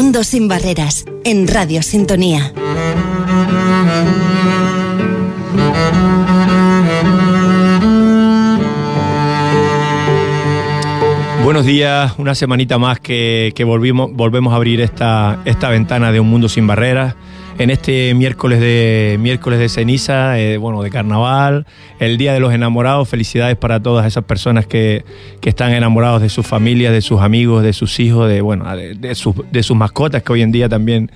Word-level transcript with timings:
mundo 0.00 0.22
sin 0.22 0.46
barreras 0.46 1.04
en 1.24 1.48
Radio 1.48 1.82
Sintonía. 1.82 2.52
Buenos 11.42 11.66
días, 11.66 12.12
una 12.16 12.36
semanita 12.36 12.78
más 12.78 13.00
que, 13.00 13.52
volvimos, 13.66 14.12
volvemos 14.12 14.52
a 14.52 14.56
abrir 14.56 14.80
esta, 14.80 15.40
esta 15.44 15.68
ventana 15.68 16.12
de 16.12 16.20
un 16.20 16.30
mundo 16.30 16.48
sin 16.48 16.68
barreras. 16.68 17.16
En 17.58 17.70
este 17.70 18.14
miércoles 18.14 18.60
de 18.60 19.16
miércoles 19.18 19.58
de 19.58 19.68
ceniza, 19.68 20.38
eh, 20.38 20.58
bueno, 20.58 20.80
de 20.80 20.90
carnaval, 20.90 21.66
el 21.98 22.16
Día 22.16 22.32
de 22.32 22.38
los 22.38 22.54
Enamorados. 22.54 23.08
Felicidades 23.08 23.56
para 23.56 23.82
todas 23.82 24.06
esas 24.06 24.22
personas 24.22 24.64
que, 24.64 25.04
están 25.42 25.72
enamorados 25.72 26.22
de 26.22 26.28
sus 26.28 26.46
familias, 26.46 26.92
de 26.92 27.00
sus 27.00 27.20
amigos, 27.20 27.64
de 27.64 27.72
sus 27.72 27.98
hijos, 27.98 28.28
de 28.28 28.42
bueno, 28.42 28.64
de, 28.76 29.14
sus, 29.16 29.34
de 29.50 29.62
sus 29.64 29.76
mascotas 29.76 30.22
que 30.22 30.32
hoy 30.32 30.42
en 30.42 30.52
día 30.52 30.68
también 30.68 31.10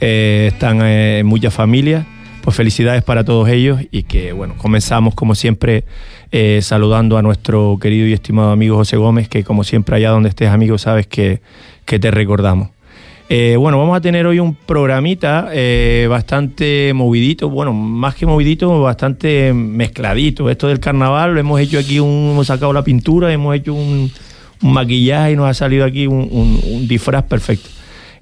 eh, 0.00 0.50
están 0.52 0.82
eh, 0.82 1.20
en 1.20 1.26
muchas 1.26 1.54
familias. 1.54 2.04
Pues 2.42 2.54
felicidades 2.56 3.02
para 3.02 3.24
todos 3.24 3.48
ellos 3.48 3.80
y 3.90 4.02
que 4.02 4.32
bueno, 4.32 4.54
comenzamos 4.58 5.14
como 5.14 5.34
siempre 5.34 5.84
saludando 6.60 7.16
a 7.16 7.22
nuestro 7.22 7.78
querido 7.80 8.06
y 8.06 8.12
estimado 8.12 8.50
amigo 8.50 8.76
José 8.76 8.98
Gómez, 8.98 9.28
que 9.28 9.42
como 9.42 9.64
siempre 9.64 9.96
allá 9.96 10.10
donde 10.10 10.28
estés 10.28 10.50
amigo 10.50 10.76
sabes 10.76 11.06
que, 11.06 11.40
que 11.86 11.98
te 11.98 12.10
recordamos. 12.10 12.75
Eh, 13.28 13.56
bueno, 13.58 13.78
vamos 13.78 13.96
a 13.96 14.00
tener 14.00 14.24
hoy 14.26 14.38
un 14.38 14.54
programita 14.54 15.48
eh, 15.52 16.06
bastante 16.08 16.92
movidito, 16.94 17.50
bueno, 17.50 17.72
más 17.72 18.14
que 18.14 18.24
movidito, 18.24 18.80
bastante 18.80 19.52
mezcladito. 19.52 20.48
Esto 20.48 20.68
del 20.68 20.78
carnaval, 20.78 21.36
hemos 21.36 21.60
hecho 21.60 21.78
aquí, 21.78 21.98
un, 21.98 22.30
hemos 22.32 22.46
sacado 22.46 22.72
la 22.72 22.84
pintura, 22.84 23.32
hemos 23.32 23.56
hecho 23.56 23.74
un, 23.74 24.10
maquillaje 24.62 25.32
y 25.32 25.36
nos 25.36 25.50
ha 25.50 25.54
salido 25.54 25.84
aquí 25.84 26.06
un 26.06 26.86
disfraz 26.88 27.24
perfecto. 27.24 27.68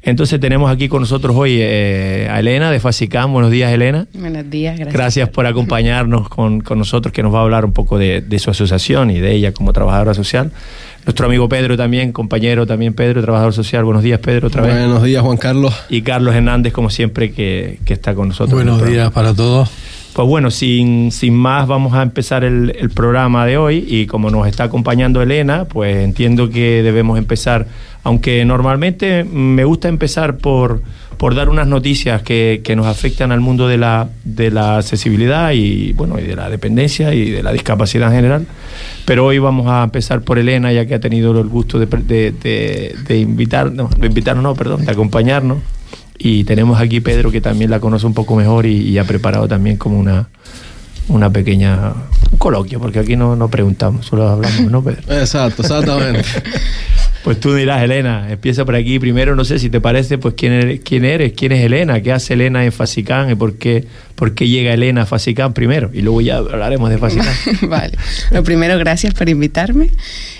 Entonces 0.06 0.38
tenemos 0.38 0.70
aquí 0.70 0.86
con 0.88 1.00
nosotros 1.00 1.34
hoy 1.34 1.56
eh, 1.60 2.28
a 2.30 2.40
Elena 2.40 2.70
de 2.70 2.78
Facicam. 2.78 3.32
Buenos 3.32 3.50
días, 3.50 3.72
Elena. 3.72 4.06
Buenos 4.12 4.50
días, 4.50 4.76
gracias. 4.76 4.94
Gracias 4.94 5.28
por 5.30 5.46
acompañarnos 5.46 6.28
con, 6.28 6.62
nosotros, 6.76 7.10
que 7.10 7.22
nos 7.22 7.32
va 7.34 7.38
a 7.38 7.42
hablar 7.42 7.64
un 7.64 7.72
poco 7.72 7.96
de, 7.98 8.22
su 8.38 8.50
asociación 8.50 9.10
y 9.10 9.18
de 9.18 9.32
ella 9.32 9.52
como 9.52 9.72
trabajadora 9.72 10.12
social. 10.12 10.52
Nuestro 11.04 11.26
amigo 11.26 11.48
Pedro 11.50 11.76
también, 11.76 12.12
compañero 12.12 12.66
también 12.66 12.94
Pedro, 12.94 13.20
trabajador 13.20 13.52
social. 13.52 13.84
Buenos 13.84 14.02
días, 14.02 14.20
Pedro, 14.20 14.48
otra 14.48 14.62
vez. 14.62 14.72
Buenos 14.72 15.02
días, 15.02 15.22
Juan 15.22 15.36
Carlos. 15.36 15.74
Y 15.90 16.00
Carlos 16.00 16.34
Hernández, 16.34 16.72
como 16.72 16.88
siempre, 16.88 17.32
que, 17.32 17.78
está 17.86 18.14
con 18.14 18.28
nosotros. 18.28 18.54
Buenos 18.54 18.86
días 18.86 19.10
para 19.12 19.34
todos. 19.34 19.70
Pues 20.14 20.28
bueno, 20.28 20.50
sin, 20.50 21.10
sin 21.10 21.34
más 21.34 21.66
vamos 21.66 21.92
a 21.92 22.02
empezar 22.02 22.44
el, 22.44 22.74
el, 22.78 22.88
programa 22.88 23.44
de 23.44 23.58
hoy 23.58 23.84
y 23.86 24.06
como 24.06 24.30
nos 24.30 24.46
está 24.46 24.64
acompañando 24.64 25.20
Elena, 25.20 25.64
pues 25.64 25.96
entiendo 25.96 26.48
que 26.48 26.82
debemos 26.84 27.18
empezar, 27.18 27.66
aunque 28.04 28.44
normalmente 28.44 29.24
me 29.24 29.64
gusta 29.64 29.88
empezar 29.88 30.36
por, 30.36 30.82
por 31.16 31.34
dar 31.34 31.48
unas 31.48 31.66
noticias 31.66 32.22
que, 32.22 32.60
que 32.62 32.76
nos 32.76 32.86
afectan 32.86 33.32
al 33.32 33.40
mundo 33.40 33.66
de 33.66 33.78
la, 33.78 34.10
de 34.24 34.50
la 34.50 34.76
accesibilidad 34.76 35.52
y 35.52 35.92
bueno 35.94 36.18
y 36.18 36.22
de 36.22 36.36
la 36.36 36.50
dependencia 36.50 37.14
y 37.14 37.30
de 37.30 37.42
la 37.42 37.52
discapacidad 37.52 38.10
en 38.10 38.14
general. 38.14 38.46
Pero 39.06 39.24
hoy 39.24 39.38
vamos 39.38 39.66
a 39.68 39.82
empezar 39.82 40.20
por 40.20 40.38
Elena, 40.38 40.70
ya 40.72 40.86
que 40.86 40.94
ha 40.94 41.00
tenido 41.00 41.38
el 41.40 41.48
gusto 41.48 41.78
de, 41.78 41.86
de, 41.86 42.32
de, 42.32 42.94
de 43.06 43.18
invitarnos, 43.18 43.98
de 43.98 44.06
invitarnos, 44.06 44.42
no, 44.42 44.54
perdón, 44.54 44.84
de 44.84 44.92
acompañarnos. 44.92 45.58
Y 46.18 46.44
tenemos 46.44 46.80
aquí 46.80 47.00
Pedro 47.00 47.30
que 47.30 47.40
también 47.40 47.70
la 47.70 47.80
conoce 47.80 48.06
un 48.06 48.14
poco 48.14 48.36
mejor 48.36 48.66
y, 48.66 48.96
ha 48.98 49.04
preparado 49.04 49.48
también 49.48 49.76
como 49.76 49.98
una, 49.98 50.28
una 51.08 51.30
pequeña 51.30 51.92
un 52.30 52.38
coloquio, 52.38 52.80
porque 52.80 53.00
aquí 53.00 53.16
no, 53.16 53.34
no 53.34 53.48
preguntamos, 53.48 54.06
solo 54.06 54.28
hablamos, 54.28 54.70
¿no, 54.70 54.82
Pedro? 54.82 55.02
Exacto, 55.08 55.62
exactamente. 55.62 56.24
pues 57.24 57.40
tú 57.40 57.54
dirás, 57.54 57.82
Elena, 57.82 58.30
empieza 58.30 58.66
por 58.66 58.76
aquí. 58.76 58.98
Primero, 58.98 59.34
no 59.34 59.46
sé 59.46 59.58
si 59.58 59.70
te 59.70 59.80
parece, 59.80 60.18
pues 60.18 60.34
quién 60.36 60.52
eres, 60.52 60.80
quién 60.84 61.06
eres, 61.06 61.32
quién 61.32 61.52
es 61.52 61.64
Elena, 61.64 62.02
qué 62.02 62.12
hace 62.12 62.34
Elena 62.34 62.66
en 62.66 62.70
Facicán 62.70 63.30
y 63.30 63.34
por 63.34 63.56
qué, 63.56 63.86
por 64.14 64.34
qué 64.34 64.46
llega 64.46 64.74
Elena 64.74 65.02
a 65.02 65.06
Facicán 65.06 65.54
primero. 65.54 65.90
Y 65.94 66.02
luego 66.02 66.20
ya 66.20 66.36
hablaremos 66.36 66.90
de 66.90 66.98
Facicán. 66.98 67.34
vale. 67.62 67.96
Lo 68.30 68.44
primero, 68.44 68.76
gracias 68.78 69.14
por 69.14 69.30
invitarme. 69.30 69.88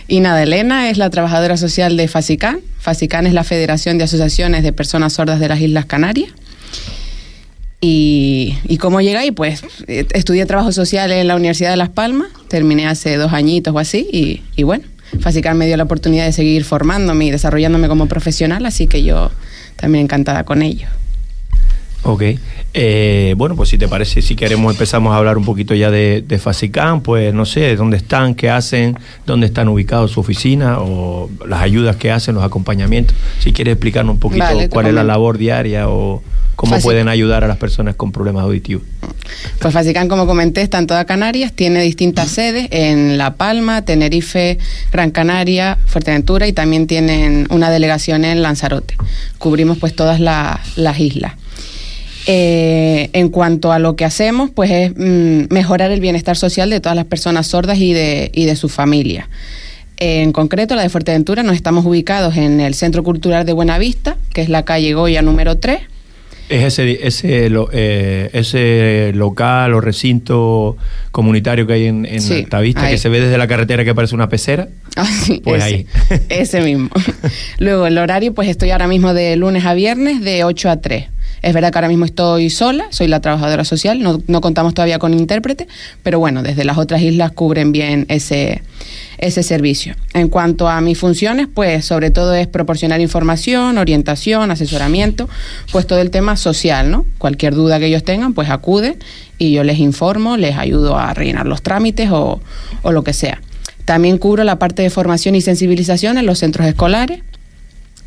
Y 0.09 0.21
nada, 0.21 0.43
Elena 0.43 0.91
es 0.91 0.99
la 0.99 1.09
trabajadora 1.09 1.57
social 1.57 1.97
de 1.97 2.07
Facicán. 2.07 2.61
Facicán 2.79 3.27
es 3.27 3.33
la 3.33 3.45
Federación 3.45 3.97
de 3.97 4.05
Asociaciones 4.05 4.63
de 4.63 4.75
Personas 4.75 5.15
Sordas 5.15 5.41
de 5.41 5.49
las 5.49 5.63
Islas 5.63 5.87
Canarias. 5.87 6.33
Y, 7.81 8.59
y 8.69 8.77
cómo 8.77 9.01
llegué 9.01 9.17
ahí, 9.17 9.31
pues 9.31 9.63
eh, 9.87 10.07
estudié 10.13 10.45
trabajo 10.45 10.71
social 10.71 11.11
en 11.13 11.29
la 11.29 11.37
Universidad 11.37 11.71
de 11.71 11.77
Las 11.79 11.89
Palmas, 11.91 12.29
terminé 12.49 12.87
hace 12.87 13.17
dos 13.17 13.33
añitos 13.33 13.75
o 13.75 13.79
así, 13.79 14.07
y, 14.11 14.43
y 14.57 14.63
bueno, 14.63 14.85
Facicán 15.21 15.57
me 15.57 15.67
dio 15.67 15.77
la 15.77 15.85
oportunidad 15.85 16.25
de 16.25 16.33
seguir 16.33 16.65
formándome 16.65 17.27
y 17.27 17.31
desarrollándome 17.31 17.89
como 17.89 18.07
profesional, 18.07 18.67
así 18.67 18.87
que 18.87 19.03
yo 19.03 19.31
también 19.77 20.05
encantada 20.05 20.45
con 20.45 20.63
ello. 20.63 20.89
Ok. 22.05 22.23
Eh, 22.75 23.35
bueno, 23.37 23.57
pues 23.57 23.71
si 23.71 23.79
te 23.79 23.89
parece, 23.89 24.21
si 24.21 24.37
queremos 24.37 24.73
empezamos 24.73 25.15
a 25.15 25.17
hablar 25.17 25.39
un 25.39 25.45
poquito 25.45 25.75
ya 25.75 25.91
de, 25.91 26.23
de 26.27 26.39
Facicam, 26.39 27.01
pues 27.01 27.33
no 27.33 27.47
sé, 27.47 27.77
dónde 27.77 27.97
están, 27.97 28.35
qué 28.35 28.51
hacen, 28.51 28.99
dónde 29.27 29.47
están 29.47 29.69
ubicados 29.69 30.11
su 30.11 30.21
oficina 30.21 30.79
o 30.81 31.31
las 31.47 31.63
ayudas 31.63 31.97
que 31.97 32.11
hacen, 32.11 32.35
los 32.35 32.45
acompañamientos. 32.45 33.17
Si 33.39 33.53
quieres 33.53 33.73
explicarnos 33.73 34.15
un 34.15 34.21
poquito 34.21 34.45
cuál 34.71 34.87
es 34.87 34.95
la 34.95 35.05
labor 35.05 35.39
diaria 35.39 35.89
o 35.89 36.23
cómo 36.57 36.79
pueden 36.81 37.09
ayudar 37.09 37.43
a 37.43 37.49
las 37.49 37.57
personas 37.57 37.97
con 37.97 38.13
problemas 38.13 38.45
auditivos. 38.45 38.85
Pues 39.59 39.73
Facicam, 39.73 40.09
como 40.09 40.27
comenté, 40.27 40.63
está 40.63 40.79
en 40.79 40.87
toda 40.87 41.05
Canarias, 41.05 41.53
tiene 41.53 41.81
distintas 41.83 42.29
sedes 42.29 42.69
en 42.71 43.19
La 43.19 43.35
Palma, 43.35 43.83
Tenerife, 43.83 44.59
Gran 44.93 45.11
Canaria, 45.11 45.79
Fuerteventura 45.87 46.47
y 46.47 46.53
también 46.53 46.87
tienen 46.87 47.47
una 47.51 47.71
delegación 47.71 48.25
en 48.25 48.43
Lanzarote. 48.43 48.97
Cubrimos 49.39 49.79
pues 49.79 49.97
todas 49.97 50.21
las 50.21 51.01
islas. 51.01 51.35
Eh, 52.27 53.11
en 53.13 53.29
cuanto 53.29 53.71
a 53.71 53.79
lo 53.79 53.97
que 53.97 54.05
hacemos, 54.05 54.51
pues 54.51 54.71
es 54.71 54.93
mm, 54.97 55.53
mejorar 55.53 55.91
el 55.91 56.01
bienestar 56.01 56.37
social 56.37 56.71
de 56.71 56.81
todas 56.81 56.97
las 56.97 57.05
personas 57.05 57.47
sordas 57.47 57.79
y 57.79 57.93
de, 57.93 58.31
y 58.33 58.47
de 58.47 58.57
su 58.57 58.69
familia. 58.69 59.29
En 59.99 60.33
concreto, 60.33 60.75
la 60.75 60.83
de 60.83 60.89
Fuerteventura, 60.89 61.43
nos 61.43 61.55
estamos 61.55 61.85
ubicados 61.85 62.37
en 62.37 62.61
el 62.61 62.75
Centro 62.75 63.05
Cultural 63.05 63.47
de 63.47 63.53
Buenavista, 63.53 64.17
que 64.33 64.43
es 64.43 64.49
la 64.49 64.65
calle 64.65 64.95
Goya 64.95 65.23
número 65.23 65.59
3. 65.59 65.81
¿Es 66.49 66.79
ese, 66.79 67.07
ese, 67.07 67.51
eh, 67.73 68.31
ese 68.33 69.13
local 69.15 69.73
o 69.73 69.81
recinto 69.81 70.77
comunitario 71.11 71.67
que 71.67 71.73
hay 71.73 71.87
en, 71.87 72.05
en 72.05 72.23
Altavista, 72.33 72.91
que 72.91 72.99
se 72.99 73.09
ve 73.09 73.21
desde 73.21 73.39
la 73.39 73.47
carretera 73.47 73.85
que 73.85 73.95
parece 73.95 74.15
una 74.15 74.29
pecera? 74.29 74.69
Ah, 74.97 75.11
pues 75.43 75.61
ahí. 75.61 75.89
Ese 76.29 76.61
mismo. 76.61 76.89
Luego, 77.59 77.89
el 77.89 77.99
horario, 77.99 78.33
pues 78.33 78.49
estoy 78.49 78.71
ahora 78.71 78.87
mismo 78.87 79.13
de 79.13 79.35
lunes 79.35 79.65
a 79.65 79.75
viernes 79.75 80.21
de 80.21 80.45
8 80.45 80.71
a 80.71 80.81
3. 80.81 81.07
Es 81.45 81.53
verdad 81.53 81.71
que 81.71 81.77
ahora 81.77 81.89
mismo 81.89 82.07
estoy 82.07 82.49
sola, 82.49 82.87
soy 82.89 83.07
la 83.07 83.21
trabajadora 83.21 83.67
social, 83.67 84.01
no, 84.03 84.41
contamos 84.41 84.73
todavía 84.73 84.99
con 84.99 85.13
intérprete, 85.13 85.69
pero 86.03 86.19
bueno, 86.19 86.43
desde 86.43 86.65
las 86.65 86.79
otras 86.79 87.03
islas 87.03 87.33
cubren 87.33 87.71
bien 87.71 88.07
ese, 88.09 88.63
ese 89.19 89.43
servicio. 89.43 89.95
En 90.15 90.31
cuanto 90.31 90.69
a 90.69 90.81
mis 90.81 90.97
funciones, 90.97 91.47
pues 91.53 91.85
sobre 91.85 92.11
todo 92.11 92.33
es 92.35 92.47
proporcionar 92.47 93.03
información, 93.03 93.77
orientación, 93.77 94.51
asesoramiento, 94.51 95.29
pues 95.71 95.87
todo 95.87 96.01
el 96.01 96.11
tema 96.11 96.39
social, 96.39 96.91
¿no? 96.91 97.05
Cualquier 97.19 97.55
duda 97.55 97.79
que 97.79 97.87
ellos 97.89 98.05
tengan, 98.05 98.33
pues 98.33 98.49
acuden 98.49 98.97
y 99.37 99.53
yo 99.53 99.65
les 99.65 99.81
informo, 99.81 100.39
les 100.39 100.57
ayudo 100.57 100.97
a 100.97 101.13
rellenar 101.13 101.45
los 101.45 101.61
trámites 101.61 102.09
o, 102.11 102.41
o 102.81 102.91
lo 102.91 103.05
que 103.05 103.13
sea. 103.13 103.43
También 103.85 104.17
cubro 104.17 104.45
la 104.45 104.59
parte 104.59 104.81
de 104.81 104.89
formación 104.89 105.35
y 105.35 105.43
sensibilización 105.43 106.17
en 106.17 106.25
los 106.25 106.39
centros 106.39 106.67
escolares 106.67 107.21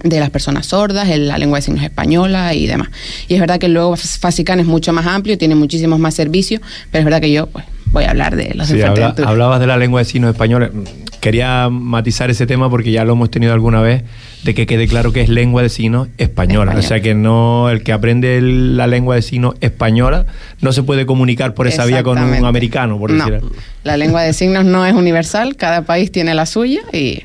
de 0.04 0.20
las 0.20 0.30
personas 0.30 0.68
sordas, 0.68 1.10
en 1.10 1.28
la 1.28 1.38
lengua 1.38 1.58
de 1.58 1.64
signos 1.64 1.84
española 1.84 2.54
y 2.54 2.68
demás. 2.68 2.90
Y 3.28 3.34
es 3.34 3.40
verdad 3.40 3.60
que 3.60 3.68
luego 3.68 3.96
FASICAN 3.96 4.60
es 4.60 4.66
mucho 4.66 4.94
más 4.94 5.06
amplio, 5.08 5.38
tiene 5.38 5.56
muchísimos 5.56 6.00
más 6.00 6.14
servicios, 6.14 6.62
pero 6.92 7.00
es 7.00 7.06
verdad 7.06 7.22
que 7.22 7.32
yo 7.32 7.48
pues, 7.48 7.66
voy 7.92 8.04
a 8.04 8.12
hablar 8.12 8.36
de 8.36 8.54
los 8.54 8.68
sí, 8.68 8.80
Hablabas 8.82 9.60
de 9.60 9.68
la 9.68 9.78
lengua 9.78 10.02
de 10.02 10.06
signos 10.06 10.32
española. 10.32 10.70
Quería 11.20 11.70
matizar 11.70 12.30
ese 12.30 12.46
tema 12.46 12.70
porque 12.70 12.92
ya 12.92 13.04
lo 13.04 13.14
hemos 13.14 13.32
tenido 13.32 13.52
alguna 13.54 13.82
vez, 13.82 14.04
de 14.44 14.54
que 14.54 14.68
quede 14.68 14.88
claro 14.88 15.12
que 15.12 15.22
es 15.22 15.30
lengua 15.30 15.64
de 15.64 15.70
signos 15.70 16.10
española. 16.20 16.76
O 16.78 16.82
sea 16.84 17.02
que 17.02 17.16
no 17.16 17.70
el 17.70 17.82
que 17.84 17.92
aprende 17.92 18.40
la 18.42 18.86
lengua 18.86 19.16
de 19.16 19.24
signos 19.24 19.56
española 19.62 20.28
no 20.62 20.72
se 20.74 20.84
puede 20.84 21.08
comunicar 21.08 21.56
por 21.56 21.68
esa 21.68 21.86
vía 21.86 22.04
con 22.04 22.20
un 22.20 22.46
americano, 22.46 23.00
por 23.00 23.12
no, 23.12 23.26
La 23.84 23.98
lengua 23.98 24.22
de 24.22 24.34
signos 24.34 24.64
no 24.64 24.86
es 24.86 24.94
universal, 24.94 25.56
cada 25.56 25.82
país 25.82 26.12
tiene 26.12 26.36
la 26.36 26.46
suya 26.46 26.82
y 26.94 27.24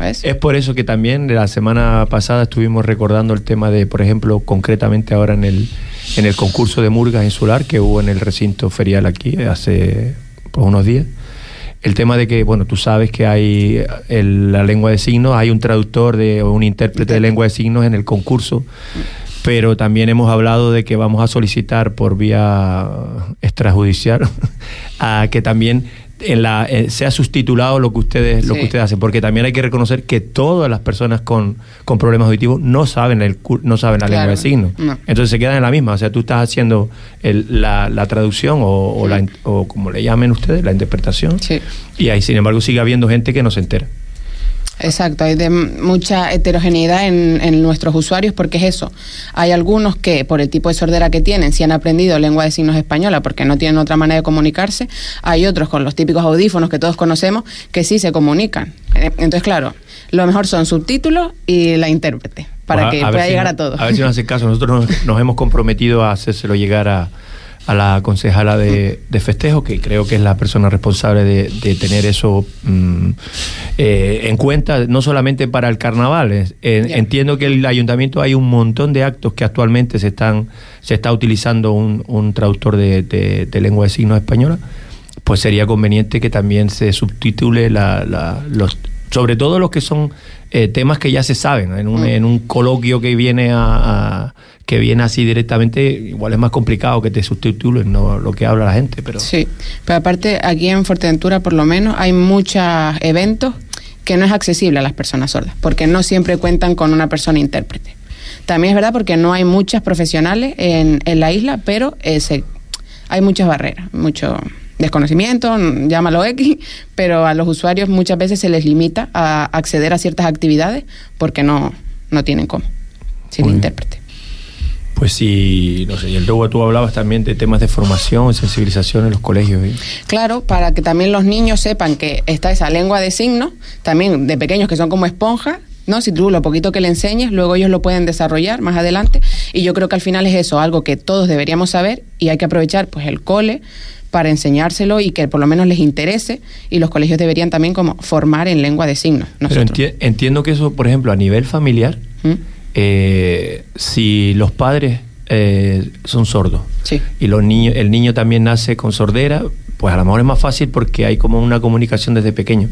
es 0.00 0.36
por 0.36 0.54
eso 0.56 0.74
que 0.74 0.84
también 0.84 1.32
la 1.34 1.46
semana 1.46 2.06
pasada 2.08 2.44
estuvimos 2.44 2.84
recordando 2.84 3.34
el 3.34 3.42
tema 3.42 3.70
de, 3.70 3.86
por 3.86 4.00
ejemplo, 4.00 4.40
concretamente 4.40 5.14
ahora 5.14 5.34
en 5.34 5.44
el, 5.44 5.68
en 6.16 6.26
el 6.26 6.34
concurso 6.36 6.82
de 6.82 6.88
murgas 6.88 7.24
insular 7.24 7.66
que 7.66 7.80
hubo 7.80 8.00
en 8.00 8.08
el 8.08 8.20
recinto 8.20 8.70
ferial 8.70 9.06
aquí 9.06 9.36
hace 9.42 10.14
pues, 10.50 10.66
unos 10.66 10.84
días. 10.84 11.06
El 11.82 11.94
tema 11.94 12.16
de 12.18 12.26
que, 12.26 12.44
bueno, 12.44 12.66
tú 12.66 12.76
sabes 12.76 13.10
que 13.10 13.26
hay 13.26 13.82
la 14.08 14.64
lengua 14.64 14.90
de 14.90 14.98
signos, 14.98 15.34
hay 15.34 15.50
un 15.50 15.60
traductor 15.60 16.16
de, 16.16 16.42
o 16.42 16.52
un 16.52 16.62
intérprete 16.62 17.14
de 17.14 17.20
lengua 17.20 17.44
de 17.44 17.50
signos 17.50 17.86
en 17.86 17.94
el 17.94 18.04
concurso, 18.04 18.64
pero 19.42 19.78
también 19.78 20.10
hemos 20.10 20.30
hablado 20.30 20.72
de 20.72 20.84
que 20.84 20.96
vamos 20.96 21.22
a 21.22 21.26
solicitar 21.26 21.94
por 21.94 22.18
vía 22.18 22.86
extrajudicial 23.40 24.28
a 24.98 25.28
que 25.30 25.40
también 25.40 25.86
en 26.22 26.42
la, 26.42 26.66
eh, 26.68 26.90
sea 26.90 27.10
subtitulado 27.10 27.78
lo 27.78 27.92
que 27.92 27.98
ustedes 28.00 28.46
lo 28.46 28.54
que 28.54 28.64
ustedes 28.64 28.84
hacen 28.84 28.98
porque 28.98 29.20
también 29.20 29.46
hay 29.46 29.52
que 29.52 29.62
reconocer 29.62 30.02
que 30.04 30.20
todas 30.20 30.70
las 30.70 30.80
personas 30.80 31.20
con, 31.22 31.56
con 31.84 31.98
problemas 31.98 32.26
auditivos 32.26 32.60
no 32.60 32.86
saben 32.86 33.22
el 33.22 33.38
no 33.62 33.76
saben 33.76 34.00
la 34.00 34.06
Claro, 34.06 34.20
lengua 34.22 34.30
de 34.30 34.36
signos 34.36 34.72
no. 34.78 34.98
entonces 35.06 35.30
se 35.30 35.38
quedan 35.38 35.56
en 35.56 35.62
la 35.62 35.70
misma 35.70 35.92
o 35.92 35.98
sea 35.98 36.10
tú 36.12 36.20
estás 36.20 36.42
haciendo 36.42 36.90
el- 37.22 37.60
la, 37.62 37.88
la 37.88 38.06
traducción 38.06 38.58
o, 38.62 38.66
o 38.94 39.08
la 39.08 39.24
o 39.44 39.66
como 39.66 39.90
le 39.90 40.02
llamen 40.02 40.30
ustedes 40.30 40.62
la 40.64 40.72
interpretación 40.72 41.38
Sí. 41.40 41.60
y 41.98 42.08
ahí 42.10 42.20
sin 42.22 42.36
embargo 42.36 42.60
sigue 42.60 42.80
habiendo 42.80 43.08
gente 43.08 43.32
que 43.32 43.42
no 43.42 43.50
se 43.50 43.60
entera 43.60 43.86
Exacto, 44.80 45.24
hay 45.24 45.34
de 45.34 45.50
mucha 45.50 46.32
heterogeneidad 46.32 47.06
en, 47.06 47.40
en 47.42 47.62
nuestros 47.62 47.94
usuarios 47.94 48.32
porque 48.34 48.58
es 48.58 48.64
eso. 48.64 48.90
Hay 49.34 49.52
algunos 49.52 49.96
que 49.96 50.24
por 50.24 50.40
el 50.40 50.48
tipo 50.48 50.68
de 50.68 50.74
sordera 50.74 51.10
que 51.10 51.20
tienen, 51.20 51.52
si 51.52 51.62
han 51.62 51.72
aprendido 51.72 52.18
lengua 52.18 52.44
de 52.44 52.50
signos 52.50 52.76
española 52.76 53.20
porque 53.20 53.44
no 53.44 53.58
tienen 53.58 53.78
otra 53.78 53.96
manera 53.96 54.16
de 54.16 54.22
comunicarse, 54.22 54.88
hay 55.22 55.46
otros 55.46 55.68
con 55.68 55.84
los 55.84 55.94
típicos 55.94 56.22
audífonos 56.24 56.70
que 56.70 56.78
todos 56.78 56.96
conocemos 56.96 57.44
que 57.72 57.84
sí 57.84 57.98
se 57.98 58.10
comunican. 58.12 58.72
Eh, 58.94 59.10
Entonces, 59.18 59.42
claro, 59.42 59.74
lo 60.10 60.26
mejor 60.26 60.46
son 60.46 60.64
subtítulos 60.66 61.32
y 61.46 61.76
la 61.76 61.88
intérprete 61.88 62.48
para 62.66 62.88
que 62.90 63.00
pueda 63.00 63.24
si 63.24 63.30
llegar 63.30 63.44
no- 63.44 63.50
a 63.50 63.56
todos. 63.56 63.80
A 63.80 63.84
ver 63.86 63.94
si 63.94 64.00
nos 64.00 64.10
hace 64.10 64.24
caso. 64.24 64.46
Nosotros 64.46 64.86
nos, 64.88 65.04
nos 65.04 65.20
hemos 65.20 65.36
comprometido 65.36 66.04
a 66.04 66.12
hacérselo 66.12 66.54
llegar 66.54 66.88
a, 66.88 67.08
a 67.66 67.74
la 67.74 68.00
concejala 68.02 68.56
de, 68.56 69.00
de 69.10 69.20
festejo, 69.20 69.62
que 69.62 69.80
creo 69.80 70.06
que 70.06 70.16
es 70.16 70.20
la 70.20 70.36
persona 70.36 70.70
responsable 70.70 71.22
de, 71.24 71.50
de 71.62 71.74
tener 71.76 72.04
eso 72.06 72.44
mm, 72.64 73.10
eh, 73.78 74.22
en 74.24 74.36
cuenta, 74.36 74.86
no 74.86 75.02
solamente 75.02 75.46
para 75.46 75.68
el 75.68 75.78
carnaval. 75.78 76.32
eh. 76.32 76.46
Entiendo 76.62 77.38
que 77.38 77.46
el 77.46 77.64
ayuntamiento 77.64 78.22
hay 78.22 78.34
un 78.34 78.48
montón 78.48 78.92
de 78.92 79.04
actos 79.04 79.34
que 79.34 79.44
actualmente 79.44 79.98
se 79.98 80.08
están 80.08 80.48
se 80.80 80.94
está 80.94 81.12
utilizando 81.12 81.72
un, 81.72 82.02
un 82.08 82.32
traductor 82.32 82.76
de, 82.76 83.48
lengua 83.60 83.84
de 83.84 83.90
signos 83.90 84.18
española. 84.18 84.58
Pues 85.22 85.40
sería 85.40 85.66
conveniente 85.66 86.20
que 86.20 86.30
también 86.30 86.70
se 86.70 86.92
subtitule 86.92 87.70
la, 87.70 88.04
la- 88.04 88.42
los 88.50 88.78
sobre 89.10 89.34
todo 89.36 89.58
los 89.58 89.70
que 89.70 89.80
son 89.80 90.10
eh, 90.52 90.68
temas 90.68 90.98
que 90.98 91.10
ya 91.12 91.22
se 91.22 91.34
saben. 91.34 91.76
En 91.78 91.88
un, 91.88 92.00
Mm. 92.02 92.06
en 92.06 92.24
un 92.24 92.38
coloquio 92.40 93.00
que 93.00 93.14
viene 93.16 93.50
a, 93.52 93.58
a- 94.26 94.34
que 94.70 94.78
viene 94.78 95.02
así 95.02 95.24
directamente, 95.24 95.82
igual 95.90 96.32
es 96.32 96.38
más 96.38 96.52
complicado 96.52 97.02
que 97.02 97.10
te 97.10 97.24
subtitulen 97.24 97.90
¿no? 97.90 98.20
lo 98.20 98.30
que 98.30 98.46
habla 98.46 98.66
la 98.66 98.72
gente. 98.72 99.02
Pero 99.02 99.18
Sí, 99.18 99.48
pero 99.84 99.96
aparte 99.98 100.38
aquí 100.44 100.68
en 100.68 100.84
Fuerteventura 100.84 101.40
por 101.40 101.54
lo 101.54 101.64
menos 101.64 101.96
hay 101.98 102.12
muchos 102.12 102.62
eventos 103.00 103.52
que 104.04 104.16
no 104.16 104.24
es 104.26 104.30
accesible 104.30 104.78
a 104.78 104.82
las 104.82 104.92
personas 104.92 105.32
sordas, 105.32 105.54
porque 105.60 105.88
no 105.88 106.04
siempre 106.04 106.36
cuentan 106.36 106.76
con 106.76 106.92
una 106.92 107.08
persona 107.08 107.40
intérprete. 107.40 107.96
También 108.46 108.70
es 108.70 108.76
verdad 108.76 108.92
porque 108.92 109.16
no 109.16 109.32
hay 109.32 109.44
muchas 109.44 109.82
profesionales 109.82 110.54
en, 110.56 111.00
en 111.04 111.18
la 111.18 111.32
isla, 111.32 111.58
pero 111.64 111.96
eh, 112.02 112.20
se- 112.20 112.44
hay 113.08 113.22
muchas 113.22 113.48
barreras, 113.48 113.92
mucho 113.92 114.38
desconocimiento, 114.78 115.52
llámalo 115.88 116.24
X, 116.26 116.58
pero 116.94 117.26
a 117.26 117.34
los 117.34 117.48
usuarios 117.48 117.88
muchas 117.88 118.18
veces 118.18 118.38
se 118.38 118.48
les 118.48 118.64
limita 118.64 119.08
a 119.14 119.46
acceder 119.46 119.92
a 119.92 119.98
ciertas 119.98 120.26
actividades 120.26 120.84
porque 121.18 121.42
no, 121.42 121.72
no 122.12 122.22
tienen 122.22 122.46
cómo, 122.46 122.64
sin 123.30 123.46
Muy 123.46 123.54
intérprete. 123.56 123.98
Pues 125.00 125.14
sí, 125.14 125.86
no 125.88 125.96
sé, 125.96 126.10
y 126.10 126.20
luego 126.20 126.50
tú 126.50 126.62
hablabas 126.62 126.92
también 126.92 127.24
de 127.24 127.34
temas 127.34 127.58
de 127.58 127.68
formación, 127.68 128.34
sensibilización 128.34 129.06
en 129.06 129.12
los 129.12 129.20
colegios. 129.20 129.64
¿eh? 129.64 129.72
Claro, 130.06 130.42
para 130.42 130.74
que 130.74 130.82
también 130.82 131.10
los 131.10 131.24
niños 131.24 131.58
sepan 131.60 131.96
que 131.96 132.22
está 132.26 132.52
esa 132.52 132.68
lengua 132.68 133.00
de 133.00 133.10
signos, 133.10 133.52
también 133.82 134.26
de 134.26 134.36
pequeños 134.36 134.68
que 134.68 134.76
son 134.76 134.90
como 134.90 135.06
esponja, 135.06 135.60
¿no? 135.86 136.02
Si 136.02 136.12
tú 136.12 136.28
lo 136.28 136.42
poquito 136.42 136.70
que 136.70 136.82
le 136.82 136.88
enseñes, 136.88 137.32
luego 137.32 137.54
ellos 137.56 137.70
lo 137.70 137.80
pueden 137.80 138.04
desarrollar 138.04 138.60
más 138.60 138.76
adelante. 138.76 139.22
Y 139.54 139.62
yo 139.62 139.72
creo 139.72 139.88
que 139.88 139.94
al 139.94 140.02
final 140.02 140.26
es 140.26 140.34
eso, 140.34 140.60
algo 140.60 140.84
que 140.84 140.98
todos 140.98 141.28
deberíamos 141.28 141.70
saber 141.70 142.02
y 142.18 142.28
hay 142.28 142.36
que 142.36 142.44
aprovechar 142.44 142.86
pues 142.88 143.06
el 143.06 143.22
cole 143.22 143.62
para 144.10 144.28
enseñárselo 144.28 145.00
y 145.00 145.12
que 145.12 145.28
por 145.28 145.40
lo 145.40 145.46
menos 145.46 145.66
les 145.66 145.78
interese 145.78 146.42
y 146.68 146.78
los 146.78 146.90
colegios 146.90 147.16
deberían 147.18 147.48
también 147.48 147.72
como 147.72 147.94
formar 148.02 148.48
en 148.48 148.60
lengua 148.60 148.86
de 148.86 148.96
signos. 148.96 149.28
Pero 149.38 149.62
enti- 149.62 149.94
entiendo 150.00 150.42
que 150.42 150.50
eso, 150.50 150.74
por 150.74 150.86
ejemplo, 150.86 151.10
a 151.10 151.16
nivel 151.16 151.46
familiar, 151.46 151.96
¿Mm? 152.22 152.32
Eh, 152.74 153.64
si 153.76 154.34
los 154.34 154.50
padres 154.50 155.00
eh, 155.26 155.90
son 156.04 156.26
sordos 156.26 156.62
Sí. 156.82 157.00
y 157.20 157.26
los 157.26 157.42
niños, 157.42 157.74
el 157.76 157.90
niño 157.90 158.14
también 158.14 158.44
nace 158.44 158.76
con 158.76 158.92
sordera, 158.92 159.42
pues 159.76 159.94
a 159.94 159.96
lo 159.96 160.04
mejor 160.04 160.20
es 160.20 160.26
más 160.26 160.38
fácil 160.38 160.68
porque 160.68 161.06
hay 161.06 161.16
como 161.16 161.40
una 161.40 161.60
comunicación 161.60 162.14
desde 162.14 162.32
pequeño. 162.32 162.68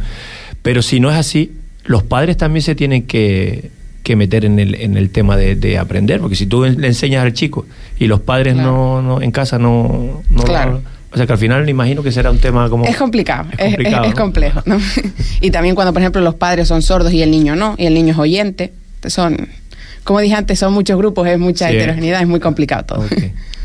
Pero 0.62 0.82
si 0.82 0.98
no 1.00 1.10
es 1.10 1.16
así, 1.16 1.52
los 1.84 2.02
padres 2.02 2.36
también 2.36 2.62
se 2.62 2.74
tienen 2.74 3.04
que, 3.06 3.70
que 4.02 4.16
meter 4.16 4.44
en 4.44 4.58
el, 4.58 4.74
en 4.74 4.96
el 4.96 5.10
tema 5.10 5.36
de, 5.36 5.54
de 5.56 5.78
aprender, 5.78 6.20
porque 6.20 6.36
si 6.36 6.46
tú 6.46 6.64
le 6.64 6.86
enseñas 6.86 7.22
al 7.24 7.32
chico 7.32 7.66
y 7.98 8.06
los 8.06 8.20
padres 8.20 8.54
Claro. 8.54 8.70
no, 8.70 9.02
no 9.02 9.22
en 9.22 9.30
casa 9.30 9.58
no, 9.58 10.22
Claro. 10.44 10.82
o 11.12 11.16
sea 11.16 11.26
que 11.26 11.32
al 11.32 11.38
final 11.38 11.64
me 11.64 11.70
imagino 11.70 12.02
que 12.02 12.12
será 12.12 12.30
un 12.30 12.38
tema 12.38 12.68
como... 12.68 12.84
Es 12.84 12.96
complicado, 12.96 13.48
Es 13.56 13.74
es, 13.74 13.86
es- 13.86 14.06
es 14.08 14.14
complejo. 14.14 14.62
¿no? 14.66 14.78
y 15.40 15.50
también 15.50 15.74
cuando, 15.74 15.92
por 15.92 16.02
ejemplo, 16.02 16.20
los 16.22 16.34
padres 16.34 16.68
son 16.68 16.82
sordos 16.82 17.12
y 17.12 17.22
el 17.22 17.30
niño 17.30 17.56
no, 17.56 17.74
y 17.78 17.86
el 17.86 17.94
niño 17.94 18.12
es 18.12 18.18
oyente, 18.18 18.72
son, 19.06 19.48
como 20.08 20.20
dije 20.20 20.34
antes, 20.34 20.58
son 20.58 20.72
muchos 20.72 20.96
grupos, 20.96 21.28
es 21.28 21.38
mucha 21.38 21.68
Sí. 21.68 21.76
heterogeneidad, 21.76 22.22
es 22.22 22.26
muy 22.28 22.40
complicado 22.40 22.84
todo. 22.86 23.04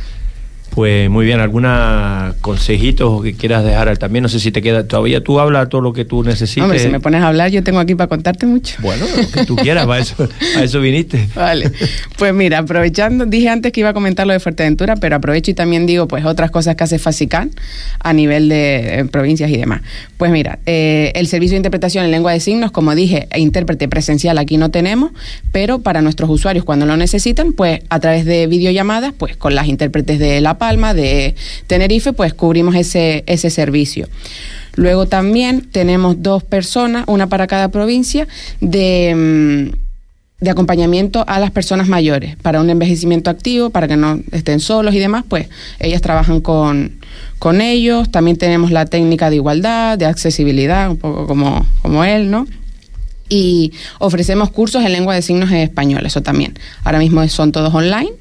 Pues 0.73 1.07
muy 1.07 1.25
bien, 1.25 1.39
¿alguna 1.39 2.33
consejitos 2.41 3.21
que 3.21 3.33
quieras 3.35 3.63
dejar 3.63 3.95
también? 3.99 4.23
No 4.23 4.29
sé 4.29 4.39
si 4.39 4.51
te 4.51 4.63
queda, 4.63 4.87
todavía 4.87 5.23
tú 5.23 5.39
hablas 5.39 5.69
todo 5.69 5.81
lo 5.81 5.93
que 5.93 6.03
tú 6.03 6.23
necesites. 6.23 6.63
Hombre, 6.63 6.79
si 6.79 6.87
me 6.87 6.99
pones 6.99 7.21
a 7.21 7.27
hablar, 7.27 7.51
yo 7.51 7.63
tengo 7.63 7.79
aquí 7.79 7.93
para 7.93 8.07
contarte 8.07 8.47
mucho. 8.47 8.77
Bueno, 8.79 9.05
lo 9.05 9.29
que 9.29 9.45
tú 9.45 9.55
quieras, 9.55 9.85
para 9.85 10.01
eso, 10.01 10.27
a 10.57 10.63
eso 10.63 10.81
viniste. 10.81 11.27
Vale, 11.35 11.71
pues 12.17 12.33
mira, 12.33 12.57
aprovechando, 12.59 13.27
dije 13.27 13.49
antes 13.49 13.71
que 13.71 13.81
iba 13.81 13.89
a 13.89 13.93
comentar 13.93 14.25
lo 14.25 14.33
de 14.33 14.39
Fuerteventura, 14.39 14.95
pero 14.95 15.15
aprovecho 15.15 15.51
y 15.51 15.53
también 15.53 15.85
digo 15.85 16.07
pues 16.07 16.25
otras 16.25 16.49
cosas 16.49 16.75
que 16.75 16.83
hace 16.83 16.97
FACICAN 16.97 17.51
a 17.99 18.13
nivel 18.13 18.49
de 18.49 18.99
eh, 18.99 19.05
provincias 19.05 19.51
y 19.51 19.57
demás. 19.57 19.81
Pues 20.17 20.31
mira, 20.31 20.57
eh, 20.65 21.11
el 21.13 21.27
servicio 21.27 21.53
de 21.53 21.57
interpretación 21.57 22.03
en 22.03 22.09
lengua 22.09 22.31
de 22.31 22.39
signos, 22.39 22.71
como 22.71 22.95
dije, 22.95 23.27
e 23.29 23.39
intérprete 23.39 23.87
presencial 23.87 24.39
aquí 24.39 24.57
no 24.57 24.71
tenemos, 24.71 25.11
pero 25.51 25.79
para 25.79 26.01
nuestros 26.01 26.31
usuarios 26.31 26.65
cuando 26.65 26.87
lo 26.87 26.97
necesitan, 26.97 27.53
pues 27.53 27.81
a 27.89 27.99
través 27.99 28.25
de 28.25 28.47
videollamadas, 28.47 29.13
pues 29.15 29.37
con 29.37 29.53
las 29.53 29.67
intérpretes 29.67 30.17
de 30.17 30.41
La 30.41 30.57
Palma, 30.63 30.93
de 30.93 31.35
Tenerife, 31.67 32.13
pues 32.13 32.33
cubrimos 32.33 32.75
ese, 32.75 33.23
ese 33.27 33.49
servicio. 33.49 34.07
Luego 34.75 35.07
también 35.07 35.69
tenemos 35.69 36.21
dos 36.23 36.41
personas, 36.43 37.03
una 37.07 37.27
para 37.27 37.47
cada 37.47 37.67
provincia, 37.67 38.27
de... 38.61 39.13
mm, 39.15 39.83
de 40.43 40.49
acompañamiento 40.49 41.23
a 41.25 41.39
las 41.39 41.51
personas 41.51 41.87
mayores 41.87 42.35
para 42.35 42.59
un 42.59 42.69
envejecimiento 42.69 43.29
activo, 43.29 43.69
para 43.69 43.87
que 43.87 43.95
no 43.95 44.19
estén 44.33 44.59
solos 44.59 44.93
y 44.93 44.99
demás, 44.99 45.23
pues 45.29 45.47
ellas 45.79 46.01
trabajan 46.01 46.41
con, 46.41 46.99
con 47.39 47.61
ellos. 47.61 48.11
También 48.11 48.35
tenemos 48.35 48.69
la 48.69 48.85
técnica 48.85 49.29
de 49.29 49.37
igualdad, 49.37 49.97
de 49.97 50.05
accesibilidad, 50.05 50.89
un 50.89 50.97
poco 50.97 51.27
como, 51.27 51.65
como 51.81 52.03
él, 52.03 52.29
¿no? 52.29 52.45
Y 53.29 53.71
ofrecemos 53.99 54.49
cursos 54.51 54.83
en 54.83 54.91
lengua 54.91 55.15
de 55.15 55.21
signos 55.21 55.49
en 55.49 55.59
español, 55.59 56.05
eso 56.05 56.21
también. 56.21 56.59
Ahora 56.83 56.99
mismo 56.99 57.25
son 57.29 57.53
todos 57.53 57.73
online, 57.73 58.11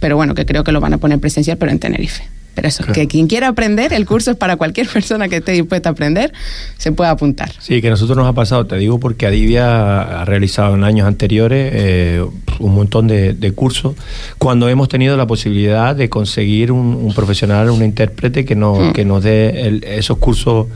pero 0.00 0.16
bueno, 0.16 0.34
que 0.34 0.46
creo 0.46 0.64
que 0.64 0.72
lo 0.72 0.80
van 0.80 0.94
a 0.94 0.98
poner 0.98 1.18
presencial, 1.18 1.58
pero 1.58 1.72
en 1.72 1.78
Tenerife. 1.78 2.24
Pero 2.54 2.68
eso, 2.68 2.84
Claro. 2.84 2.94
que 2.94 3.08
quien 3.08 3.26
quiera 3.26 3.48
aprender, 3.48 3.92
el 3.92 4.06
curso 4.06 4.30
es 4.30 4.36
para 4.36 4.56
cualquier 4.56 4.86
persona 4.92 5.28
que 5.28 5.36
esté 5.36 5.52
dispuesta 5.52 5.88
a 5.88 5.92
aprender, 5.92 6.32
se 6.78 6.92
puede 6.92 7.10
apuntar. 7.10 7.50
Sí, 7.58 7.80
que 7.80 7.88
a 7.88 7.90
nosotros 7.90 8.16
nos 8.16 8.26
ha 8.26 8.32
pasado, 8.32 8.66
te 8.66 8.76
digo, 8.76 9.00
porque 9.00 9.26
Adivia 9.26 10.20
ha 10.20 10.24
realizado 10.24 10.74
en 10.74 10.84
años 10.84 11.06
anteriores 11.08 11.72
eh, 11.74 12.24
un 12.60 12.74
montón 12.74 13.08
de, 13.08 13.32
de 13.34 13.52
cursos 13.52 13.94
cuando 14.38 14.68
hemos 14.68 14.88
tenido 14.88 15.16
la 15.16 15.26
posibilidad 15.26 15.96
de 15.96 16.08
conseguir 16.08 16.70
un, 16.72 16.94
un 16.94 17.12
profesional, 17.14 17.70
un 17.70 17.82
intérprete 17.84 18.44
que 18.44 18.54
nos, 18.54 18.78
Mm. 18.78 18.92
que 18.92 19.04
nos 19.04 19.22
dé 19.24 19.66
el- 19.66 19.84
esos 19.84 20.18
cursos 20.18 20.66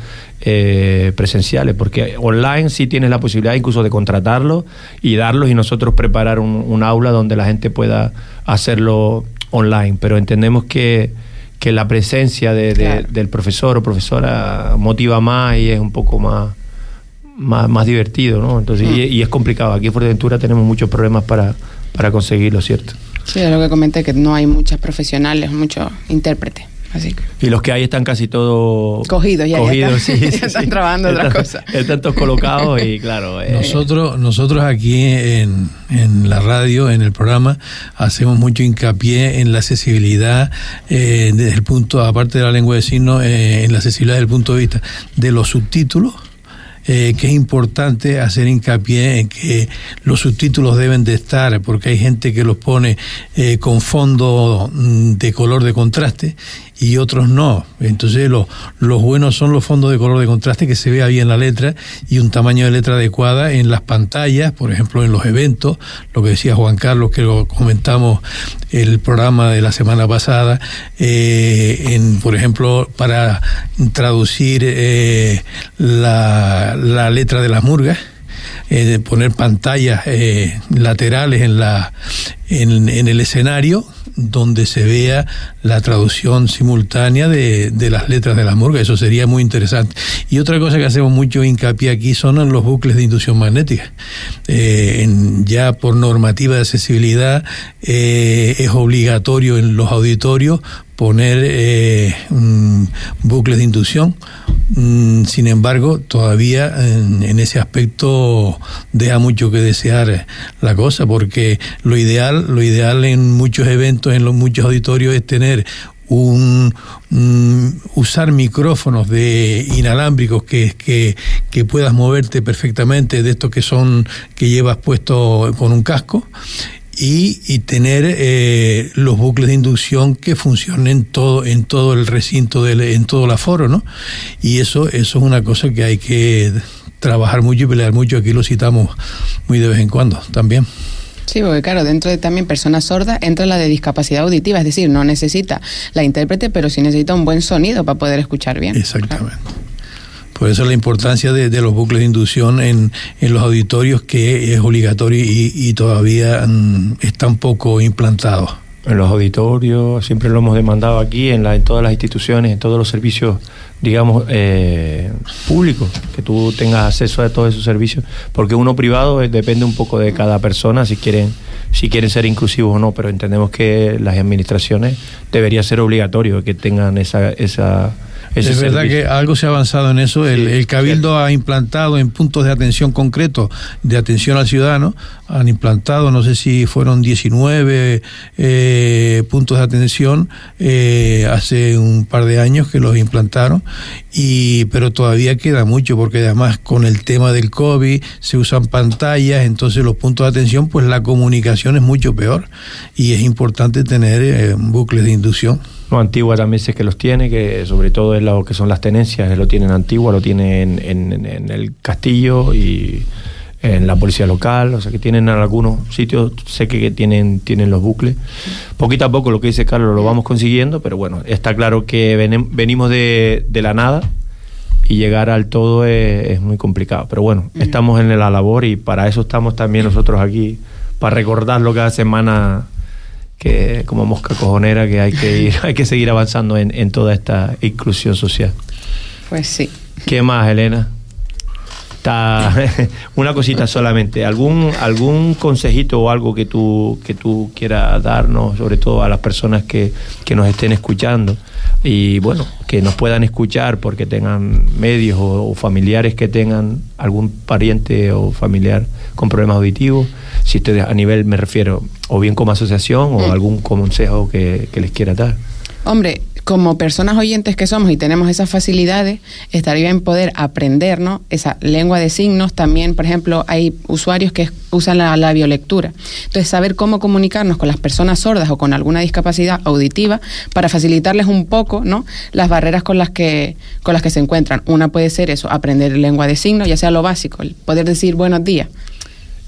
eh, 0.40 1.12
presenciales, 1.16 1.75
porque 1.75 2.14
online 2.18 2.70
sí 2.70 2.87
tienes 2.87 3.11
la 3.11 3.18
posibilidad 3.18 3.54
incluso 3.54 3.82
de 3.82 3.90
contratarlos 3.90 4.64
y 5.02 5.16
darlos 5.16 5.50
y 5.50 5.54
nosotros 5.54 5.94
preparar 5.94 6.38
un, 6.38 6.64
un 6.66 6.82
aula 6.85 7.11
donde 7.11 7.35
la 7.37 7.44
gente 7.44 7.70
pueda 7.70 8.12
hacerlo 8.44 9.25
online, 9.50 9.97
pero 10.00 10.16
entendemos 10.16 10.64
que 10.64 11.11
que 11.59 11.73
la 11.73 11.88
presencia 11.88 12.53
de- 12.55 12.75
de- 12.75 12.75
Claro. 12.75 13.07
del 13.11 13.29
profesor 13.29 13.77
o 13.77 13.83
profesora 13.83 14.75
motiva 14.79 15.21
más 15.21 15.57
y 15.57 15.71
es 15.71 15.81
un 15.81 15.91
poco 15.93 16.19
más 16.19 16.55
más, 17.37 17.69
más 17.69 17.87
divertido, 17.87 18.43
¿no? 18.43 18.59
Entonces, 18.59 18.88
y, 18.88 19.03
y 19.03 19.23
es 19.23 19.29
complicado. 19.29 19.73
Aquí 19.73 19.87
en 19.87 19.93
Fuerteventura 19.93 20.41
tenemos 20.41 20.65
muchos 20.65 20.91
problemas 20.91 21.23
para, 21.23 21.55
para 21.93 22.11
conseguirlo, 22.11 22.61
¿cierto? 22.61 22.95
Sí, 23.23 23.38
es 23.38 23.49
lo 23.49 23.61
que 23.61 23.69
comenté, 23.69 24.03
que 24.03 24.12
no 24.12 24.35
hay 24.35 24.47
muchas 24.49 24.81
profesionales, 24.81 25.53
muchos 25.53 25.88
intérpretes. 26.09 26.65
Así 26.95 27.12
que. 27.12 27.23
Y 27.47 27.50
los 27.50 27.61
que 27.61 27.71
hay 27.73 27.83
están 27.83 28.02
casi 28.02 28.28
todos 28.28 29.07
Cogidos, 29.09 29.47
ya, 29.47 29.59
ya 29.59 29.62
cogidos, 29.62 30.09
están- 30.09 30.16
sí, 30.18 30.30
sí, 30.38 30.45
están 30.47 30.64
sí. 30.64 30.71
trabajando 30.71 31.11
otras 31.11 31.35
cosas. 31.35 31.64
Están 31.75 32.00
todos 32.00 32.16
colocados 32.16 32.83
y 32.83 32.99
claro. 32.99 33.42
eh, 33.42 33.50
Nosotros, 33.52 34.18
nosotros 34.18 34.62
aquí 34.64 35.02
en, 35.02 35.68
en 35.90 36.28
la 36.30 36.40
radio, 36.40 36.90
en 36.90 37.02
el 37.02 37.12
programa, 37.12 37.59
hacemos 37.95 38.38
mucho 38.38 38.62
hincapié 38.62 39.40
en 39.40 39.52
la 39.52 39.59
accesibilidad 39.59 40.50
eh, 40.88 41.30
desde 41.35 41.54
el 41.54 41.62
punto, 41.62 42.02
aparte 42.02 42.38
de 42.38 42.45
la 42.45 42.52
lengua 42.52 42.75
de 42.76 42.83
signos, 42.83 43.23
eh, 43.23 43.64
en 43.64 43.73
la 43.73 43.78
accesibilidad 43.78 44.14
desde 44.14 44.25
el 44.25 44.28
punto 44.30 44.54
de 44.54 44.61
vista 44.61 44.83
de 45.16 45.30
los 45.33 45.49
subtítulos. 45.49 46.14
eh, 46.90 47.12
que 47.18 47.26
es 47.26 47.35
importante 47.35 48.18
hacer 48.18 48.49
hincapié 48.49 49.18
en 49.18 49.28
que 49.28 49.68
los 50.04 50.21
subtítulos 50.21 50.78
deben 50.78 51.04
de 51.04 51.12
estar, 51.12 51.61
porque 51.61 51.90
hay 51.90 51.99
gente 51.99 52.33
que 52.33 52.45
los 52.45 52.57
pone 52.57 52.97
eh, 53.37 53.59
con 53.59 53.83
fondo 53.83 54.71
mm, 54.73 55.12
de 55.18 55.33
color 55.35 55.64
de 55.64 55.75
contraste 55.75 56.35
y 56.78 56.97
otros 56.97 57.28
no. 57.28 57.66
Entonces 57.80 58.28
los, 58.28 58.47
los 58.78 59.02
buenos 59.02 59.37
son 59.37 59.52
los 59.52 59.64
fondos 59.64 59.90
de 59.90 59.99
color 59.99 60.20
de 60.20 60.26
contraste 60.26 60.66
que 60.66 60.76
se 60.76 60.90
vea 60.90 61.06
bien 61.06 61.28
la 61.28 61.37
letra 61.37 61.75
y 62.08 62.18
un 62.18 62.30
tamaño 62.30 62.64
de 62.64 62.70
letra 62.70 62.94
adecuada 62.94 63.52
en 63.52 63.70
las 63.70 63.80
pantallas, 63.80 64.52
por 64.52 64.73
ejemplo 64.73 65.04
en 65.04 65.12
los 65.12 65.25
eventos, 65.26 65.78
lo 66.14 66.23
que 66.23 66.30
decía 66.30 66.54
Juan 66.54 66.76
Carlos 66.76 67.11
que 67.11 67.23
lo 67.23 67.47
comentamos 67.47 68.20
el 68.70 69.00
programa 69.00 69.50
de 69.50 69.62
la 69.62 69.73
semana 69.73 70.06
pasada, 70.06 70.61
eh, 70.99 71.85
en, 71.88 72.20
por 72.20 72.35
ejemplo 72.35 72.88
para 72.97 73.40
traducir 73.92 74.62
eh, 74.64 75.42
la, 75.78 76.76
la 76.76 77.11
letra 77.11 77.40
de 77.40 77.49
las 77.49 77.64
murgas 77.64 77.99
eh, 78.70 78.99
poner 78.99 79.32
pantallas 79.32 80.02
eh, 80.06 80.61
laterales 80.70 81.42
en, 81.42 81.58
la, 81.58 81.92
en, 82.49 82.88
en, 82.88 83.08
el 83.08 83.20
escenario 83.20 83.87
donde 84.18 84.66
se 84.66 84.82
vea 84.82 85.26
la 85.62 85.80
traducción 85.80 86.48
simultánea 86.48 87.28
de, 87.28 87.70
de, 87.70 87.90
las 87.90 88.08
letras 88.08 88.37
de 88.37 88.44
la 88.44 88.56
murga. 88.56 88.80
Eso 88.80 88.96
sería 88.96 89.26
muy 89.26 89.42
interesante. 89.42 89.94
Y 90.28 90.40
otra 90.40 90.58
cosa 90.58 90.76
que 90.76 90.84
hacemos 90.84 91.12
mucho 91.12 91.44
hincapié 91.44 91.90
aquí 91.90 92.14
son 92.14 92.37
los 92.50 92.64
bucles 92.64 92.96
de 92.96 93.04
inducción 93.04 93.38
magnética. 93.38 93.92
Eh, 94.48 95.02
en, 95.02 95.44
ya 95.44 95.72
por 95.72 95.94
normativa 95.94 96.56
de 96.56 96.62
accesibilidad 96.62 97.44
eh, 97.82 98.56
es 98.58 98.70
obligatorio 98.70 99.56
en 99.56 99.76
los 99.76 99.92
auditorios 99.92 100.60
poner 100.99 101.38
eh, 101.45 102.12
un 102.31 102.90
bucles 103.23 103.59
de 103.59 103.62
inducción. 103.62 104.17
Mm, 104.71 105.26
sin 105.26 105.47
embargo, 105.47 106.00
todavía 106.00 106.75
en, 106.76 107.23
en, 107.23 107.38
ese 107.38 107.61
aspecto 107.61 108.59
deja 108.93 109.21
mucho 109.21 109.52
que 109.52 109.59
desear 109.59 110.26
la 110.61 110.75
cosa, 110.75 111.07
porque 111.07 111.61
lo 111.85 111.97
ideal, 111.97 112.47
lo 112.49 112.64
ideal 112.64 113.05
en 113.05 113.31
muchos 113.31 113.69
eventos, 113.69 114.12
en 114.12 114.25
los 114.25 114.35
muchos 114.35 114.64
auditorios, 114.64 115.14
es 115.14 115.25
tener 115.25 115.64
un, 116.09 116.75
um, 117.12 117.73
usar 117.95 118.33
micrófonos 118.33 119.09
de 119.09 119.69
inalámbricos 119.76 120.43
que, 120.43 120.75
que, 120.76 121.17
que, 121.52 121.64
puedas 121.64 121.93
moverte 121.93 122.43
perfectamente 122.43 123.23
de 123.23 123.31
estos 123.31 123.50
que 123.50 123.62
son 123.62 124.09
que 124.35 124.49
llevas 124.49 124.78
puesto 124.78 125.55
con 125.57 125.71
un 125.71 125.85
casco 125.85 126.26
y, 126.99 127.40
y 127.47 127.61
tener 127.61 128.05
eh, 128.07 128.90
los 128.95 129.17
bucles 129.17 129.49
de 129.49 129.55
inducción 129.55 130.17
que 130.17 130.35
funcionen 130.35 130.87
en 130.88 131.05
todo, 131.05 131.45
en 131.45 131.64
todo 131.64 131.95
el 131.95 132.07
recinto, 132.07 132.64
del, 132.64 132.81
en 132.81 133.05
todo 133.05 133.26
el 133.26 133.31
aforo, 133.31 133.69
¿no? 133.69 133.85
Y 134.43 134.59
eso, 134.59 134.88
eso 134.88 135.19
es 135.19 135.25
una 135.25 135.43
cosa 135.45 135.71
que 135.71 135.85
hay 135.85 135.99
que 135.99 136.52
trabajar 136.99 137.43
mucho 137.43 137.64
y 137.64 137.67
pelear 137.69 137.93
mucho. 137.93 138.17
Aquí 138.17 138.33
lo 138.33 138.43
citamos 138.43 138.97
muy 139.47 139.59
de 139.59 139.69
vez 139.69 139.78
en 139.78 139.88
cuando 139.88 140.21
también. 140.33 140.67
Sí, 141.26 141.43
porque 141.43 141.61
claro, 141.61 141.85
dentro 141.85 142.11
de 142.11 142.17
también 142.17 142.47
personas 142.47 142.85
sordas 142.85 143.19
entra 143.21 143.45
la 143.45 143.59
de 143.59 143.69
discapacidad 143.69 144.23
auditiva, 144.23 144.59
es 144.59 144.64
decir, 144.64 144.88
no 144.88 145.05
necesita 145.05 145.61
la 145.93 146.02
intérprete, 146.02 146.49
pero 146.49 146.71
sí 146.71 146.81
necesita 146.81 147.14
un 147.14 147.26
buen 147.26 147.43
sonido 147.43 147.85
para 147.85 147.99
poder 147.99 148.19
escuchar 148.19 148.59
bien. 148.61 148.76
Exactamente. 148.76 149.37
Claro. 149.43 149.67
Por 150.38 150.49
eso 150.49 150.64
la 150.64 150.73
importancia 150.73 151.33
de, 151.33 151.61
los 151.61 151.75
bucles 151.75 152.00
de 152.00 152.07
inducción 152.07 152.61
en, 152.61 152.92
en, 153.21 153.35
los 153.35 153.42
auditorios 153.42 154.02
que 154.02 154.54
es 154.54 154.61
obligatorio 154.61 155.25
y, 155.25 155.52
y 155.54 155.73
todavía 155.75 156.47
mm, 156.47 156.99
están 157.00 157.37
poco 157.37 157.80
implantados. 157.80 158.54
En 158.87 158.97
los 158.97 159.11
auditorios, 159.11 160.07
siempre 160.07 160.30
lo 160.30 160.38
hemos 160.38 160.54
demandado 160.54 161.00
aquí, 161.00 161.28
en, 161.28 161.42
la, 161.42 161.57
en 161.57 161.62
todas 161.62 161.83
las 161.83 161.92
instituciones, 161.92 162.52
en 162.52 162.59
todos 162.59 162.78
los 162.78 162.88
servicios, 162.88 163.37
digamos, 163.83 164.25
eh, 164.28 165.12
públicos, 165.47 165.90
que 166.14 166.23
tú 166.23 166.54
tengas 166.57 166.87
acceso 166.87 167.23
a 167.23 167.28
todos 167.28 167.52
esos 167.52 167.64
servicios, 167.64 168.04
porque 168.33 168.54
uno 168.54 168.76
privado 168.76 169.21
eh, 169.23 169.28
depende 169.28 169.64
un 169.64 169.75
poco 169.75 169.99
de 169.99 170.14
cada 170.14 170.38
persona, 170.38 170.87
si 170.87 170.97
quieren, 170.97 171.35
si 171.73 171.90
quieren 171.90 172.09
ser 172.09 172.25
inclusivos 172.25 172.76
o 172.76 172.78
no, 172.78 172.92
pero 172.92 173.11
entendemos 173.11 173.50
que 173.50 173.99
las 174.00 174.16
administraciones 174.16 174.97
debería 175.33 175.62
ser 175.62 175.80
obligatorio 175.80 176.45
que 176.45 176.54
tengan 176.54 176.97
esa... 176.97 177.30
esa 177.33 177.92
ese 178.35 178.52
es 178.52 178.61
verdad 178.61 178.82
servicio. 178.82 179.02
que 179.02 179.08
algo 179.08 179.37
se 179.37 179.47
ha 179.47 179.49
avanzado 179.49 179.90
en 179.90 179.99
eso. 179.99 180.26
El, 180.28 180.49
el 180.49 180.66
Cabildo 180.66 181.18
ha 181.18 181.32
implantado 181.32 181.99
en 181.99 182.11
puntos 182.11 182.44
de 182.44 182.52
atención 182.52 182.92
concretos 182.92 183.50
de 183.82 183.97
atención 183.97 184.37
al 184.37 184.47
ciudadano, 184.47 184.94
han 185.28 185.49
implantado, 185.49 186.11
no 186.11 186.23
sé 186.23 186.35
si 186.35 186.66
fueron 186.66 187.02
19 187.02 188.02
eh, 188.38 189.23
puntos 189.30 189.58
de 189.58 189.64
atención 189.64 190.28
eh, 190.58 191.28
hace 191.30 191.78
un 191.78 192.06
par 192.06 192.25
de 192.25 192.40
años 192.40 192.68
que 192.68 192.80
los 192.80 192.97
implantaron, 192.97 193.62
y, 194.12 194.64
pero 194.66 194.92
todavía 194.92 195.37
queda 195.37 195.64
mucho 195.64 195.97
porque 195.97 196.18
además 196.18 196.58
con 196.58 196.85
el 196.85 197.04
tema 197.04 197.32
del 197.32 197.50
COVID 197.50 198.02
se 198.20 198.37
usan 198.37 198.66
pantallas, 198.66 199.44
entonces 199.44 199.85
los 199.85 199.97
puntos 199.97 200.25
de 200.25 200.40
atención, 200.40 200.68
pues 200.68 200.87
la 200.87 201.02
comunicación 201.02 201.76
es 201.76 201.82
mucho 201.82 202.14
peor 202.14 202.49
y 202.97 203.12
es 203.12 203.20
importante 203.20 203.85
tener 203.85 204.23
eh, 204.23 204.54
bucles 204.56 205.04
de 205.04 205.12
inducción. 205.12 205.61
No, 205.90 206.00
Antigua 206.00 206.37
también 206.37 206.61
sé 206.61 206.75
que 206.75 206.85
los 206.85 206.99
tiene, 206.99 207.30
que 207.30 207.64
sobre 207.64 207.90
todo 207.90 208.14
es 208.14 208.23
lo 208.23 208.45
que 208.45 208.52
son 208.52 208.68
las 208.68 208.80
tenencias, 208.80 209.37
lo 209.37 209.49
tienen 209.49 209.71
Antigua, 209.71 210.12
lo 210.12 210.21
tienen 210.21 210.78
en, 210.78 211.12
en, 211.12 211.26
en, 211.26 211.50
el 211.50 211.73
castillo 211.80 212.52
y 212.52 213.04
en 213.62 213.87
la 213.87 213.97
policía 213.97 214.26
local, 214.26 214.75
o 214.75 214.80
sea 214.80 214.92
que 214.92 214.99
tienen 214.99 215.28
en 215.28 215.35
algunos 215.35 215.78
sitios, 215.92 216.33
sé 216.47 216.68
que 216.68 216.90
tienen, 216.90 217.40
tienen 217.40 217.71
los 217.71 217.80
bucles. 217.80 218.16
Poquito 218.76 219.07
a 219.07 219.11
poco 219.11 219.30
lo 219.30 219.40
que 219.40 219.49
dice 219.49 219.64
Carlos 219.64 219.97
lo 219.97 220.04
vamos 220.04 220.25
consiguiendo, 220.25 220.80
pero 220.80 220.97
bueno, 220.97 221.23
está 221.25 221.57
claro 221.57 221.87
que 221.87 222.16
ven, 222.16 222.54
venimos 222.54 222.90
de, 222.90 223.47
de, 223.49 223.62
la 223.62 223.73
nada 223.73 224.02
y 224.88 224.97
llegar 224.97 225.30
al 225.30 225.47
todo 225.47 225.87
es, 225.87 226.30
es 226.30 226.40
muy 226.40 226.59
complicado. 226.59 227.07
Pero 227.09 227.23
bueno, 227.23 227.50
mm. 227.54 227.62
estamos 227.62 227.99
en 228.00 228.16
la 228.16 228.30
labor 228.30 228.64
y 228.64 228.76
para 228.76 229.09
eso 229.09 229.23
estamos 229.23 229.57
también 229.57 229.87
nosotros 229.87 230.21
aquí, 230.21 230.59
para 230.99 231.14
recordarlo 231.16 231.73
cada 231.73 231.90
semana 231.90 232.66
que 233.38 233.85
como 233.87 234.04
mosca 234.04 234.35
cojonera 234.35 234.87
que 234.88 235.00
hay 235.00 235.12
que 235.12 235.42
ir, 235.42 235.54
hay 235.62 235.75
que 235.75 235.87
seguir 235.87 236.11
avanzando 236.11 236.57
en, 236.57 236.75
en 236.75 236.90
toda 236.90 237.14
esta 237.14 237.57
inclusión 237.61 238.16
social. 238.16 238.52
Pues 239.28 239.47
sí. 239.47 239.71
¿Qué 240.07 240.23
más, 240.23 240.49
Elena? 240.49 240.88
Una 243.17 243.35
cosita 243.35 243.67
solamente, 243.67 244.25
algún 244.25 244.71
algún 244.81 245.35
consejito 245.35 246.00
o 246.00 246.11
algo 246.11 246.35
que 246.35 246.47
tú 246.47 246.99
que 247.05 247.15
tú 247.15 247.50
quieras 247.55 248.03
darnos, 248.03 248.59
sobre 248.59 248.77
todo 248.77 249.03
a 249.03 249.09
las 249.09 249.19
personas 249.19 249.65
que, 249.65 249.93
que 250.25 250.35
nos 250.35 250.49
estén 250.49 250.73
escuchando 250.73 251.37
y 251.83 252.19
bueno, 252.21 252.47
que 252.67 252.83
nos 252.83 252.95
puedan 252.95 253.25
escuchar 253.25 253.79
porque 253.79 254.07
tengan 254.07 254.67
medios 254.79 255.19
o, 255.19 255.50
o 255.50 255.55
familiares 255.55 256.15
que 256.15 256.29
tengan 256.29 256.83
algún 256.97 257.31
pariente 257.31 258.12
o 258.12 258.33
familiar 258.33 258.87
con 259.15 259.29
problemas 259.29 259.57
auditivos, 259.57 260.07
si 260.45 260.59
ustedes 260.59 260.85
a 260.85 260.95
nivel 260.95 261.25
me 261.25 261.37
refiero 261.37 261.83
o 262.09 262.21
bien 262.21 262.35
como 262.35 262.53
asociación 262.53 263.15
o 263.15 263.29
mm. 263.29 263.31
algún 263.31 263.59
consejo 263.61 264.29
que, 264.29 264.69
que 264.73 264.81
les 264.81 264.91
quiera 264.91 265.15
dar. 265.15 265.37
Hombre, 265.85 266.21
como 266.49 266.78
personas 266.78 267.19
oyentes 267.19 267.57
que 267.57 267.67
somos 267.67 267.90
y 267.90 267.99
tenemos 267.99 268.31
esas 268.31 268.49
facilidades, 268.49 269.21
estaría 269.52 269.83
bien 269.83 270.00
poder 270.00 270.33
aprender 270.35 270.99
¿no? 270.99 271.21
esa 271.28 271.59
lengua 271.61 271.99
de 271.99 272.09
signos. 272.09 272.55
También, 272.55 272.95
por 272.95 273.05
ejemplo, 273.05 273.45
hay 273.49 273.75
usuarios 273.87 274.33
que 274.33 274.49
usan 274.71 274.97
la, 274.97 275.14
la 275.19 275.35
biolectura. 275.35 275.93
Entonces, 276.25 276.49
saber 276.49 276.75
cómo 276.75 277.00
comunicarnos 277.00 277.59
con 277.59 277.69
las 277.69 277.76
personas 277.76 278.21
sordas 278.21 278.49
o 278.49 278.57
con 278.57 278.73
alguna 278.73 279.00
discapacidad 279.00 279.61
auditiva 279.64 280.23
para 280.55 280.71
facilitarles 280.71 281.26
un 281.26 281.45
poco 281.45 281.83
¿no? 281.85 282.07
las 282.33 282.49
barreras 282.49 282.83
con 282.83 282.97
las, 282.97 283.11
que, 283.11 283.59
con 283.83 283.93
las 283.93 284.00
que 284.00 284.09
se 284.09 284.21
encuentran. 284.21 284.62
Una 284.64 284.88
puede 284.88 285.11
ser 285.11 285.28
eso, 285.28 285.52
aprender 285.52 285.99
lengua 285.99 286.26
de 286.26 286.35
signos, 286.35 286.67
ya 286.67 286.78
sea 286.78 286.90
lo 286.90 287.02
básico, 287.02 287.43
el 287.43 287.57
poder 287.57 287.85
decir 287.85 288.14
buenos 288.14 288.43
días. 288.43 288.69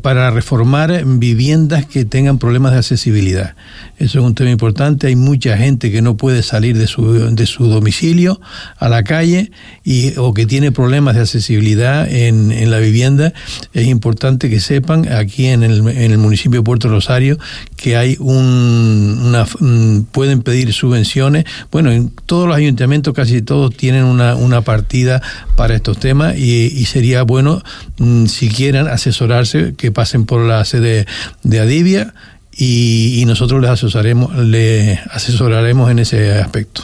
para 0.00 0.30
reformar 0.30 1.04
viviendas 1.04 1.86
que 1.86 2.04
tengan 2.04 2.38
problemas 2.38 2.72
de 2.72 2.78
accesibilidad. 2.78 3.56
Eso 3.98 4.20
es 4.20 4.24
un 4.24 4.34
tema 4.34 4.50
importante. 4.50 5.08
Hay 5.08 5.16
mucha 5.16 5.56
gente 5.56 5.90
que 5.90 6.02
no 6.02 6.16
puede 6.16 6.42
salir 6.42 6.78
de 6.78 6.86
su, 6.86 7.34
de 7.34 7.46
su 7.46 7.66
domicilio 7.66 8.40
a 8.78 8.88
la 8.88 9.02
calle 9.02 9.50
y, 9.82 10.16
o 10.18 10.34
que 10.34 10.46
tiene 10.46 10.70
problemas 10.70 11.16
de 11.16 11.22
accesibilidad 11.22 12.08
en, 12.08 12.52
en 12.52 12.70
la 12.70 12.78
vivienda. 12.78 13.32
Es 13.72 13.86
importante 13.88 14.48
que 14.48 14.60
sepan 14.60 15.12
aquí 15.12 15.46
en 15.46 15.64
el, 15.64 15.86
en 15.88 16.12
el 16.12 16.18
municipio 16.18 16.60
de 16.60 16.64
Puerto 16.64 16.88
Rosario 16.88 17.38
que 17.82 17.96
hay 17.96 18.16
un, 18.20 19.20
una, 19.24 19.44
mm, 19.44 20.04
pueden 20.12 20.42
pedir 20.42 20.72
subvenciones. 20.72 21.44
Bueno, 21.72 21.90
en 21.90 22.10
todos 22.26 22.46
los 22.46 22.56
ayuntamientos 22.56 23.12
casi 23.12 23.42
todos 23.42 23.76
tienen 23.76 24.04
una, 24.04 24.36
una 24.36 24.60
partida 24.60 25.20
para 25.56 25.74
estos 25.74 25.98
temas 25.98 26.38
y, 26.38 26.66
y 26.66 26.84
sería 26.84 27.24
bueno, 27.24 27.60
mm, 27.98 28.26
si 28.26 28.48
quieren 28.48 28.86
asesorarse, 28.86 29.74
que 29.76 29.90
pasen 29.90 30.26
por 30.26 30.42
la 30.42 30.64
sede 30.64 31.06
de 31.42 31.58
Adivia 31.58 32.14
y, 32.56 33.24
nosotros 33.26 33.60
les 33.60 33.70
asesoraremos, 33.70 34.36
les 34.36 34.98
asesoraremos 35.08 35.90
en 35.90 35.98
ese 35.98 36.38
aspecto. 36.38 36.82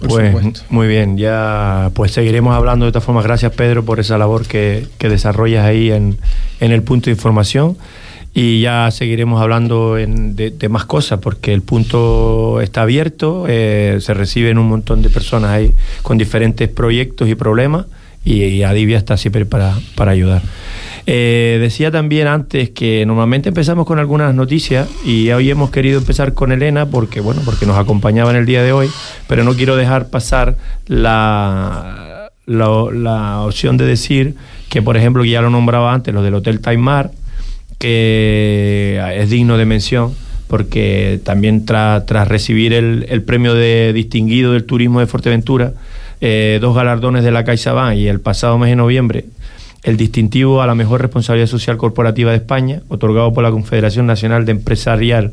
pues 0.00 0.34
muy 0.70 0.88
bien, 0.88 1.16
ya 1.16 1.90
pues 1.94 2.10
seguiremos 2.10 2.56
hablando 2.56 2.86
de 2.86 2.88
esta 2.88 3.00
forma. 3.00 3.22
Gracias 3.22 3.52
Pedro 3.52 3.84
por 3.84 4.00
esa 4.00 4.18
labor 4.18 4.46
que, 4.46 4.88
desarrollas 4.98 5.64
ahí 5.64 5.92
en, 5.92 6.18
el 6.58 6.82
punto 6.82 7.06
de 7.06 7.12
información 7.12 7.76
y 8.34 8.62
ya 8.62 8.90
seguiremos 8.90 9.42
hablando 9.42 9.94
de, 9.96 10.68
más 10.70 10.84
cosas 10.86 11.18
porque 11.20 11.52
el 11.52 11.62
punto 11.62 12.60
está 12.60 12.82
abierto, 12.82 13.44
eh, 13.48 13.98
se 14.00 14.14
reciben 14.14 14.58
un 14.58 14.68
montón 14.68 15.02
de 15.02 15.10
personas 15.10 15.50
ahí 15.50 15.72
con 16.02 16.16
diferentes 16.16 16.68
proyectos 16.68 17.28
y 17.28 17.34
problemas 17.34 17.86
y, 18.24 18.62
Adivia 18.62 18.98
está 18.98 19.16
siempre 19.16 19.44
para, 19.44 19.74
para 19.96 20.12
ayudar. 20.12 20.42
Eh, 21.06 21.58
decía 21.60 21.90
también 21.90 22.28
antes 22.28 22.70
que 22.70 23.04
normalmente 23.04 23.48
empezamos 23.48 23.86
con 23.86 23.98
algunas 23.98 24.34
noticias 24.34 24.88
y 25.04 25.30
hoy 25.32 25.50
hemos 25.50 25.70
querido 25.70 25.98
empezar 25.98 26.32
con 26.32 26.52
Elena 26.52 26.86
porque 26.86 27.20
bueno 27.20 27.42
porque 27.44 27.66
nos 27.66 27.76
acompañaba 27.76 28.30
en 28.30 28.36
el 28.36 28.46
día 28.46 28.62
de 28.62 28.72
hoy, 28.72 28.88
pero 29.26 29.42
no 29.42 29.54
quiero 29.54 29.74
dejar 29.74 30.10
pasar 30.10 30.56
la, 30.86 32.30
la, 32.46 33.40
opción 33.40 33.76
de 33.76 33.84
decir 33.84 34.36
que 34.68 34.80
por 34.80 34.96
ejemplo 34.96 35.24
que 35.24 35.30
ya 35.30 35.42
lo 35.42 35.50
nombraba 35.50 35.92
antes 35.92 36.14
lo 36.14 36.22
del 36.22 36.34
Hotel 36.34 36.60
Taimar 36.60 37.10
que 37.82 39.02
es 39.16 39.28
digno 39.28 39.58
de 39.58 39.66
mención 39.66 40.14
porque 40.46 41.18
también 41.24 41.66
tras 41.66 42.28
recibir 42.28 42.72
el, 42.74 43.06
el 43.08 43.22
premio 43.22 43.54
de 43.54 43.92
distinguido 43.92 44.52
del 44.52 44.62
turismo 44.62 45.00
de 45.00 45.06
Fuerteventura 45.06 45.72
eh, 46.20 46.58
dos 46.60 46.76
galardones 46.76 47.24
de 47.24 47.32
la 47.32 47.42
CaixaBank 47.42 47.96
y 47.96 48.06
el 48.06 48.20
pasado 48.20 48.56
mes 48.56 48.70
de 48.70 48.76
noviembre 48.76 49.24
el 49.82 49.96
distintivo 49.96 50.62
a 50.62 50.66
la 50.68 50.76
mejor 50.76 51.02
responsabilidad 51.02 51.48
social 51.48 51.76
corporativa 51.76 52.30
de 52.30 52.36
España, 52.36 52.82
otorgado 52.86 53.32
por 53.32 53.42
la 53.42 53.50
Confederación 53.50 54.06
Nacional 54.06 54.46
de 54.46 54.52
Empresarial. 54.52 55.32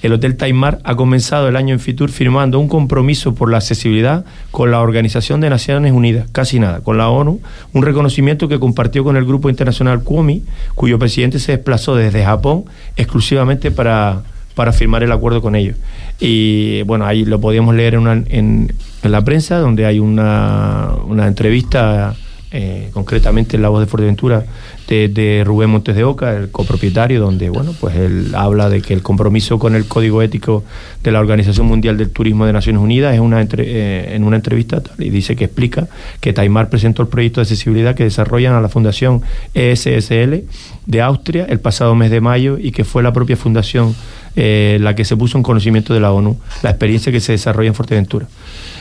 El 0.00 0.12
Hotel 0.12 0.36
Taimar 0.36 0.78
ha 0.84 0.94
comenzado 0.94 1.48
el 1.48 1.56
año 1.56 1.74
en 1.74 1.80
Fitur 1.80 2.10
firmando 2.10 2.60
un 2.60 2.68
compromiso 2.68 3.34
por 3.34 3.50
la 3.50 3.56
accesibilidad 3.56 4.24
con 4.52 4.70
la 4.70 4.80
Organización 4.80 5.40
de 5.40 5.50
Naciones 5.50 5.92
Unidas, 5.92 6.28
casi 6.30 6.60
nada, 6.60 6.80
con 6.80 6.98
la 6.98 7.08
ONU, 7.08 7.40
un 7.72 7.82
reconocimiento 7.82 8.48
que 8.48 8.60
compartió 8.60 9.02
con 9.02 9.16
el 9.16 9.24
Grupo 9.24 9.50
Internacional 9.50 10.04
CUOMI, 10.04 10.44
cuyo 10.74 10.98
presidente 10.98 11.40
se 11.40 11.52
desplazó 11.52 11.96
desde 11.96 12.24
Japón 12.24 12.64
exclusivamente 12.96 13.72
para, 13.72 14.22
para 14.54 14.72
firmar 14.72 15.02
el 15.02 15.10
acuerdo 15.10 15.42
con 15.42 15.56
ellos. 15.56 15.76
Y 16.20 16.82
bueno, 16.82 17.04
ahí 17.04 17.24
lo 17.24 17.40
podíamos 17.40 17.74
leer 17.74 17.94
en, 17.94 18.26
en, 18.28 18.72
en 19.02 19.12
la 19.12 19.24
prensa, 19.24 19.58
donde 19.58 19.84
hay 19.84 19.98
una, 19.98 20.90
una 21.06 21.26
entrevista, 21.26 22.14
eh, 22.50 22.88
concretamente 22.92 23.56
en 23.56 23.62
La 23.62 23.68
Voz 23.68 23.80
de 23.80 23.86
Fuerteventura, 23.86 24.44
de, 24.88 25.42
Rubén 25.44 25.68
Montes 25.68 25.94
de 25.94 26.04
Oca, 26.04 26.34
el 26.34 26.50
copropietario, 26.50 27.20
donde 27.20 27.50
bueno, 27.50 27.74
pues 27.78 27.94
él 27.96 28.32
habla 28.34 28.70
de 28.70 28.80
que 28.80 28.94
el 28.94 29.02
compromiso 29.02 29.58
con 29.58 29.74
el 29.74 29.86
código 29.86 30.22
ético 30.22 30.64
de 31.02 31.12
la 31.12 31.20
Organización 31.20 31.66
Mundial 31.66 31.98
del 31.98 32.10
Turismo 32.10 32.46
de 32.46 32.54
Naciones 32.54 32.80
Unidas 32.80 33.14
es 33.14 33.20
una 33.20 33.42
eh, 33.42 34.12
en 34.14 34.24
una 34.24 34.36
entrevista 34.36 34.80
y 34.98 35.10
dice 35.10 35.36
que 35.36 35.44
explica 35.44 35.88
que 36.20 36.32
Taimar 36.32 36.70
presentó 36.70 37.02
el 37.02 37.08
proyecto 37.08 37.40
de 37.40 37.42
accesibilidad 37.42 37.94
que 37.94 38.04
desarrollan 38.04 38.54
a 38.54 38.62
la 38.62 38.70
Fundación 38.70 39.20
ESSL 39.52 40.44
de 40.86 41.02
Austria 41.02 41.46
el 41.50 41.60
pasado 41.60 41.94
mes 41.94 42.10
de 42.10 42.22
mayo 42.22 42.56
y 42.58 42.72
que 42.72 42.84
fue 42.84 43.02
la 43.02 43.12
propia 43.12 43.36
fundación 43.36 43.94
eh, 44.36 44.78
la 44.80 44.94
que 44.94 45.04
se 45.04 45.16
puso 45.16 45.36
en 45.36 45.42
conocimiento 45.42 45.92
de 45.92 46.00
la 46.00 46.12
ONU, 46.12 46.38
la 46.62 46.70
experiencia 46.70 47.10
que 47.10 47.20
se 47.20 47.32
desarrolla 47.32 47.68
en 47.68 47.74
Fuerteventura. 47.74 48.26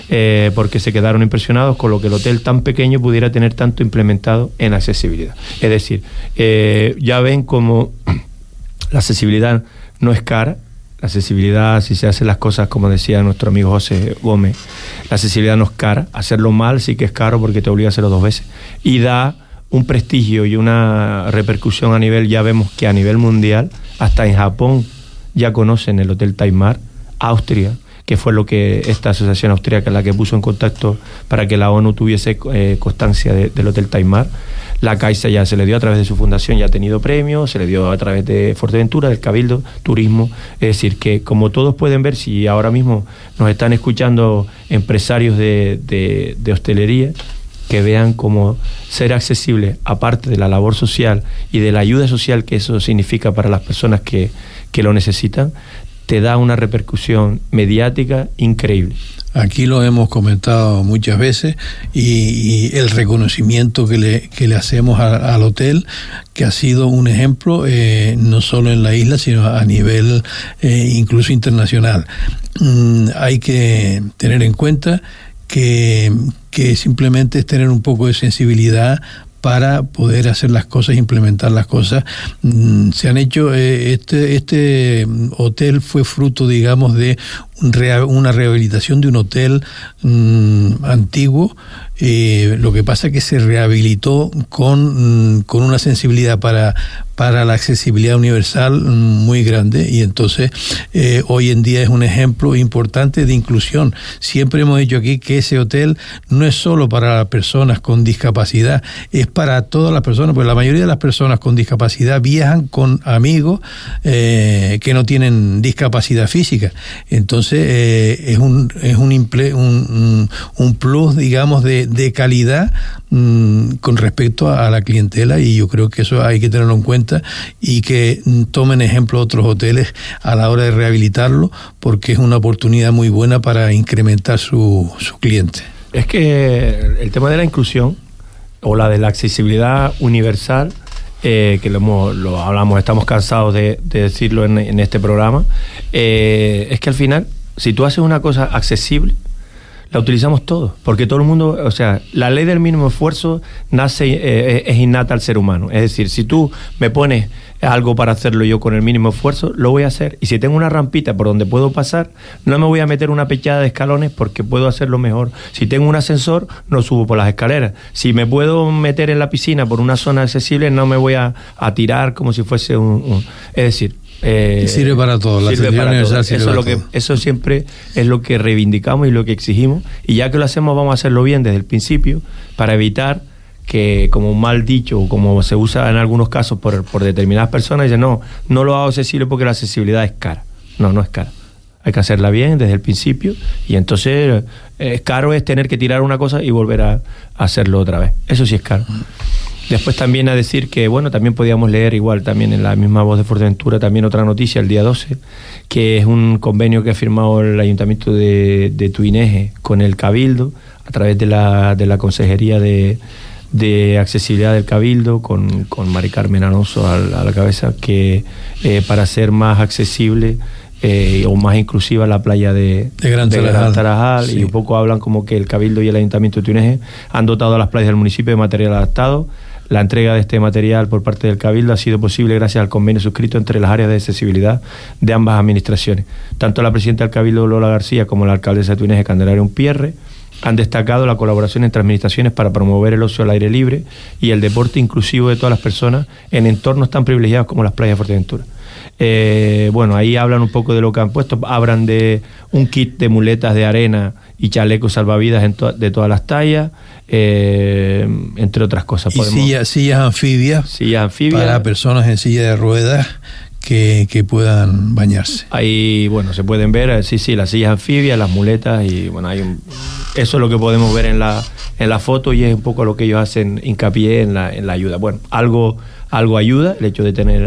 Eh, 0.10 0.52
porque 0.56 0.80
se 0.80 0.94
quedaron 0.94 1.22
impresionados 1.22 1.76
con 1.76 1.92
lo 1.92 2.00
que 2.00 2.08
el 2.08 2.14
hotel 2.14 2.42
tan 2.42 2.62
pequeño 2.62 3.02
pudiera 3.02 3.30
tener 3.30 3.54
tanto 3.54 3.84
implementado 3.84 4.52
en 4.58 4.74
accesibilidad. 4.74 5.36
Es 5.60 5.70
decir, 5.70 6.02
eh, 6.38 6.96
ya 7.00 7.20
ven 7.20 7.44
como 7.44 7.92
la 8.92 9.00
accesibilidad 9.00 9.66
no 10.00 10.14
es 10.14 10.22
cara, 10.22 10.58
la 11.02 11.08
accesibilidad, 11.08 11.82
si 11.82 11.96
se 11.96 12.08
hacen 12.08 12.26
las 12.26 12.38
cosas 12.38 12.70
como 12.70 12.90
decía 12.90 13.22
nuestro 13.22 13.50
amigo 13.50 13.70
José 13.70 14.16
Gómez, 14.22 14.56
la 15.10 15.16
accesibilidad 15.16 15.58
no 15.58 15.66
es 15.66 15.72
cara, 15.72 16.08
hacerlo 16.14 16.52
mal 16.52 16.80
sí 16.80 16.96
que 16.96 17.04
es 17.04 17.12
caro 17.12 17.40
porque 17.42 17.62
te 17.62 17.70
obliga 17.70 17.88
a 17.88 17.90
hacerlo 17.90 18.10
dos 18.10 18.24
veces. 18.24 18.46
Y 18.84 19.00
da 19.00 19.36
un 19.70 19.86
prestigio 19.86 20.46
y 20.46 20.56
una 20.56 21.30
repercusión 21.32 21.94
a 21.94 22.00
nivel, 22.00 22.30
ya 22.30 22.42
vemos 22.42 22.72
que 22.72 22.88
a 22.88 22.94
nivel 22.94 23.18
mundial, 23.18 23.70
hasta 24.00 24.26
en 24.26 24.36
Japón 24.36 24.86
ya 25.34 25.52
conocen 25.52 26.00
el 26.00 26.10
Hotel 26.10 26.34
Taimar, 26.34 26.80
Austria, 27.20 27.74
que 28.08 28.16
fue 28.16 28.32
lo 28.32 28.46
que 28.46 28.84
esta 28.88 29.10
asociación 29.10 29.52
austríaca 29.52 29.92
la 29.92 30.02
que 30.02 30.14
puso 30.14 30.38
en 30.38 30.42
contacto 30.42 30.98
para 31.28 31.46
que 31.46 31.58
la 31.58 31.72
ONU 31.72 31.92
tuviese 31.92 32.40
eh, 32.54 32.78
constancia 32.80 33.34
del 33.34 33.68
Hotel 33.68 33.90
Taimar. 33.90 34.30
La 34.80 34.98
Caixa 34.98 35.28
ya 35.28 35.46
se 35.46 35.58
le 35.58 35.66
dio 35.66 35.76
a 35.76 35.82
través 35.82 36.00
de 36.00 36.06
su 36.06 36.16
fundación, 36.16 36.58
ya 36.58 36.68
ha 36.68 36.70
tenido 36.70 37.02
premios, 37.02 37.52
se 37.52 37.60
le 37.60 37.66
dio 37.66 37.92
a 37.92 37.98
través 37.98 38.24
de 38.24 38.56
Fuerteventura, 38.56 39.10
del 39.10 39.20
Cabildo, 39.20 39.62
Turismo. 39.84 40.32
Es 40.54 40.70
decir, 40.70 40.98
que 40.98 41.22
como 41.22 41.50
todos 41.50 41.76
pueden 41.76 42.02
ver, 42.02 42.16
si 42.16 42.48
ahora 42.48 42.72
mismo 42.72 43.06
nos 43.40 43.50
están 43.50 43.74
escuchando 43.74 44.48
empresarios 44.70 45.38
de, 45.38 45.78
de 46.38 46.52
hostelería, 46.54 47.12
que 47.68 47.82
vean 47.82 48.14
cómo 48.14 48.58
ser 48.90 49.14
accesible, 49.14 49.78
aparte 49.84 50.30
de 50.30 50.38
la 50.38 50.48
labor 50.48 50.76
social 50.76 51.24
y 51.52 51.60
de 51.60 51.72
la 51.72 51.82
ayuda 51.82 52.08
social 52.08 52.46
que 52.46 52.56
eso 52.56 52.80
significa 52.80 53.34
para 53.34 53.50
las 53.50 53.62
personas 53.62 54.02
que, 54.02 54.32
que 54.72 54.84
lo 54.84 54.94
necesitan, 54.94 55.52
te 56.08 56.22
da 56.22 56.38
una 56.38 56.56
repercusión 56.56 57.42
mediática 57.52 58.30
increíble. 58.38 58.96
Aquí 59.34 59.68
lo 59.68 59.84
hemos 59.84 60.10
comentado 60.10 60.84
muchas 60.84 61.20
veces 61.20 61.58
y, 61.94 62.76
el 62.76 62.90
reconocimiento 62.90 63.86
que 63.86 63.98
le, 64.00 64.30
que 64.30 64.48
le 64.48 64.56
hacemos 64.56 65.00
al 65.00 65.44
hotel, 65.44 65.86
que 66.34 66.44
ha 66.44 66.52
sido 66.52 66.88
un 66.88 67.08
ejemplo 67.08 67.66
eh, 67.68 68.16
no 68.18 68.42
solo 68.42 68.72
en 68.72 68.82
la 68.82 68.96
isla, 68.96 69.20
sino 69.20 69.46
a 69.46 69.64
nivel 69.66 70.24
eh, 70.62 70.92
incluso 70.96 71.34
internacional. 71.34 72.08
Mm, 72.60 73.10
hay 73.16 73.38
que 73.38 74.02
tener 74.16 74.42
en 74.42 74.54
cuenta 74.54 75.04
que, 75.48 76.12
que 76.50 76.76
simplemente 76.76 77.40
es 77.40 77.46
tener 77.46 77.70
un 77.70 77.82
poco 77.82 78.08
de 78.08 78.14
sensibilidad 78.14 79.02
para 79.48 79.84
poder 79.84 80.28
hacer 80.28 80.52
las 80.52 80.66
cosas, 80.66 80.98
implementar 80.98 81.54
las 81.54 81.68
cosas. 81.68 82.04
Mm, 82.42 82.92
se 82.92 83.08
han 83.08 83.16
hecho, 83.16 83.54
eh, 83.54 83.94
este, 83.94 84.36
este 84.36 85.08
hotel 85.38 85.80
fue 85.80 86.04
fruto, 86.04 86.50
digamos, 86.50 86.96
de 86.96 87.18
una 87.62 88.34
rehabilitación 88.34 89.00
de 89.00 89.08
un 89.08 89.16
hotel 89.16 89.64
mm, 90.02 90.84
antiguo 90.84 91.56
eh, 92.00 92.58
lo 92.60 92.72
que 92.72 92.84
pasa 92.84 93.08
es 93.08 93.14
que 93.14 93.22
se 93.22 93.40
rehabilitó 93.40 94.30
con, 94.50 95.38
mm, 95.38 95.42
con 95.44 95.64
una 95.64 95.80
sensibilidad 95.80 96.40
para, 96.40 96.76
para 97.18 97.46
la 97.46 97.54
accesibilidad 97.54 98.16
universal 98.16 98.80
muy 98.82 99.44
grande 99.44 99.90
y 99.90 100.04
entonces 100.04 100.52
eh, 100.94 101.24
hoy 101.28 101.50
en 101.50 101.64
día 101.64 101.82
es 101.82 101.90
un 101.90 102.04
ejemplo 102.04 102.56
importante 102.56 103.26
de 103.26 103.34
inclusión. 103.34 103.96
Siempre 104.20 104.62
hemos 104.62 104.78
dicho 104.78 104.98
aquí 104.98 105.18
que 105.18 105.40
ese 105.40 105.58
hotel 105.58 105.98
no 106.30 106.46
es 106.46 106.54
solo 106.54 106.88
para 106.88 107.18
las 107.18 107.26
personas 107.26 107.80
con 107.80 108.04
discapacidad, 108.04 108.84
es 109.12 109.26
para 109.26 109.64
todas 109.64 109.92
las 109.92 110.04
personas, 110.04 110.36
porque 110.36 110.48
la 110.48 110.54
mayoría 110.54 110.82
de 110.82 110.88
las 110.88 110.98
personas 110.98 111.40
con 111.40 111.56
discapacidad 111.56 112.22
viajan 112.22 112.68
con 112.68 113.02
amigos 113.04 113.62
eh, 114.04 114.78
que 114.80 114.94
no 114.94 115.04
tienen 115.04 115.64
discapacidad 115.64 116.28
física. 116.28 116.72
Entonces 117.10 118.20
es 118.20 118.38
un, 118.38 118.72
es 118.84 118.96
un, 118.96 119.12
un, 119.12 120.30
un 120.56 120.76
plus, 120.76 121.16
digamos, 121.16 121.64
de, 121.64 121.88
de 121.88 122.12
calidad 122.12 122.72
mm, 123.10 123.78
con 123.82 123.98
respecto 123.98 124.52
a, 124.52 124.70
la 124.70 124.82
clientela 124.82 125.40
y 125.40 125.56
yo 125.56 125.68
creo 125.68 125.90
que 125.90 126.02
eso 126.04 126.24
hay 126.24 126.40
que 126.40 126.50
tenerlo 126.50 126.76
en 126.76 126.82
cuenta 126.84 127.07
y 127.60 127.82
que 127.82 128.22
tomen 128.52 128.82
ejemplo 128.82 129.20
otros 129.20 129.46
hoteles 129.46 129.94
a 130.22 130.36
la 130.36 130.50
hora 130.50 130.64
de 130.64 130.72
rehabilitarlo 130.72 131.52
porque 131.80 132.12
es 132.14 132.18
una 132.18 132.38
oportunidad 132.38 132.92
muy 132.92 133.10
buena 133.10 133.42
para 133.42 133.74
incrementar 133.74 134.40
su, 134.40 134.92
su 135.00 135.18
cliente. 135.20 135.62
Es 135.94 136.06
que 136.06 136.80
el 137.00 137.12
tema 137.12 137.30
de 137.30 137.38
la 137.38 137.44
inclusión 137.44 137.98
o 138.62 138.76
la 138.76 138.90
de 138.90 138.98
la 138.98 139.08
accesibilidad 139.08 139.94
universal, 140.00 140.74
eh, 141.24 141.60
que 141.62 141.70
lo, 141.70 142.14
lo, 142.14 142.42
hablamos, 142.42 142.78
estamos 142.78 143.06
cansados 143.06 143.54
de, 143.54 143.80
decirlo 143.84 144.46
en, 144.46 144.80
este 144.80 145.00
programa, 145.00 145.46
eh, 145.94 146.68
es 146.72 146.80
que 146.80 146.90
al 146.90 146.96
final, 146.96 147.28
si 147.56 147.74
tú 147.74 147.86
haces 147.86 148.00
una 148.00 148.22
cosa 148.22 148.46
accesible, 148.46 149.16
la 149.92 150.00
utilizamos 150.00 150.46
todos, 150.46 150.72
porque 150.84 151.08
todo 151.08 151.20
el 151.20 151.26
mundo, 151.26 151.58
o 151.64 151.72
sea, 151.72 152.02
la 152.14 152.30
ley 152.30 152.46
del 152.46 152.60
mínimo 152.60 152.88
esfuerzo 152.88 153.42
nace, 153.72 154.08
eh, 154.14 154.64
es 154.68 154.78
innata 154.78 155.14
al 155.14 155.22
ser 155.22 155.38
humano. 155.38 155.70
Es 155.72 155.82
decir, 155.82 156.10
si 156.10 156.24
tú 156.24 156.52
me 156.80 156.90
pones 156.90 157.30
algo 157.62 157.96
para 157.96 158.12
hacerlo 158.12 158.44
yo 158.46 158.60
con 158.60 158.76
el 158.76 158.82
mínimo 158.82 159.10
esfuerzo, 159.10 159.52
lo 159.56 159.72
voy 159.72 159.84
a 159.84 159.88
hacer. 159.88 160.18
Y 160.22 160.28
si 160.28 160.40
tengo 160.40 160.56
una 160.56 160.70
rampita 160.70 161.16
por 161.16 161.28
donde 161.28 161.46
puedo 161.46 161.72
pasar, 161.72 162.12
no 162.46 162.60
me 162.60 162.66
voy 162.66 162.80
a 162.80 162.88
meter 162.88 163.10
una 163.10 163.28
pechada 163.28 163.62
de 163.62 163.68
escalones 163.68 164.12
porque 164.12 164.44
puedo 164.44 164.68
hacerlo 164.68 164.98
mejor. 164.98 165.32
Si 165.54 165.68
tengo 165.68 165.88
un 165.88 165.96
ascensor, 165.96 166.48
no 166.70 166.82
subo 166.82 167.08
por 167.08 167.18
las 167.18 167.28
escaleras. 167.30 167.74
Si 167.94 168.14
me 168.14 168.28
puedo 168.28 168.72
meter 168.72 169.10
en 169.10 169.20
la 169.20 169.30
piscina 169.30 169.66
por 169.66 169.80
una 169.80 169.98
zona 169.98 170.24
accesible, 170.24 170.70
no 170.70 170.86
me 170.86 170.98
voy 170.98 171.16
a, 171.16 171.34
tirar 171.76 172.14
como 172.14 172.32
si 172.34 172.44
fuese 172.44 172.78
un 172.78 173.24
es 173.54 173.64
decir, 173.64 173.96
eh, 174.22 174.66
sirve 174.68 174.96
para 174.96 175.20
todo, 175.20 175.42
la 175.42 175.52
sirve 175.52 175.72
para 175.72 176.02
todo. 176.02 176.20
eso, 176.20 176.54
lo 176.54 176.64
que, 176.64 176.80
eso 176.92 177.18
siempre 177.18 177.66
es 177.96 178.08
lo 178.08 178.22
que 178.22 178.38
reivindicamos 178.38 179.08
y 179.08 179.12
lo 179.12 179.26
que 179.26 179.32
exigimos. 179.32 179.84
Y 180.06 180.16
ya 180.16 180.32
que 180.32 180.38
lo 180.38 180.46
hacemos, 180.46 180.76
vamos 180.76 180.92
a 180.92 180.94
hacerlo 180.96 181.24
bien 181.24 181.44
desde 181.44 181.58
el 181.58 181.66
principio 181.66 182.22
para 182.56 182.74
evitar 182.74 183.22
que, 183.66 184.08
como 184.12 184.34
mal 184.34 184.66
dicho, 184.66 185.00
o 185.00 185.10
como 185.10 185.44
se 185.44 185.56
usa 185.56 185.90
en 185.90 185.98
algunos 185.98 186.30
casos 186.30 186.60
por, 186.60 186.84
por 186.86 187.04
determinadas 187.04 187.50
personas, 187.50 187.86
dicen, 187.86 188.00
no, 188.00 188.22
no 188.48 188.64
lo 188.64 188.76
hago 188.76 188.88
accesible 188.88 189.26
porque 189.26 189.46
la 189.46 189.52
accesibilidad 189.52 190.04
es 190.04 190.14
cara. 190.18 190.44
No, 190.80 190.94
no 190.94 191.02
es 191.02 191.10
cara. 191.10 191.32
Hay 191.84 191.94
que 191.94 192.00
hacerla 192.00 192.30
bien 192.32 192.58
desde 192.58 192.74
el 192.74 192.82
principio 192.82 193.34
y 193.68 193.76
entonces 193.76 194.44
eh, 194.80 194.94
es 194.94 195.02
caro 195.02 195.34
es 195.34 195.46
tener 195.46 195.70
que 195.70 195.78
tirar 195.78 196.02
una 196.02 196.18
cosa 196.18 196.44
y 196.44 196.50
volver 196.50 196.82
a, 196.82 196.94
a 196.94 197.02
hacerlo 197.44 197.80
otra 197.80 198.00
vez. 198.00 198.12
Eso 198.28 198.46
sí 198.46 198.56
es 198.56 198.62
caro. 198.62 198.86
Después 199.70 199.96
también 199.96 200.30
a 200.30 200.36
decir 200.36 200.70
que, 200.70 200.88
bueno, 200.88 201.12
también 201.12 201.34
podíamos 201.34 201.70
leer 201.70 201.94
igual 201.94 202.24
también 202.24 202.54
en 202.54 202.64
la 202.64 202.76
misma 202.76 203.04
voz 203.04 203.18
de 203.18 203.26
Fuerteventura 203.26 203.80
también 203.80 204.06
otra 204.06 204.24
noticia 204.24 204.62
el 204.62 204.68
día 204.68 204.82
12, 204.82 205.18
que 205.68 205.98
es 205.98 206.06
un 206.06 206.38
convenio 206.40 206.84
que 206.84 206.92
ha 206.92 206.96
firmado 206.96 207.42
el 207.42 207.60
Ayuntamiento 207.60 208.14
de, 208.14 208.72
de 208.74 208.90
Tuineje 208.90 209.52
con 209.62 209.82
el 209.82 209.98
Cabildo 209.98 210.54
a 210.86 210.92
través 210.92 211.18
de 211.18 211.26
la, 211.26 211.76
de 211.76 211.86
la 211.86 211.98
Consejería 211.98 212.60
de, 212.60 212.98
de 213.52 214.00
Accesibilidad 214.00 214.54
del 214.54 214.64
Cabildo 214.64 215.22
con, 215.22 215.66
con 215.66 215.90
Mari 215.90 216.10
Carmen 216.10 216.44
Alonso 216.44 216.88
a, 216.88 216.98
la 216.98 217.34
cabeza, 217.34 217.74
que 217.80 218.24
eh, 218.64 218.82
para 218.88 219.06
ser 219.06 219.32
más 219.32 219.60
accesible 219.60 220.38
eh, 220.82 221.26
o 221.28 221.36
más 221.36 221.58
inclusiva 221.58 222.08
la 222.08 222.22
playa 222.22 222.54
de, 222.54 222.92
de 223.02 223.10
Gran 223.10 223.74
Tarajal, 223.74 224.30
y 224.30 224.46
un 224.46 224.52
poco 224.52 224.78
hablan 224.78 225.00
como 225.00 225.26
que 225.26 225.36
el 225.36 225.46
Cabildo 225.46 225.82
y 225.82 225.90
el 225.90 225.96
Ayuntamiento 225.98 226.40
de 226.40 226.46
Tuineje 226.46 226.80
han 227.10 227.26
dotado 227.26 227.56
a 227.56 227.58
las 227.58 227.68
playas 227.68 227.88
del 227.88 227.96
municipio 227.98 228.32
de 228.32 228.38
material 228.38 228.74
adaptado 228.74 229.28
la 229.70 229.82
entrega 229.82 230.14
de 230.14 230.22
este 230.22 230.40
material 230.40 230.88
por 230.88 231.04
parte 231.04 231.28
del 231.28 231.38
Cabildo 231.38 231.74
ha 231.74 231.78
sido 231.78 232.00
posible 232.00 232.36
gracias 232.36 232.62
al 232.62 232.70
convenio 232.70 233.00
suscrito 233.00 233.38
entre 233.38 233.60
las 233.60 233.72
áreas 233.72 233.90
de 233.90 233.96
accesibilidad 233.96 234.62
de 235.02 235.14
ambas 235.14 235.40
administraciones. 235.40 236.06
Tanto 236.38 236.62
la 236.62 236.72
presidenta 236.72 237.04
del 237.04 237.12
Cabildo, 237.12 237.48
Lola 237.48 237.68
García, 237.68 238.08
como 238.08 238.26
la 238.26 238.34
alcaldesa 238.34 238.74
de 238.74 238.78
Túnez, 238.78 239.06
Candelaria 239.06 239.44
Pierre, 239.54 239.94
han 240.42 240.56
destacado 240.56 241.06
la 241.06 241.18
colaboración 241.18 241.64
entre 241.64 241.82
administraciones 241.82 242.34
para 242.34 242.52
promover 242.52 242.94
el 242.94 243.04
ocio 243.04 243.24
al 243.24 243.32
aire 243.32 243.50
libre 243.50 243.84
y 244.22 244.32
el 244.32 244.42
deporte 244.42 244.80
inclusivo 244.80 245.30
de 245.30 245.36
todas 245.36 245.52
las 245.52 245.60
personas 245.60 246.08
en 246.32 246.46
entornos 246.46 246.90
tan 246.90 247.06
privilegiados 247.06 247.48
como 247.48 247.64
las 247.64 247.74
playas 247.74 247.94
de 247.94 247.98
Fuerteventura. 247.98 248.44
Eh, 249.00 249.70
bueno, 249.74 249.96
ahí 249.96 250.16
hablan 250.16 250.42
un 250.42 250.50
poco 250.50 250.74
de 250.74 250.82
lo 250.82 250.92
que 250.92 251.00
han 251.00 251.12
puesto, 251.12 251.40
hablan 251.44 251.86
de 251.86 252.22
un 252.52 252.68
kit 252.68 252.98
de 252.98 253.10
muletas 253.10 253.54
de 253.54 253.66
arena 253.66 254.14
y 254.40 254.50
chalecos 254.50 254.94
salvavidas 254.94 255.44
de 255.78 255.92
todas 255.92 256.10
las 256.10 256.26
tallas, 256.26 256.72
eh, 257.08 258.08
entre 258.38 258.64
otras 258.64 258.86
cosas. 258.86 259.16
Y 259.16 259.66
sillas, 259.66 260.00
anfibias, 260.00 260.78
para 261.32 261.64
personas 261.64 262.08
en 262.08 262.18
silla 262.18 262.42
de 262.42 262.56
ruedas 262.56 263.08
que, 263.68 264.26
puedan 264.28 264.96
bañarse. 264.96 265.46
Ahí, 265.50 266.08
bueno, 266.08 266.34
se 266.34 266.44
pueden 266.44 266.72
ver, 266.72 266.90
eh, 266.90 267.04
sí, 267.04 267.18
sí, 267.18 267.36
las 267.36 267.50
sillas 267.50 267.72
anfibias, 267.72 268.18
las 268.18 268.30
muletas 268.30 268.90
y 268.90 269.10
bueno, 269.10 269.28
hay 269.28 269.42
eso 270.16 270.38
es 270.38 270.42
lo 270.42 270.50
que 270.50 270.58
podemos 270.58 270.94
ver 270.96 271.06
en 271.06 271.20
la, 271.20 271.44
en 271.78 271.90
la 271.90 272.00
foto 272.00 272.34
y 272.34 272.44
es 272.44 272.56
un 272.56 272.62
poco 272.62 272.86
lo 272.86 272.96
que 272.96 273.04
ellos 273.04 273.20
hacen 273.20 273.60
hincapié 273.62 274.22
en 274.22 274.34
la, 274.34 274.54
en 274.54 274.68
la 274.68 274.74
ayuda. 274.74 274.98
Bueno, 274.98 275.20
algo 275.30 275.78
algo 276.10 276.38
ayuda 276.38 276.76
el 276.80 276.86
hecho 276.86 277.04
de 277.04 277.14
tener 277.14 277.44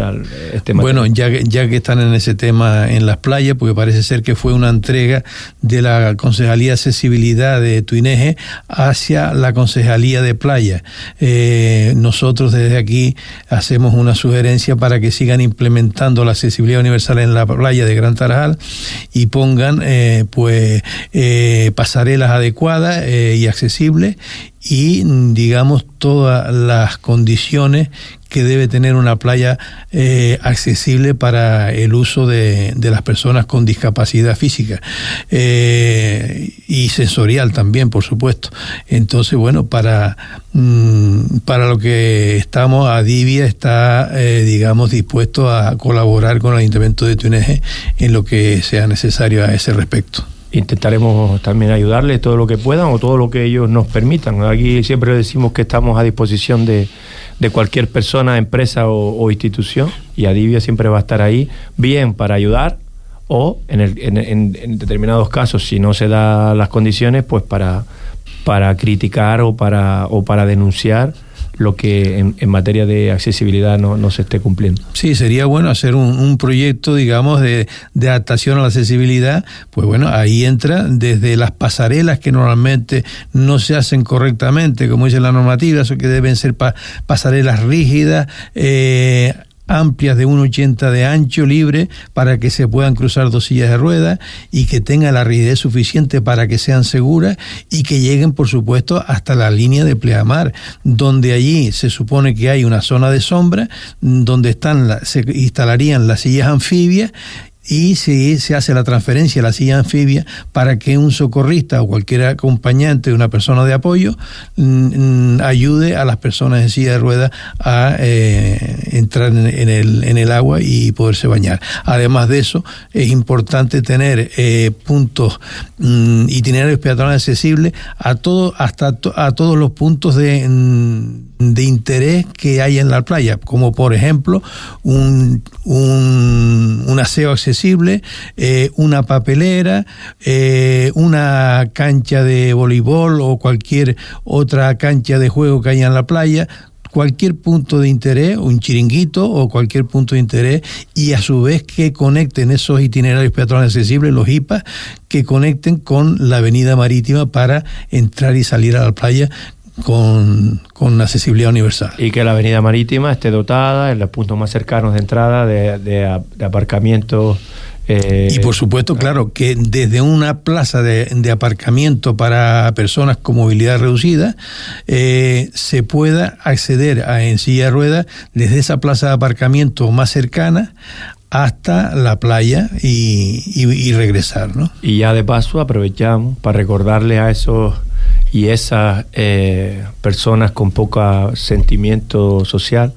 este 0.53 0.75
material. 0.75 0.81
Bueno, 0.81 1.07
ya, 1.07 1.29
ya 1.29 1.69
que 1.69 1.77
están 1.77 2.01
en 2.01 2.15
ese 2.15 2.35
tema 2.35 2.91
en 2.91 3.07
las 3.07 3.19
playas, 3.19 3.57
porque 3.59 3.75
parece 3.75 4.03
ser 4.03 4.23
que 4.23 4.35
fue 4.35 4.53
una 4.53 4.69
entrega 4.69 5.25
de 5.63 5.83
la 5.83 6.15
Concejalía 6.17 6.69
de 6.69 6.73
Accesibilidad 6.75 7.61
de 7.61 7.83
Tuineje 7.83 8.37
hacia 8.69 9.33
la 9.35 9.53
Concejalía 9.53 10.23
de 10.23 10.35
Playa. 10.35 10.83
Eh, 11.21 11.95
nosotros 11.97 12.53
desde 12.53 12.77
aquí 12.77 13.17
hacemos 13.49 13.95
una 13.95 14.15
sugerencia 14.15 14.77
para 14.77 15.01
que 15.01 15.11
sigan 15.11 15.41
implementando 15.41 16.25
la 16.25 16.33
accesibilidad 16.33 16.81
universal 16.81 17.19
en 17.19 17.35
la 17.35 17.47
playa 17.47 17.85
de 17.85 17.95
Gran 17.95 18.15
Tarajal 18.15 18.59
y 19.13 19.27
pongan 19.27 19.81
eh, 19.83 20.25
pues 20.31 20.83
eh, 21.13 21.73
pasarelas 21.75 22.31
adecuadas 22.31 23.07
y 23.09 23.47
accesibles 23.47 24.17
y 24.63 25.03
digamos 25.33 25.87
todas 25.99 26.53
las 26.53 26.99
condiciones 26.99 27.89
que 28.29 28.45
debe 28.45 28.69
tener 28.69 28.95
una 28.95 29.17
playa 29.17 29.59
eh, 29.91 30.39
accesible 30.43 31.15
para 31.15 31.73
el 31.73 31.95
uso 31.95 32.27
de, 32.27 32.75
las 32.81 33.03
personas 33.03 33.47
con 33.47 33.65
discapacidad 33.67 34.37
física 34.37 34.81
eh, 35.31 36.55
y 36.69 36.91
sensorial 36.91 37.53
también, 37.53 37.91
por 37.91 38.05
supuesto. 38.05 38.51
Entonces, 38.87 39.37
bueno, 39.37 39.67
para, 39.67 40.17
mm, 40.53 41.39
para 41.45 41.69
lo 41.69 41.79
que 41.79 42.37
estamos, 42.37 42.89
Adivia 42.89 43.47
está, 43.47 44.11
eh, 44.15 44.45
digamos, 44.45 44.91
dispuesto 44.91 45.51
a 45.51 45.77
colaborar 45.77 46.39
con 46.39 46.53
el 46.53 46.61
Ayuntamiento 46.61 47.07
de 47.07 47.17
Tuneje 47.17 47.63
en 47.99 48.13
lo 48.13 48.25
que 48.25 48.63
sea 48.63 48.87
necesario 48.87 49.45
a 49.45 49.53
ese 49.53 49.73
respecto 49.73 50.25
intentaremos 50.53 51.41
también 51.43 51.71
ayudarles 51.71 52.21
todo 52.21 52.37
lo 52.37 52.47
que 52.47 52.59
puedan 52.59 52.89
o 52.89 52.99
todo 52.99 53.17
lo 53.17 53.31
que 53.31 53.45
ellos 53.45 53.69
nos 53.69 53.87
permitan. 53.87 54.43
Aquí 54.43 54.83
siempre 54.83 55.15
decimos 55.15 55.53
que 55.53 55.63
estamos 55.63 55.99
a 55.99 56.03
disposición 56.03 56.67
de, 56.67 56.89
de 57.39 57.51
cualquier 57.51 57.89
persona, 57.89 58.37
empresa 58.37 58.89
o, 58.89 59.31
institución 59.31 59.91
y 60.17 60.27
Adivia 60.27 60.61
siempre 60.61 60.89
va 60.89 60.99
a 60.99 61.01
estar 61.01 61.23
ahí, 61.23 61.49
bien 61.77 62.15
para 62.15 62.35
ayudar 62.35 62.79
o 63.29 63.59
en, 63.69 63.81
el, 63.81 63.95
en, 63.99 64.79
determinados 64.79 65.29
casos, 65.29 65.67
si 65.67 65.79
no 65.79 65.95
se 65.95 66.09
dan 66.09 66.59
las 66.59 66.69
condiciones, 66.69 67.23
pues 67.23 67.45
para, 67.45 67.85
para 68.45 68.77
criticar 68.77 69.41
o 69.41 69.55
para, 69.55 70.07
o 70.11 70.25
para 70.25 70.47
denunciar 70.47 71.15
lo 71.61 71.77
que 71.77 72.19
en, 72.19 72.37
en 72.39 72.49
materia 72.49 72.87
de 72.87 73.13
accesibilidad 73.13 73.79
no, 73.79 74.11
se 74.11 74.23
esté 74.23 74.41
cumpliendo. 74.41 74.81
Sí, 74.95 75.15
sería 75.15 75.45
bueno 75.45 75.69
hacer 75.69 75.95
un, 75.95 76.19
un 76.19 76.39
proyecto, 76.39 76.95
digamos, 76.95 77.43
de, 77.43 77.69
de, 77.93 78.09
adaptación 78.09 78.57
a 78.57 78.63
la 78.63 78.69
accesibilidad. 78.69 79.45
Pues 79.69 79.87
bueno, 79.87 80.09
ahí 80.09 80.47
entra 80.47 80.85
desde 80.85 81.37
las 81.37 81.51
pasarelas 81.51 82.19
que 82.19 82.33
normalmente 82.33 83.05
no 83.35 83.59
se 83.59 83.77
hacen 83.77 84.05
correctamente, 84.05 84.89
como 84.89 85.05
dice 85.05 85.21
la 85.21 85.33
normativa, 85.33 85.83
eso 85.83 85.99
que 85.99 86.09
deben 86.09 86.37
ser 86.37 86.55
pa, 86.55 86.75
pasarelas 87.05 87.63
rígidas. 87.63 88.27
Eh, 88.55 89.35
amplias 89.71 90.17
de 90.17 90.27
1,80 90.27 90.91
de 90.91 91.07
ancho 91.07 91.47
libre 91.47 91.89
para 92.13 92.39
que 92.39 92.51
se 92.51 92.67
puedan 92.67 92.95
cruzar 92.95 93.31
dos 93.31 93.47
sillas 93.47 93.71
de 93.71 93.77
ruedas 93.77 94.19
y 94.51 94.67
que 94.67 94.81
tengan 94.81 95.15
la 95.15 95.25
rigidez 95.25 95.61
suficiente 95.61 96.21
para 96.21 96.49
que 96.49 96.59
sean 96.59 96.85
seguras 96.85 97.37
y 97.71 97.85
que 97.85 98.01
lleguen, 98.01 98.33
por 98.33 98.49
supuesto, 98.49 99.03
hasta 99.07 99.35
la 99.35 99.51
línea 99.51 99.85
de 99.85 99.97
pleamar, 99.97 100.53
donde 100.83 101.33
allí 101.33 101.71
se 101.73 101.89
supone 101.89 102.35
que 102.35 102.51
hay 102.51 102.65
una 102.65 102.83
zona 102.83 103.11
de 103.11 103.21
sombra, 103.21 103.69
donde 104.01 104.51
están 104.51 104.89
la, 104.89 105.05
se 105.05 105.25
instalarían 105.33 106.09
las 106.09 106.21
sillas 106.21 106.49
anfibias 106.49 107.13
y 107.71 107.95
si 107.95 108.39
se 108.41 108.57
hace 108.57 108.75
la 108.75 108.83
transferencia 108.83 109.41
a 109.41 109.45
la 109.45 109.53
silla 109.53 109.79
anfibia 109.79 110.27
para 110.51 110.77
que 110.81 110.99
un 110.99 111.13
socorrista 111.13 111.81
o 111.81 111.87
cualquier 111.87 112.25
acompañante 112.25 113.13
una 113.13 113.29
persona 113.31 113.65
de 113.65 113.73
apoyo 113.73 114.19
mm, 114.57 115.41
ayude 115.41 115.95
a 115.95 116.05
las 116.05 116.17
personas 116.17 116.63
en 116.63 116.69
silla 116.69 116.91
de 116.93 116.99
ruedas 116.99 117.31
a 117.61 117.95
eh, 118.01 118.89
entrar 118.91 119.29
en, 119.29 119.47
en, 119.47 119.69
el, 119.69 120.03
en 120.03 120.19
el 120.19 120.33
agua 120.33 120.59
y 120.61 120.91
poderse 120.91 121.29
bañar. 121.29 121.61
Además 121.85 122.29
de 122.29 122.41
eso, 122.41 122.65
es 122.93 123.09
importante 123.09 123.83
tener 123.83 124.33
eh, 124.37 124.73
puntos 124.85 125.39
mm, 125.79 126.25
itinerarios 126.29 126.81
peatonales 126.81 127.23
accesibles 127.23 127.73
a 127.99 128.17
todo, 128.17 128.53
hasta 128.59 128.99
a 129.15 129.33
todos 129.33 129.57
los 129.57 129.71
puntos 129.71 130.17
de 130.17 130.49
mm, 130.49 131.30
de 131.41 131.63
interés 131.65 132.27
que 132.37 132.61
hay 132.61 132.79
en 132.79 132.91
la 132.91 133.03
playa, 133.03 133.39
como 133.39 133.73
por 133.73 133.95
ejemplo 133.95 134.43
un, 134.83 135.43
un, 135.65 136.85
un 136.87 137.01
aseo 137.01 137.33
accesible, 137.33 138.03
eh, 138.37 138.71
una 138.77 139.03
papelera, 139.05 139.87
eh, 140.25 140.93
una 140.95 141.71
cancha 141.73 142.23
de 142.23 142.53
voleibol 142.53 143.23
o 143.23 143.39
cualquier 143.39 143.97
otra 144.23 144.77
cancha 144.77 145.19
de 145.19 145.31
juego 145.31 145.63
que 145.63 145.71
haya 145.71 145.87
en 145.87 145.95
la 145.95 146.07
playa, 146.07 146.47
cualquier 146.91 147.37
punto 147.37 147.79
de 147.79 147.89
interés, 147.89 148.37
un 148.37 148.59
chiringuito 148.59 149.31
o 149.31 149.49
cualquier 149.49 149.87
punto 149.87 150.15
de 150.15 150.21
interés, 150.21 150.63
y 150.95 151.13
a 151.13 151.23
su 151.23 151.43
vez 151.43 151.63
que 151.63 151.93
conecten 151.93 152.51
esos 152.51 152.81
itinerarios 152.81 153.33
peatonales 153.33 153.75
accesibles, 153.75 154.13
los 154.13 154.29
IPA, 154.29 154.65
que 155.09 155.25
conecten 155.25 155.77
con 155.79 156.29
la 156.29 156.39
avenida 156.39 156.77
marítima 156.77 157.27
para 157.27 157.65
entrar 157.91 158.37
y 158.37 158.45
salir 158.45 158.77
a 158.77 158.85
la 158.85 158.93
playa 158.93 159.31
con, 159.83 160.61
con, 160.73 161.01
accesibilidad 161.01 161.51
universal. 161.51 161.93
Y 161.99 162.11
que 162.11 162.25
la 162.25 162.33
avenida 162.33 162.61
marítima 162.61 163.13
esté 163.13 163.31
dotada 163.31 163.93
en 163.93 163.99
los 163.99 164.11
puntos 164.11 164.37
más 164.39 164.51
cercanos 164.51 164.95
de 164.95 165.01
entrada 165.01 165.47
de, 165.47 165.79
de, 165.79 166.21
de 166.37 166.45
aparcamiento. 166.45 167.39
Eh, 167.89 168.29
y 168.31 168.39
por 168.39 168.55
supuesto, 168.55 168.95
claro, 168.97 169.33
que 169.33 169.57
desde 169.57 170.01
una 170.01 170.41
plaza 170.41 170.83
de, 170.83 171.07
de 171.07 171.31
aparcamiento 171.31 172.17
para 172.17 172.73
personas 172.77 173.17
con 173.17 173.37
movilidad 173.37 173.81
reducida 173.81 174.37
eh, 174.87 175.51
se 175.55 175.83
pueda 175.83 176.39
acceder 176.45 177.09
a 177.09 177.25
en 177.25 177.39
silla 177.39 177.65
de 177.65 177.71
ruedas 177.71 178.07
desde 178.33 178.59
esa 178.59 178.79
plaza 178.79 179.09
de 179.09 179.13
aparcamiento 179.15 179.91
más 179.91 180.11
cercana 180.11 180.73
hasta 181.31 181.95
la 181.95 182.21
playa 182.21 182.71
y, 182.83 183.43
y, 183.47 183.63
y 183.67 183.93
regresar, 183.93 184.57
¿no? 184.57 184.71
Y 184.83 184.99
ya 184.99 185.13
de 185.13 185.25
paso 185.25 185.61
aprovechamos 185.61 186.39
para 186.39 186.59
recordarle 186.59 187.19
a 187.19 187.31
esos 187.31 187.75
y 188.33 188.49
esas 188.49 189.07
eh, 189.13 189.85
personas 190.01 190.53
con 190.53 190.71
poco 190.71 191.35
sentimiento 191.35 192.45
social, 192.45 192.95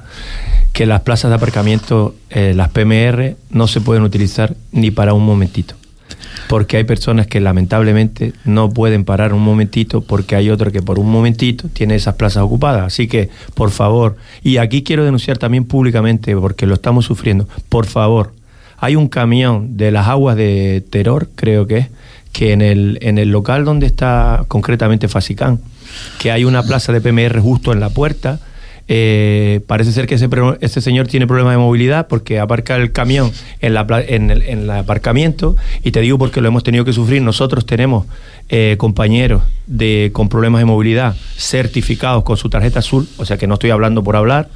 que 0.74 0.86
las 0.86 1.02
plazas 1.02 1.30
de 1.30 1.36
aparcamiento, 1.36 2.16
eh, 2.30 2.54
las 2.56 2.70
PMR, 2.70 3.36
no 3.50 3.68
se 3.68 3.82
pueden 3.82 4.04
utilizar 4.04 4.56
ni 4.72 4.92
para 4.92 5.14
un 5.14 5.26
momentito. 5.26 5.76
Porque 6.50 6.78
hay 6.78 6.84
personas 6.84 7.28
que 7.28 7.40
lamentablemente 7.40 8.34
no 8.44 8.70
pueden 8.70 9.06
parar 9.06 9.34
un 9.34 9.42
momentito 9.42 10.02
porque 10.02 10.36
hay 10.36 10.50
otro 10.50 10.72
que 10.72 10.82
por 10.82 11.00
un 11.00 11.10
momentito 11.10 11.68
tiene 11.70 11.96
esas 11.96 12.16
plazas 12.16 12.44
ocupadas. 12.44 12.84
Así 12.86 13.08
que, 13.08 13.30
por 13.54 13.72
favor, 13.72 14.18
y 14.44 14.58
aquí 14.58 14.84
quiero 14.84 15.06
denunciar 15.06 15.38
también 15.38 15.66
públicamente 15.66 16.36
porque 16.36 16.68
lo 16.68 16.76
estamos 16.76 17.06
sufriendo, 17.06 17.48
por 17.70 17.86
favor, 17.86 18.34
hay 18.78 18.96
un 18.96 19.08
camión 19.08 19.78
de 19.78 19.92
las 19.92 20.08
aguas 20.08 20.36
de 20.36 20.84
Terror, 20.90 21.30
creo 21.36 21.68
que 21.68 21.78
es, 21.78 21.88
que 22.34 22.52
en 22.52 22.62
el, 22.62 22.98
en 23.02 23.18
el 23.18 23.30
local 23.30 23.64
donde 23.64 23.86
está 23.86 24.44
concretamente 24.50 25.08
Fasicán, 25.08 25.62
que 26.20 26.32
hay 26.32 26.44
una 26.44 26.64
plaza 26.64 26.92
de 26.92 27.00
PMR 27.00 27.40
justo 27.40 27.72
en 27.72 27.80
la 27.80 27.90
puerta, 27.90 28.40
eh, 28.90 29.62
parece 29.66 29.94
ser 29.94 30.08
que 30.08 30.16
ese, 30.16 30.28
ese, 30.60 30.82
señor 30.82 31.08
tiene 31.08 31.26
problemas 31.26 31.54
de 31.54 31.58
movilidad 31.58 32.08
porque 32.10 32.40
aparca 32.40 32.76
el 32.76 32.92
camión 32.92 33.32
en, 33.62 33.74
la, 33.76 33.86
en, 34.06 34.30
el, 34.30 34.42
en 34.42 34.60
el 34.64 34.70
aparcamiento 34.72 35.56
y 35.84 35.92
te 35.92 36.02
digo 36.02 36.18
porque 36.18 36.42
lo 36.42 36.50
hemos 36.50 36.64
tenido 36.64 36.84
que 36.84 36.92
sufrir. 36.92 37.22
Nosotros 37.22 37.66
tenemos 37.66 38.08
eh, 38.50 38.76
compañeros 38.78 39.44
de, 39.68 40.10
con 40.12 40.28
problemas 40.28 40.60
de 40.60 40.66
movilidad 40.66 41.16
certificados 41.38 42.24
con 42.24 42.36
su 42.36 42.50
tarjeta 42.50 42.80
azul, 42.80 43.08
o 43.18 43.26
sea 43.26 43.38
que 43.38 43.48
no 43.48 43.54
estoy 43.54 43.70
hablando 43.70 44.04
por 44.04 44.18
hablar, 44.18 44.50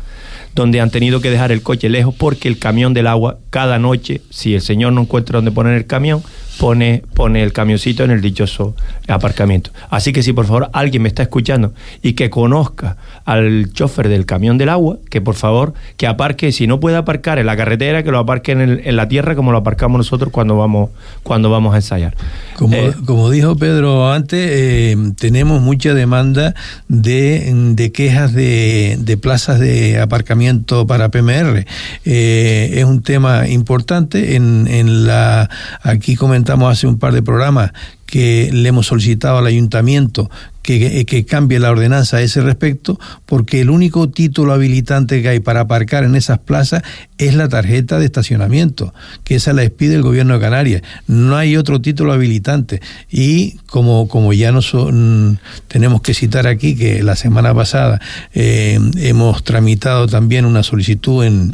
donde 0.56 0.82
han 0.82 0.90
tenido 0.90 1.22
que 1.22 1.30
dejar 1.30 1.52
el 1.52 1.62
coche 1.62 1.88
lejos 1.88 2.14
porque 2.14 2.50
el 2.50 2.60
camión 2.60 2.94
del 2.94 3.08
agua 3.08 3.38
cada 3.50 3.80
noche, 3.80 4.22
si 4.30 4.56
el 4.56 4.62
señor 4.62 4.92
no 4.92 5.02
encuentra 5.02 5.38
dónde 5.38 5.52
poner 5.52 5.76
el 5.76 5.86
camión, 5.86 6.22
pone, 6.60 7.04
pone 7.14 7.44
el 7.44 7.54
camioncito 7.54 8.04
en 8.04 8.12
el 8.12 8.22
dichoso 8.22 8.76
aparcamiento. 9.08 9.72
Así 9.90 10.12
que 10.12 10.24
si 10.24 10.34
por 10.34 10.46
favor 10.46 10.70
alguien 10.74 11.04
me 11.04 11.10
está 11.10 11.24
escuchando 11.24 11.74
y 12.02 12.14
que 12.14 12.30
conozca 12.30 12.98
al 13.26 13.72
chofer 13.74 14.10
del 14.10 14.26
camión 14.26 14.58
del 14.58 14.70
agua, 14.70 14.98
que 15.10 15.22
por 15.22 15.36
favor 15.36 15.74
que 15.98 16.08
aparque, 16.08 16.52
si 16.52 16.68
no 16.68 16.80
puede 16.80 16.98
aparcar 16.98 17.40
en 17.40 17.46
la 17.46 17.56
carretera, 17.56 18.04
que 18.04 18.12
lo 18.12 18.20
aparque 18.20 18.52
en, 18.52 18.62
el, 18.62 18.82
en 18.86 18.96
la 18.96 19.08
tierra 19.08 19.36
como 19.36 19.52
lo 19.52 19.60
aparcamos 19.60 19.98
nosotros 19.98 20.32
cuando 20.32 20.58
vamos, 20.58 20.90
cuando 21.24 21.50
vamos 21.50 21.74
a 21.74 21.78
ensayar. 21.78 22.16
Como, 22.56 22.76
eh, 22.76 22.94
como 23.06 23.30
dijo 23.30 23.56
Pedro 23.56 24.12
antes, 24.12 24.40
eh, 24.52 24.96
tenemos 25.20 25.62
mucha 25.62 25.94
demanda 25.94 26.56
de, 26.88 27.52
de 27.76 27.92
quejas 27.92 28.34
de, 28.34 28.98
de, 29.00 29.18
plazas 29.18 29.60
de 29.60 30.00
aparcamiento 30.00 30.88
para 30.88 31.10
PMR. 31.10 31.66
Eh, 32.06 32.72
es 32.74 32.86
un 32.86 33.02
tema 33.02 33.48
importante. 33.48 34.36
En, 34.36 34.68
en 34.68 35.06
la 35.06 35.50
aquí 35.82 36.16
comentamos 36.16 36.47
comentamos 36.48 36.72
hace 36.72 36.88
un 36.88 36.98
par 36.98 37.14
de 37.14 37.22
programas 37.22 37.74
que 38.06 38.50
le 38.54 38.70
hemos 38.70 38.88
solicitado 38.88 39.38
al 39.38 39.48
ayuntamiento 39.48 40.32
que, 40.62 41.06
que, 41.06 41.26
cambie 41.26 41.60
la 41.60 41.72
ordenanza 41.72 42.18
a 42.18 42.22
ese 42.22 42.42
respecto, 42.42 42.98
porque 43.26 43.60
el 43.60 43.70
único 43.70 44.10
título 44.10 44.54
habilitante 44.54 45.22
que 45.22 45.28
hay 45.28 45.40
para 45.42 45.62
aparcar 45.62 46.06
en 46.06 46.16
esas 46.16 46.40
plazas 46.40 46.84
es 47.18 47.36
la 47.36 47.50
tarjeta 47.50 48.00
de 48.00 48.06
estacionamiento, 48.06 48.94
que 49.26 49.36
esa 49.36 49.52
la 49.52 49.64
expide 49.64 49.96
el 49.96 50.04
gobierno 50.04 50.36
de 50.36 50.40
Canarias. 50.40 50.82
No 51.06 51.36
hay 51.36 51.58
otro 51.58 51.82
título 51.82 52.14
habilitante. 52.14 52.82
Y 53.10 53.58
como, 53.66 54.08
como 54.08 54.34
ya 54.34 54.52
nos 54.52 54.74
mm, 54.74 55.34
tenemos 55.68 56.02
que 56.02 56.14
citar 56.14 56.48
aquí, 56.48 56.76
que 56.76 57.04
la 57.04 57.16
semana 57.16 57.54
pasada 57.54 58.00
eh, 58.34 58.80
hemos 58.98 59.44
tramitado 59.44 60.08
también 60.08 60.46
una 60.46 60.64
solicitud 60.64 61.24
en, 61.26 61.54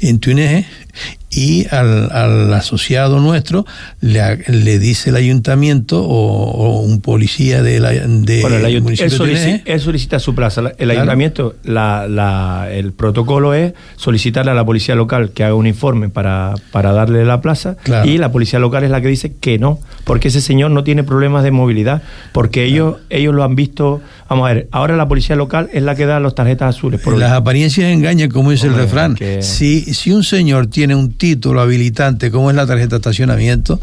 en 0.00 0.18
Tuneje, 0.18 0.66
y 1.36 1.66
al, 1.70 2.10
al, 2.12 2.54
asociado 2.54 3.20
nuestro 3.20 3.66
le, 4.00 4.38
le, 4.48 4.78
dice 4.78 5.10
el 5.10 5.16
ayuntamiento 5.16 6.02
o, 6.02 6.50
o 6.50 6.80
un 6.80 7.00
policía 7.00 7.62
de 7.62 7.80
la, 7.80 7.90
de 7.90 8.40
bueno, 8.40 8.56
el 8.56 8.64
ayunt 8.64 8.88
él, 8.88 9.10
solicita, 9.10 9.62
él, 9.64 9.80
solicita, 9.80 10.18
su 10.18 10.34
plaza. 10.34 10.60
El 10.60 10.74
claro. 10.74 10.92
ayuntamiento, 10.92 11.56
la, 11.64 12.06
la, 12.08 12.68
el 12.70 12.92
protocolo 12.92 13.52
es 13.54 13.74
solicitarle 13.96 14.52
a 14.52 14.54
la 14.54 14.64
policía 14.64 14.94
local 14.94 15.30
que 15.30 15.44
haga 15.44 15.54
un 15.54 15.66
informe 15.66 16.08
para, 16.08 16.54
para 16.70 16.92
darle 16.92 17.24
la 17.24 17.40
plaza 17.40 17.76
claro. 17.82 18.08
y 18.08 18.18
la 18.18 18.32
policía 18.32 18.58
local 18.58 18.84
es 18.84 18.90
la 18.90 19.00
que 19.00 19.08
dice 19.08 19.34
que 19.38 19.58
no, 19.58 19.78
porque 20.04 20.28
ese 20.28 20.40
señor 20.40 20.70
no 20.70 20.84
tiene 20.84 21.04
problemas 21.04 21.44
de 21.44 21.50
movilidad, 21.50 22.02
porque 22.32 22.64
ellos, 22.64 22.94
claro. 22.94 23.06
ellos 23.10 23.34
lo 23.34 23.44
han 23.44 23.56
visto. 23.56 24.00
Vamos 24.28 24.48
a 24.48 24.54
ver, 24.54 24.68
ahora 24.70 24.96
la 24.96 25.06
policía 25.06 25.36
local 25.36 25.68
es 25.72 25.82
la 25.82 25.94
que 25.94 26.06
da 26.06 26.18
las 26.18 26.34
tarjetas 26.34 26.76
azules. 26.76 27.00
Por 27.00 27.18
Las 27.18 27.32
apariencias 27.32 27.90
engañan, 27.90 28.30
como 28.30 28.52
dice 28.52 28.68
Hombre, 28.68 28.82
el 28.82 28.88
refrán. 28.88 29.14
Que... 29.16 29.42
Si, 29.56 29.94
si 29.94 30.12
un 30.12 30.22
señor 30.22 30.66
tiene 30.66 30.94
un 30.94 31.14
título 31.14 31.62
habilitante 31.62 32.30
como 32.30 32.50
es 32.50 32.56
la 32.56 32.66
tarjeta 32.66 32.90
de 32.90 32.96
estacionamiento, 32.96 33.80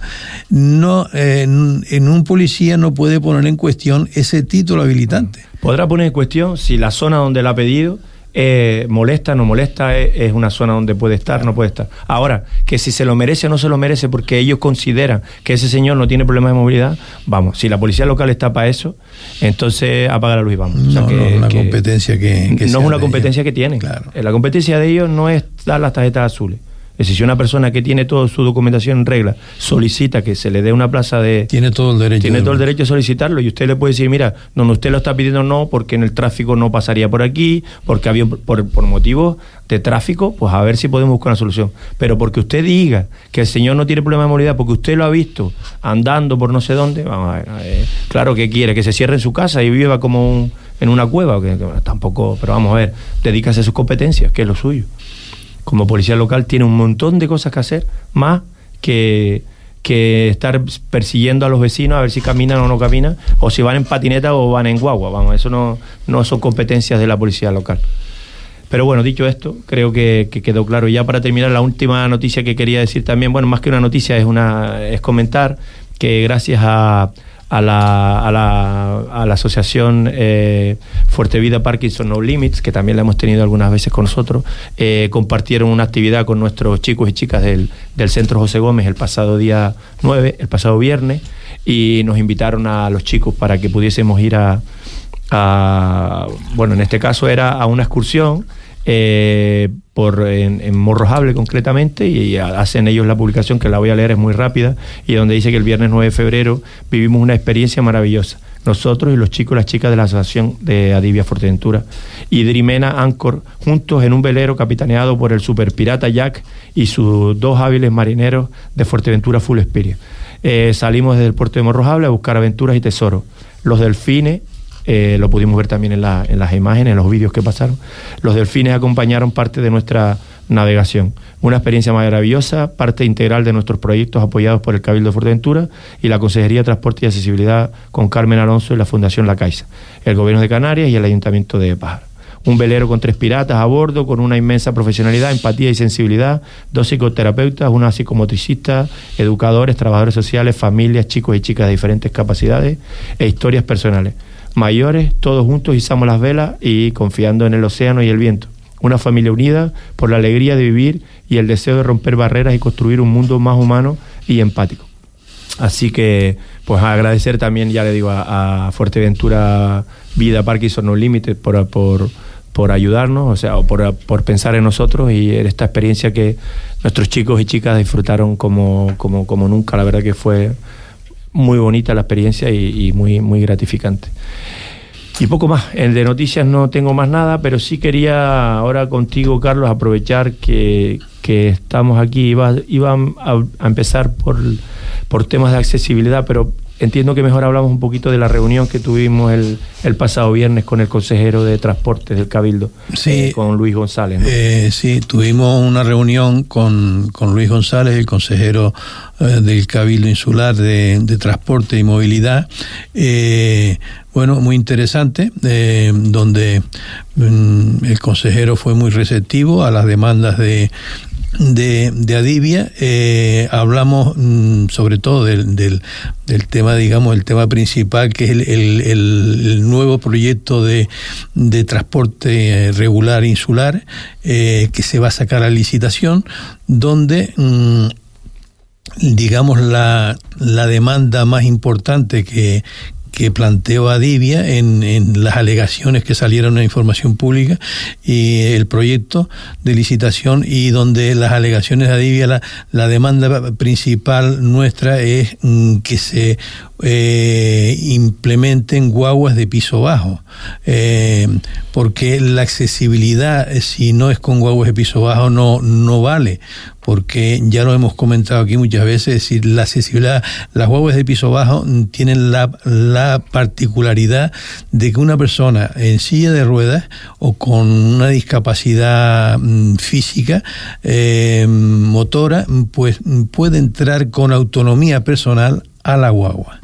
no, 0.52 1.08
eh, 1.16 1.42
en, 1.42 1.84
en, 1.90 2.08
un 2.10 2.24
policía 2.24 2.78
no 2.78 2.94
puede 2.94 3.20
poner 3.20 3.48
en 3.48 3.58
cuestión 3.58 4.08
ese 4.14 4.44
título 4.44 4.84
habilitante. 4.84 5.44
Podrá 5.62 5.88
poner 5.88 6.06
en 6.06 6.14
cuestión 6.14 6.60
si 6.60 6.78
la 6.78 6.92
zona 6.92 7.18
donde 7.18 7.42
la 7.42 7.50
ha 7.50 7.56
pedido 7.56 7.98
eh, 8.34 8.88
molesta, 8.89 9.36
no 9.36 9.46
molesta, 9.46 9.98
es, 9.98 10.12
es, 10.15 10.34
una 10.34 10.50
zona 10.50 10.74
donde 10.74 10.96
puede 10.96 11.15
estar, 11.15 11.46
no 11.46 11.54
puede 11.54 11.67
estar. 11.67 11.89
Ahora, 12.08 12.46
que 12.65 12.78
si 12.78 12.91
se 12.91 13.06
lo 13.06 13.15
merece 13.15 13.48
o 13.48 13.50
no 13.50 13.58
se 13.58 13.69
lo 13.69 13.78
merece 13.78 14.10
porque 14.10 14.39
ellos 14.39 14.60
consideran 14.60 15.22
que 15.43 15.54
ese 15.54 15.69
señor 15.69 15.98
no 15.98 16.08
tiene 16.08 16.26
problemas 16.26 16.52
de 16.52 16.56
movilidad, 16.56 16.98
vamos, 17.26 17.60
si 17.60 17.69
la 17.69 17.80
policía 17.80 18.06
local 18.06 18.30
está 18.30 18.52
para 18.52 18.67
eso, 18.67 18.96
entonces 19.41 20.10
apaga 20.10 20.38
la 20.38 20.41
luz 20.41 20.54
y 20.54 20.56
vamos. 20.56 20.78
No, 20.78 20.89
o 20.89 20.91
sea, 20.91 21.06
que, 21.06 21.13
no 21.15 21.26
es 21.26 21.36
una 21.36 21.48
que, 21.48 21.58
competencia 21.58 22.19
que, 22.19 22.55
que 22.58 22.66
No 22.68 22.80
es 22.80 22.86
una 22.86 22.99
competencia 22.99 23.41
ellos. 23.41 23.51
que 23.51 23.55
tienen. 23.55 23.80
Claro. 23.80 24.12
La 24.14 24.32
competencia 24.32 24.80
de 24.80 24.88
ellos 24.88 25.10
no 25.10 25.30
es 25.30 25.43
dar 25.66 25.80
las 25.80 25.93
tarjetas 25.93 26.32
azules 26.34 26.60
Es 26.94 27.08
decir, 27.08 27.18
si 27.18 27.24
una 27.24 27.36
persona 27.36 27.72
que 27.72 27.82
tiene 27.82 28.06
toda 28.06 28.28
su 28.28 28.44
documentación 28.44 29.00
en 29.00 29.06
regla 29.08 29.36
solicita 29.58 30.22
que 30.22 30.36
se 30.36 30.52
le 30.52 30.62
dé 30.62 30.72
una 30.72 30.91
plaza 30.91 31.22
de... 31.22 31.48
Tiene 31.50 31.72
todo 31.72 31.94
el 31.94 31.98
derecho. 31.98 32.22
Tiene 32.22 32.41
todo 32.41 32.54
el 32.54 32.60
derecho 32.60 32.84
a 32.84 32.86
solicitarlo 32.86 33.41
y 33.41 33.48
usted 33.48 33.66
le 33.66 33.76
puede 33.76 33.94
decir, 33.94 34.12
mira, 34.12 34.36
no, 34.54 34.64
usted 34.72 34.91
lo 34.91 34.98
está 34.98 35.16
pidiendo 35.16 35.41
no 35.41 35.70
porque 35.72 35.96
en 35.96 36.04
el 36.04 36.14
tráfico 36.14 36.56
no 36.56 36.72
pasaría 36.72 37.10
por 37.10 37.24
aquí, 37.24 37.64
porque 37.86 38.10
había 38.10 38.28
por, 38.28 38.70
por 38.70 38.86
motivos 38.86 39.38
de 39.70 39.80
tráfico, 39.80 40.36
pues 40.36 40.54
a 40.54 40.62
ver 40.62 40.78
si 40.78 40.88
podemos 40.88 41.14
buscar 41.14 41.32
una 41.32 41.36
solución. 41.36 41.72
Pero 41.98 42.20
porque 42.20 42.41
usted 42.41 42.64
diga 42.64 43.08
que 43.32 43.41
el 43.41 43.48
señor 43.48 43.76
no 43.76 43.88
tiene 43.88 44.04
problema 44.04 44.24
de 44.24 44.30
movilidad, 44.30 44.56
porque 44.56 44.74
usted 44.74 44.96
lo 44.96 45.06
ha 45.06 45.10
visto 45.10 45.52
andando 45.82 46.38
por 46.38 46.54
no 46.54 46.62
sé 46.62 46.76
dónde, 46.76 47.04
vamos 47.04 47.34
a 47.34 47.38
ver, 47.38 47.86
claro 48.08 48.36
que 48.36 48.52
quiere, 48.52 48.76
que 48.76 48.84
se 48.84 48.94
cierre 48.94 49.16
en 49.16 49.20
su 49.20 49.34
casa 49.34 49.64
y 49.64 49.72
viva 49.72 50.00
como 50.00 50.52
en 50.80 50.89
una 50.89 51.08
cueva, 51.08 51.41
que, 51.41 51.58
tampoco, 51.84 52.38
pero 52.39 52.54
vamos 52.54 52.74
a 52.74 52.76
ver, 52.76 52.94
dedícase 53.24 53.62
a 53.62 53.64
sus 53.64 53.74
competencias, 53.74 54.32
que 54.32 54.44
es 54.44 54.48
lo 54.48 54.56
suyo 54.56 54.86
como 55.64 55.88
policía 55.88 56.16
local 56.16 56.45
tiene 56.45 56.66
un 56.66 56.76
montón 56.76 57.20
de 57.20 57.28
cosas 57.28 57.51
que 57.51 57.59
hacer, 57.59 57.88
más 58.14 58.41
que, 58.82 59.43
que 59.82 60.30
estar 60.30 60.61
persiguiendo 60.89 61.45
a 61.45 61.49
los 61.49 61.59
vecinos 61.59 61.97
a 61.97 62.01
ver 62.01 62.11
si 62.11 62.22
caminan 62.22 62.59
o 62.59 62.68
no 62.68 62.78
caminan, 62.80 63.18
o 63.39 63.49
si 63.49 63.61
van 63.61 63.76
en 63.76 63.86
patineta 63.86 64.34
o 64.34 64.51
van 64.51 64.68
en 64.68 64.78
guagua. 64.78 65.09
Vamos, 65.09 65.36
eso 65.36 65.49
no, 65.49 65.78
no 66.07 66.24
son 66.24 66.39
competencias 66.39 66.99
de 66.99 67.07
la 67.07 67.18
policía 67.18 67.51
local. 67.51 67.80
Pero 68.70 68.86
bueno, 68.86 69.03
dicho 69.03 69.28
esto, 69.28 69.57
creo 69.68 69.91
que, 69.91 70.30
que, 70.32 70.41
quedó 70.41 70.66
claro. 70.66 70.88
Y 70.88 70.93
ya 70.93 71.03
para 71.03 71.22
terminar, 71.22 71.51
la 71.51 71.61
última 71.61 72.07
noticia 72.07 72.43
que 72.43 72.55
quería 72.55 72.80
decir 72.80 73.05
también, 73.05 73.32
bueno, 73.32 73.47
más 73.47 73.61
que 73.61 73.70
una 73.70 73.80
noticia, 73.80 74.18
es, 74.18 74.26
una, 74.26 74.88
es 74.88 74.99
comentar 74.99 75.59
que 75.99 76.24
gracias 76.24 76.59
a, 76.64 77.11
a 77.50 77.62
la, 77.62 78.28
a 78.28 78.32
la, 78.32 79.00
a 79.12 79.26
la 79.26 79.34
asociación 79.34 80.10
eh, 80.12 80.78
Fuerte 81.08 81.39
Vida 81.39 81.62
Parkinson 81.62 82.10
No 82.10 82.22
Limits, 82.22 82.62
que 82.62 82.72
también 82.72 82.96
la 82.96 83.02
hemos 83.02 83.18
tenido 83.18 83.44
algunas 83.44 83.72
veces 83.72 83.94
con 83.94 84.06
nosotros, 84.06 84.44
eh, 84.78 85.08
compartieron 85.12 85.70
una 85.70 85.84
actividad 85.84 86.26
con 86.26 86.39
nuestros 86.39 86.82
chicos 86.82 87.10
y 87.10 87.14
chicas 87.14 87.44
del, 87.44 87.70
del 87.96 88.10
Centro 88.10 88.39
José 88.39 88.60
Gómez 88.60 88.88
el 88.88 88.96
pasado 88.96 89.38
día 89.38 89.76
9, 90.02 90.38
el 90.39 90.48
pasado 90.48 90.78
viernes, 90.80 91.22
y 91.66 92.02
nos 92.06 92.18
invitaron 92.18 92.68
a 92.68 92.89
los 92.89 93.04
chicos 93.04 93.34
para 93.36 93.60
que 93.60 93.70
pudiésemos 93.70 94.20
ir 94.20 94.36
a 94.36 94.62
bueno, 96.56 96.76
en 96.76 96.82
este 96.82 97.00
caso 97.00 97.28
era 97.28 97.52
a 97.54 97.66
una 97.66 97.84
excursión 97.84 98.46
eh, 98.86 99.70
por, 99.94 100.28
en, 100.28 100.78
Morrojable 100.78 101.34
concretamente, 101.34 102.08
y 102.08 102.38
hacen 102.38 102.88
ellos 102.88 103.06
la 103.06 103.16
publicación 103.16 103.60
que 103.60 103.70
la 103.70 103.80
voy 103.80 103.90
a 103.90 103.96
leer, 103.96 104.12
es 104.12 104.18
muy 104.18 104.34
rápida, 104.34 104.76
y 105.08 105.14
donde 105.14 105.36
dice 105.36 105.52
que 105.52 105.58
el 105.58 105.64
viernes 105.64 105.90
9 105.90 106.06
de 106.06 106.12
febrero 106.12 106.62
vivimos 106.92 107.22
una 107.22 107.36
experiencia 107.36 107.82
maravillosa. 107.82 108.40
Nosotros 108.66 109.14
y 109.14 109.18
los 109.18 109.30
chicos 109.30 109.56
y 109.56 109.58
las 109.58 109.66
chicas 109.66 109.92
de 109.92 109.98
la 109.98 110.04
Asociación 110.04 110.56
de 110.62 110.94
Adivia 110.94 111.26
Fuerteventura 111.26 111.84
y 112.30 112.44
Drimena 112.44 113.04
Anchor, 113.04 113.44
juntos 113.60 114.04
en 114.04 114.14
un 114.14 114.22
velero 114.22 114.56
capitaneado 114.56 115.18
por 115.18 115.34
el 115.34 115.42
superpirata 115.42 116.08
Jack 116.08 116.44
y 116.74 116.86
sus 116.86 117.38
dos 117.40 117.60
hábiles 117.60 117.92
marineros 117.92 118.50
de 118.74 118.86
Fuerteventura 118.86 119.42
Full 119.42 119.60
Spirit. 119.60 119.98
Eh, 120.44 120.72
salimos 120.74 121.16
desde 121.16 121.28
el 121.28 121.34
puerto 121.34 121.60
de 121.60 121.64
Morrojable 121.64 122.08
a 122.08 122.10
buscar 122.10 122.38
aventuras 122.38 122.76
y 122.78 122.82
tesoros. 122.82 123.24
Los 123.64 123.80
delfines 123.80 124.42
eh, 124.86 125.18
lo 125.20 125.30
pudimos 125.30 125.56
ver 125.56 125.68
también 125.68 125.94
en, 125.94 126.02
las 126.02 126.54
imágenes, 126.54 126.92
en 126.92 126.98
los 126.98 127.10
vídeos 127.10 127.32
que 127.32 127.42
pasaron. 127.42 127.78
Los 128.22 128.36
delfines 128.36 128.74
acompañaron 128.74 129.32
parte 129.32 129.62
de 129.62 129.70
nuestra 129.70 130.18
navegación. 130.50 131.14
Una 131.42 131.58
experiencia 131.58 131.94
maravillosa, 131.94 132.76
parte 132.76 133.06
integral 133.06 133.44
de 133.44 133.54
nuestros 133.54 133.80
proyectos 133.80 134.22
apoyados 134.22 134.62
por 134.62 134.76
el 134.76 134.82
Cabildo 134.82 135.10
de 135.10 135.14
Fuerteventura 135.14 135.70
y 136.02 136.10
la 136.10 136.20
Consejería 136.20 136.60
de 136.60 136.66
Transporte 136.66 137.06
y 137.06 137.08
Accesibilidad 137.08 137.72
con 137.92 138.10
Carmen 138.10 138.40
Alonso 138.40 138.74
y 138.74 138.78
la 138.78 138.86
Fundación 138.86 139.26
La 139.26 139.36
Caixa, 139.36 139.66
el 140.06 140.16
Gobierno 140.16 140.42
de 140.42 140.50
Canarias 140.50 140.90
y 140.90 140.96
el 140.96 141.06
Ayuntamiento 141.06 141.60
de 141.60 141.76
Pájaro. 141.76 142.08
Un 142.46 142.58
velero 142.58 142.90
con 142.90 143.00
tres 143.00 143.16
piratas 143.16 143.56
a 143.56 143.64
bordo, 143.64 144.06
con 144.06 144.20
una 144.20 144.36
inmensa 144.36 144.74
profesionalidad, 144.74 145.32
empatía 145.32 145.70
y 145.70 145.76
sensibilidad, 145.76 146.42
dos 146.74 146.90
psicoterapeutas, 146.90 147.70
una 147.70 147.90
psicomotricista, 147.94 148.90
educadores, 149.18 149.78
trabajadores 149.78 150.14
sociales, 150.14 150.58
familias, 150.58 151.08
chicos 151.08 151.38
y 151.38 151.40
chicas 151.40 151.68
de 151.68 151.72
diferentes 151.72 152.12
capacidades 152.12 152.80
e 153.18 153.28
historias 153.28 153.64
personales 153.64 154.14
mayores, 154.56 155.14
todos 155.20 155.45
juntos 155.45 155.76
izamos 155.76 156.08
las 156.08 156.20
velas 156.20 156.56
y 156.62 156.91
confiando 156.91 157.45
en 157.45 157.54
el 157.54 157.64
océano 157.64 158.04
y 158.04 158.10
el 158.10 158.18
viento. 158.18 158.47
Una 158.82 158.97
familia 158.97 159.32
unida 159.32 159.74
por 159.95 160.10
la 160.10 160.18
alegría 160.18 160.56
de 160.56 160.64
vivir 160.64 161.01
y 161.30 161.38
el 161.38 161.47
deseo 161.47 161.78
de 161.78 161.84
romper 161.84 162.16
barreras 162.16 162.54
y 162.54 162.60
construir 162.60 162.99
un 162.99 163.10
mundo 163.10 163.39
más 163.39 163.58
humano 163.58 163.97
y 164.28 164.41
empático. 164.41 164.86
Así 165.60 165.91
que, 165.91 166.38
pues 166.66 166.82
agradecer 166.82 167.38
también, 167.38 167.72
ya 167.72 167.84
le 167.84 167.91
digo, 167.91 168.10
a, 168.12 168.72
Fuerteventura 168.74 169.86
Vida 170.16 170.43
Parkinson 170.43 170.86
No 170.86 170.95
Límites 170.95 171.36
por, 171.36 171.68
por, 171.68 172.10
por, 172.51 172.72
ayudarnos, 172.72 173.32
o 173.32 173.36
sea, 173.36 173.62
por, 173.62 173.95
por, 173.95 174.24
pensar 174.24 174.56
en 174.56 174.64
nosotros 174.64 175.12
y 175.12 175.36
en 175.36 175.45
esta 175.45 175.66
experiencia 175.66 176.12
que 176.12 176.38
nuestros 176.84 177.08
chicos 177.08 177.39
y 177.39 177.45
chicas 177.45 177.78
disfrutaron 177.78 178.36
como, 178.36 178.93
como, 178.97 179.28
como 179.28 179.47
nunca. 179.47 179.78
La 179.78 179.84
verdad 179.84 180.01
que 180.01 180.16
fue 180.16 180.54
muy 181.34 181.58
bonita 181.58 181.94
la 181.94 182.02
experiencia 182.02 182.50
y, 182.50 182.92
muy, 182.94 183.20
muy 183.20 183.42
gratificante. 183.42 184.08
Y 185.20 185.28
poco 185.28 185.48
más. 185.48 185.66
El 185.74 185.94
de 185.94 186.04
noticias 186.04 186.46
no 186.46 186.70
tengo 186.70 186.94
más 186.94 187.10
nada, 187.10 187.42
pero 187.42 187.60
sí 187.60 187.78
quería 187.78 188.58
ahora 188.58 188.90
contigo, 188.90 189.40
Carlos, 189.40 189.70
aprovechar 189.70 190.34
que, 190.34 191.00
que 191.22 191.50
estamos 191.50 192.00
aquí. 192.00 192.30
Iba, 192.30 192.56
iba 192.68 192.94
a, 192.94 193.44
a, 193.60 193.68
empezar 193.68 194.14
por, 194.16 194.40
por 195.08 195.26
temas 195.26 195.52
de 195.52 195.60
accesibilidad, 195.60 196.26
pero 196.26 196.54
entiendo 196.80 197.15
que 197.15 197.24
mejor 197.24 197.43
hablamos 197.43 197.71
un 197.71 197.80
poquito 197.80 198.11
de 198.11 198.17
la 198.17 198.28
reunión 198.28 198.67
que 198.67 198.80
tuvimos 198.80 199.32
el, 199.32 199.57
el 199.84 199.95
pasado 199.95 200.32
viernes 200.32 200.63
con 200.63 200.82
el 200.82 200.88
consejero 200.88 201.43
de 201.43 201.57
Transportes 201.57 202.17
del 202.17 202.28
Cabildo, 202.28 202.71
sí, 202.93 203.11
eh, 203.11 203.32
con 203.34 203.57
Luis 203.57 203.76
González. 203.76 204.21
Eh, 204.26 204.69
sí, 204.71 204.99
tuvimos 205.05 205.61
una 205.61 205.84
reunión 205.84 206.43
con, 206.43 207.09
con 207.11 207.34
Luis 207.34 207.49
González, 207.49 207.95
el 207.95 208.05
consejero 208.05 208.74
eh, 209.19 209.41
del 209.41 209.67
Cabildo 209.67 210.07
Insular 210.07 210.55
de, 210.55 210.99
de, 211.01 211.17
Transporte 211.17 211.78
y 211.78 211.84
Movilidad. 211.84 212.49
bueno, 214.13 214.41
muy 214.41 214.55
interesante, 214.55 215.32
donde 215.36 216.61
mm, 217.15 217.86
el 217.86 217.99
consejero 217.99 218.55
fue 218.55 218.74
muy 218.74 218.89
receptivo 218.89 219.63
a 219.63 219.71
las 219.71 219.86
demandas 219.86 220.38
de, 220.38 220.71
de, 221.40 221.92
de 221.94 222.16
Adivia 222.16 222.72
eh, 222.80 223.48
hablamos 223.52 224.16
mm, 224.16 224.68
sobre 224.70 224.98
todo 224.98 225.26
del, 225.26 225.56
del, 225.56 225.82
del, 226.26 226.48
tema, 226.48 226.76
digamos, 226.76 227.16
el 227.16 227.26
tema 227.26 227.48
principal 227.48 228.14
que 228.14 228.26
es 228.26 228.30
el, 228.32 228.82
el, 228.82 229.70
nuevo 229.70 229.98
proyecto 229.98 230.64
de, 230.64 230.90
de 231.34 231.64
transporte 231.64 232.72
regular 232.74 233.24
insular 233.24 233.86
eh, 234.24 234.70
que 234.72 234.84
se 234.84 235.00
va 235.00 235.08
a 235.08 235.12
sacar 235.12 235.44
a 235.44 235.50
licitación, 235.50 236.26
donde 236.68 237.34
mm, 237.36 237.88
digamos 239.16 239.60
la, 239.60 240.18
la 240.38 240.68
demanda 240.68 241.26
más 241.26 241.44
importante 241.44 242.24
que, 242.24 242.64
que 243.14 243.32
planteó 243.32 243.89
Adivia 243.89 244.57
en, 244.57 244.82
en 244.84 245.24
las 245.24 245.38
alegaciones 245.38 246.03
que 246.03 246.16
salieron 246.16 246.57
en 246.57 246.64
información 246.64 247.16
pública 247.16 247.59
y 248.03 248.41
el 248.41 248.66
proyecto 248.66 249.30
de 249.64 249.76
licitación 249.76 250.43
y 250.45 250.72
donde 250.72 251.14
las 251.14 251.32
alegaciones 251.32 251.88
de 251.88 251.93
Adivia, 251.93 252.28
la, 252.28 252.41
la 252.72 252.88
demanda 252.88 253.51
principal 253.53 254.51
nuestra 254.51 254.99
es 254.99 255.38
mm, 255.41 255.78
que 255.78 255.97
se 255.97 256.39
eh, 256.82 257.78
implementen 257.80 258.89
guaguas 258.89 259.36
de 259.36 259.47
piso 259.47 259.82
bajo, 259.82 260.22
eh, 260.66 261.28
porque 261.72 262.20
la 262.20 262.41
accesibilidad, 262.41 263.49
eh, 263.49 263.61
si 263.61 263.93
no 263.93 264.11
es 264.11 264.20
con 264.20 264.39
guaguas 264.39 264.68
de 264.68 264.74
piso 264.74 265.01
bajo, 265.01 265.30
no, 265.30 265.61
no 265.61 266.01
vale, 266.01 266.41
porque 266.86 267.40
ya 267.44 267.64
lo 267.64 267.74
hemos 267.74 267.94
comentado 267.94 268.42
aquí 268.42 268.58
muchas 268.58 268.86
veces, 268.86 269.14
decir, 269.16 269.46
la 269.46 269.64
accesibilidad, 269.64 270.24
las 270.54 270.68
guaguas 270.68 270.96
de 270.96 271.06
piso 271.06 271.32
bajo 271.32 271.66
tienen 271.92 272.32
la, 272.32 272.52
la 272.66 273.24
particularidad 273.32 274.32
de 274.72 274.92
que 274.92 275.00
una 275.00 275.18
persona 275.18 275.72
en 275.76 276.00
silla 276.00 276.32
de 276.32 276.44
ruedas 276.44 276.86
o 277.20 277.34
con 277.34 277.68
una 277.70 278.08
discapacidad 278.08 279.38
mm, 279.40 279.76
física, 279.76 280.44
eh, 280.84 281.46
motora, 281.48 282.46
pues 282.72 283.00
puede 283.32 283.58
entrar 283.58 284.10
con 284.10 284.32
autonomía 284.32 285.04
personal 285.04 285.64
a 285.84 285.98
la 285.98 286.10
guagua. 286.10 286.60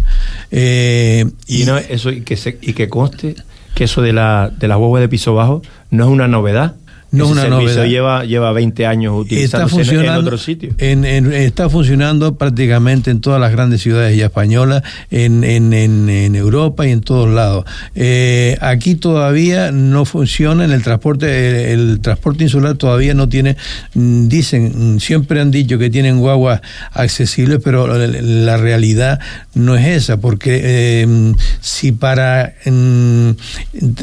Eh, 0.51 1.25
y, 1.47 1.63
y, 1.63 1.65
no, 1.65 1.77
eso, 1.77 2.11
y, 2.11 2.21
que 2.21 2.37
se, 2.37 2.57
y 2.61 2.73
que 2.73 2.89
conste 2.89 3.35
que 3.75 3.85
eso 3.85 4.01
de 4.01 4.13
la, 4.13 4.51
de 4.57 4.67
la 4.67 4.75
guagua 4.75 4.99
de 4.99 5.09
piso 5.09 5.33
bajo 5.33 5.61
no 5.89 6.05
es 6.05 6.09
una 6.09 6.27
novedad. 6.27 6.75
No 7.11 7.27
una 7.27 7.47
novedad. 7.47 7.85
Lleva, 7.85 8.23
lleva 8.23 8.51
20 8.51 8.85
años 8.85 9.13
utilizándose 9.15 9.81
está 9.81 9.93
en. 10.77 11.05
En, 11.05 11.05
en, 11.05 11.33
está 11.33 11.69
funcionando 11.69 12.35
prácticamente 12.35 13.11
en 13.11 13.21
todas 13.21 13.41
las 13.41 13.51
grandes 13.51 13.81
ciudades 13.81 14.15
ya 14.15 14.25
españolas, 14.25 14.83
en, 15.09 15.43
en, 15.43 16.35
Europa 16.35 16.85
y 16.85 16.91
en 16.91 17.01
todos 17.01 17.29
lados. 17.29 17.65
Eh, 17.95 18.57
aquí 18.61 18.95
todavía 18.95 19.71
no 19.71 20.05
funciona 20.05 20.65
en 20.65 20.71
el 20.71 20.83
transporte, 20.83 21.71
el, 21.73 21.89
el, 21.89 21.99
transporte 22.01 22.43
insular 22.43 22.75
todavía 22.75 23.13
no 23.13 23.27
tiene, 23.27 23.57
mm, 23.95 24.27
dicen, 24.27 24.95
mm, 24.95 24.99
siempre 24.99 25.41
han 25.41 25.51
dicho 25.51 25.77
que 25.77 25.89
tienen 25.89 26.19
guaguas 26.19 26.61
accesibles, 26.91 27.59
pero 27.63 27.87
la, 27.87 28.07
la 28.07 28.57
realidad 28.57 29.19
no 29.55 29.75
es 29.75 29.87
esa, 29.87 30.17
porque 30.17 30.61
eh, 30.63 31.33
si 31.61 31.91
para 31.91 32.53
eh, 32.65 33.33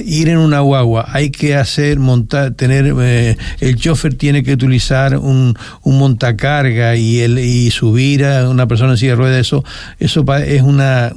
ir 0.04 0.28
en 0.28 0.38
una 0.38 0.60
guagua 0.60 1.06
hay 1.12 1.30
que 1.30 1.54
hacer, 1.54 1.98
montar, 1.98 2.52
tener 2.52 2.95
eh, 3.00 3.36
el 3.60 3.76
chofer 3.76 4.14
tiene 4.14 4.42
que 4.42 4.52
utilizar 4.52 5.16
un, 5.18 5.54
un 5.82 5.98
montacarga 5.98 6.96
y, 6.96 7.20
el, 7.20 7.38
y 7.38 7.70
subir 7.70 8.24
a 8.24 8.48
una 8.48 8.66
persona 8.66 8.92
en 8.92 8.98
de 8.98 9.14
ruedas, 9.14 9.40
eso, 9.40 9.64
eso 9.98 10.24
es 10.44 10.62
una, 10.62 11.12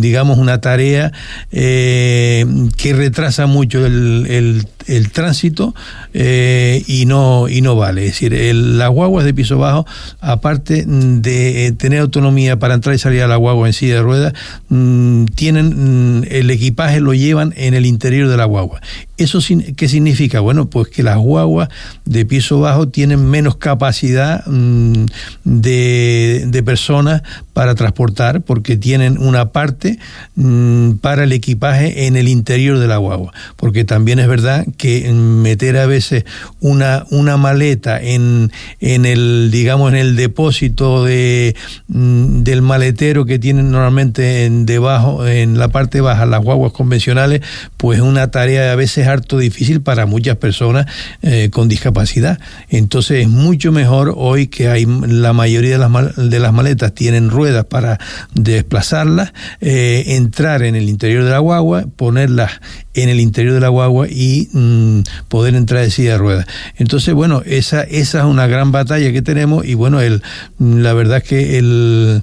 digamos, 0.00 0.38
una 0.38 0.60
tarea 0.60 1.12
eh, 1.52 2.44
que 2.76 2.94
retrasa 2.94 3.46
mucho 3.46 3.84
el, 3.84 4.26
el, 4.28 4.66
el 4.86 5.10
tránsito 5.10 5.74
eh, 6.14 6.82
y, 6.86 7.06
no, 7.06 7.48
y 7.48 7.60
no 7.60 7.76
vale. 7.76 8.06
Es 8.06 8.12
decir, 8.12 8.34
el, 8.34 8.78
las 8.78 8.90
guaguas 8.90 9.24
de 9.24 9.34
piso 9.34 9.58
bajo, 9.58 9.86
aparte 10.20 10.84
de 10.86 11.72
tener 11.78 12.00
autonomía 12.00 12.58
para 12.58 12.74
entrar 12.74 12.94
y 12.94 12.98
salir 12.98 13.22
a 13.22 13.28
la 13.28 13.36
guagua 13.36 13.66
en 13.66 13.72
silla 13.72 13.96
de 13.96 14.02
ruedas, 14.02 14.32
mm, 14.68 15.26
tienen 15.34 16.20
mm, 16.20 16.24
el 16.30 16.50
equipaje 16.50 17.00
lo 17.00 17.14
llevan 17.14 17.52
en 17.56 17.74
el 17.74 17.86
interior 17.86 18.28
de 18.28 18.36
la 18.36 18.44
guagua. 18.44 18.80
¿Eso 19.16 19.38
qué 19.76 19.88
significa? 19.88 20.40
Bueno, 20.40 20.68
pues 20.68 20.88
que 20.88 21.02
las 21.02 21.16
guaguas 21.16 21.68
de 22.04 22.26
piso 22.26 22.60
bajo 22.60 22.88
tienen 22.88 23.24
menos 23.30 23.56
capacidad 23.56 24.44
mm, 24.46 25.06
de, 25.44 26.44
de, 26.48 26.62
personas 26.62 27.22
para 27.52 27.74
transportar 27.74 28.42
porque 28.42 28.76
tienen 28.76 29.18
una 29.18 29.52
parte 29.52 29.98
para 31.00 31.24
el 31.24 31.32
equipaje 31.32 32.06
en 32.06 32.16
el 32.16 32.28
interior 32.28 32.78
de 32.78 32.86
la 32.86 32.98
guagua. 32.98 33.32
Porque 33.56 33.84
también 33.84 34.18
es 34.18 34.28
verdad 34.28 34.66
que 34.76 35.10
meter 35.12 35.76
a 35.76 35.86
veces 35.86 36.24
una, 36.60 37.04
una 37.10 37.36
maleta 37.36 38.00
en, 38.00 38.52
en 38.80 39.06
el, 39.06 39.50
digamos, 39.50 39.92
en 39.92 39.98
el 39.98 40.16
depósito 40.16 41.04
de, 41.04 41.54
mm, 41.88 42.42
del 42.42 42.62
maletero 42.62 43.26
que 43.26 43.38
tienen 43.38 43.70
normalmente 43.70 44.44
en 44.44 44.66
debajo, 44.66 45.26
en 45.26 45.58
la 45.58 45.68
parte 45.68 46.00
baja, 46.00 46.26
las 46.26 46.42
guaguas 46.42 46.72
convencionales, 46.72 47.42
pues 47.76 47.98
es 47.98 48.04
una 48.04 48.30
tarea 48.30 48.72
a 48.72 48.76
veces 48.76 49.06
harto 49.06 49.38
difícil 49.38 49.80
para 49.80 50.06
muchas 50.06 50.36
personas 50.36 50.86
eh, 51.22 51.50
con 51.52 51.68
discapacidad. 51.68 52.38
Entonces 52.68 53.22
es 53.22 53.28
mucho 53.28 53.72
mejor 53.72 54.14
hoy 54.16 54.46
que 54.48 54.68
hay 54.68 54.86
la 54.86 55.32
mayoría 55.32 55.78
de 55.78 55.78
las, 55.78 56.16
de 56.16 56.38
las 56.38 56.52
maletas 56.52 56.94
tienen 56.94 57.30
ruedas 57.30 57.64
para 57.64 57.98
desplazarlas, 58.34 59.32
eh, 59.60 60.04
entrar 60.08 60.62
en 60.62 60.74
el 60.74 60.88
interior 60.88 61.24
de 61.24 61.30
la 61.30 61.38
guagua, 61.38 61.86
ponerlas 61.96 62.52
en 62.94 63.08
el 63.08 63.20
interior 63.20 63.54
de 63.54 63.60
la 63.60 63.68
guagua 63.68 64.08
y 64.08 64.48
mm, 64.66 65.02
poder 65.28 65.54
entrar 65.54 65.82
de 65.82 65.90
silla 65.90 66.12
de 66.12 66.18
ruedas. 66.18 66.46
Entonces, 66.76 67.14
bueno, 67.14 67.42
esa, 67.46 67.82
esa 67.82 68.18
es 68.20 68.24
una 68.24 68.46
gran 68.46 68.72
batalla 68.72 69.12
que 69.12 69.22
tenemos 69.22 69.64
y 69.64 69.74
bueno, 69.74 70.00
el, 70.00 70.22
la 70.58 70.92
verdad 70.92 71.18
es 71.18 71.24
que 71.24 71.58
el 71.58 72.22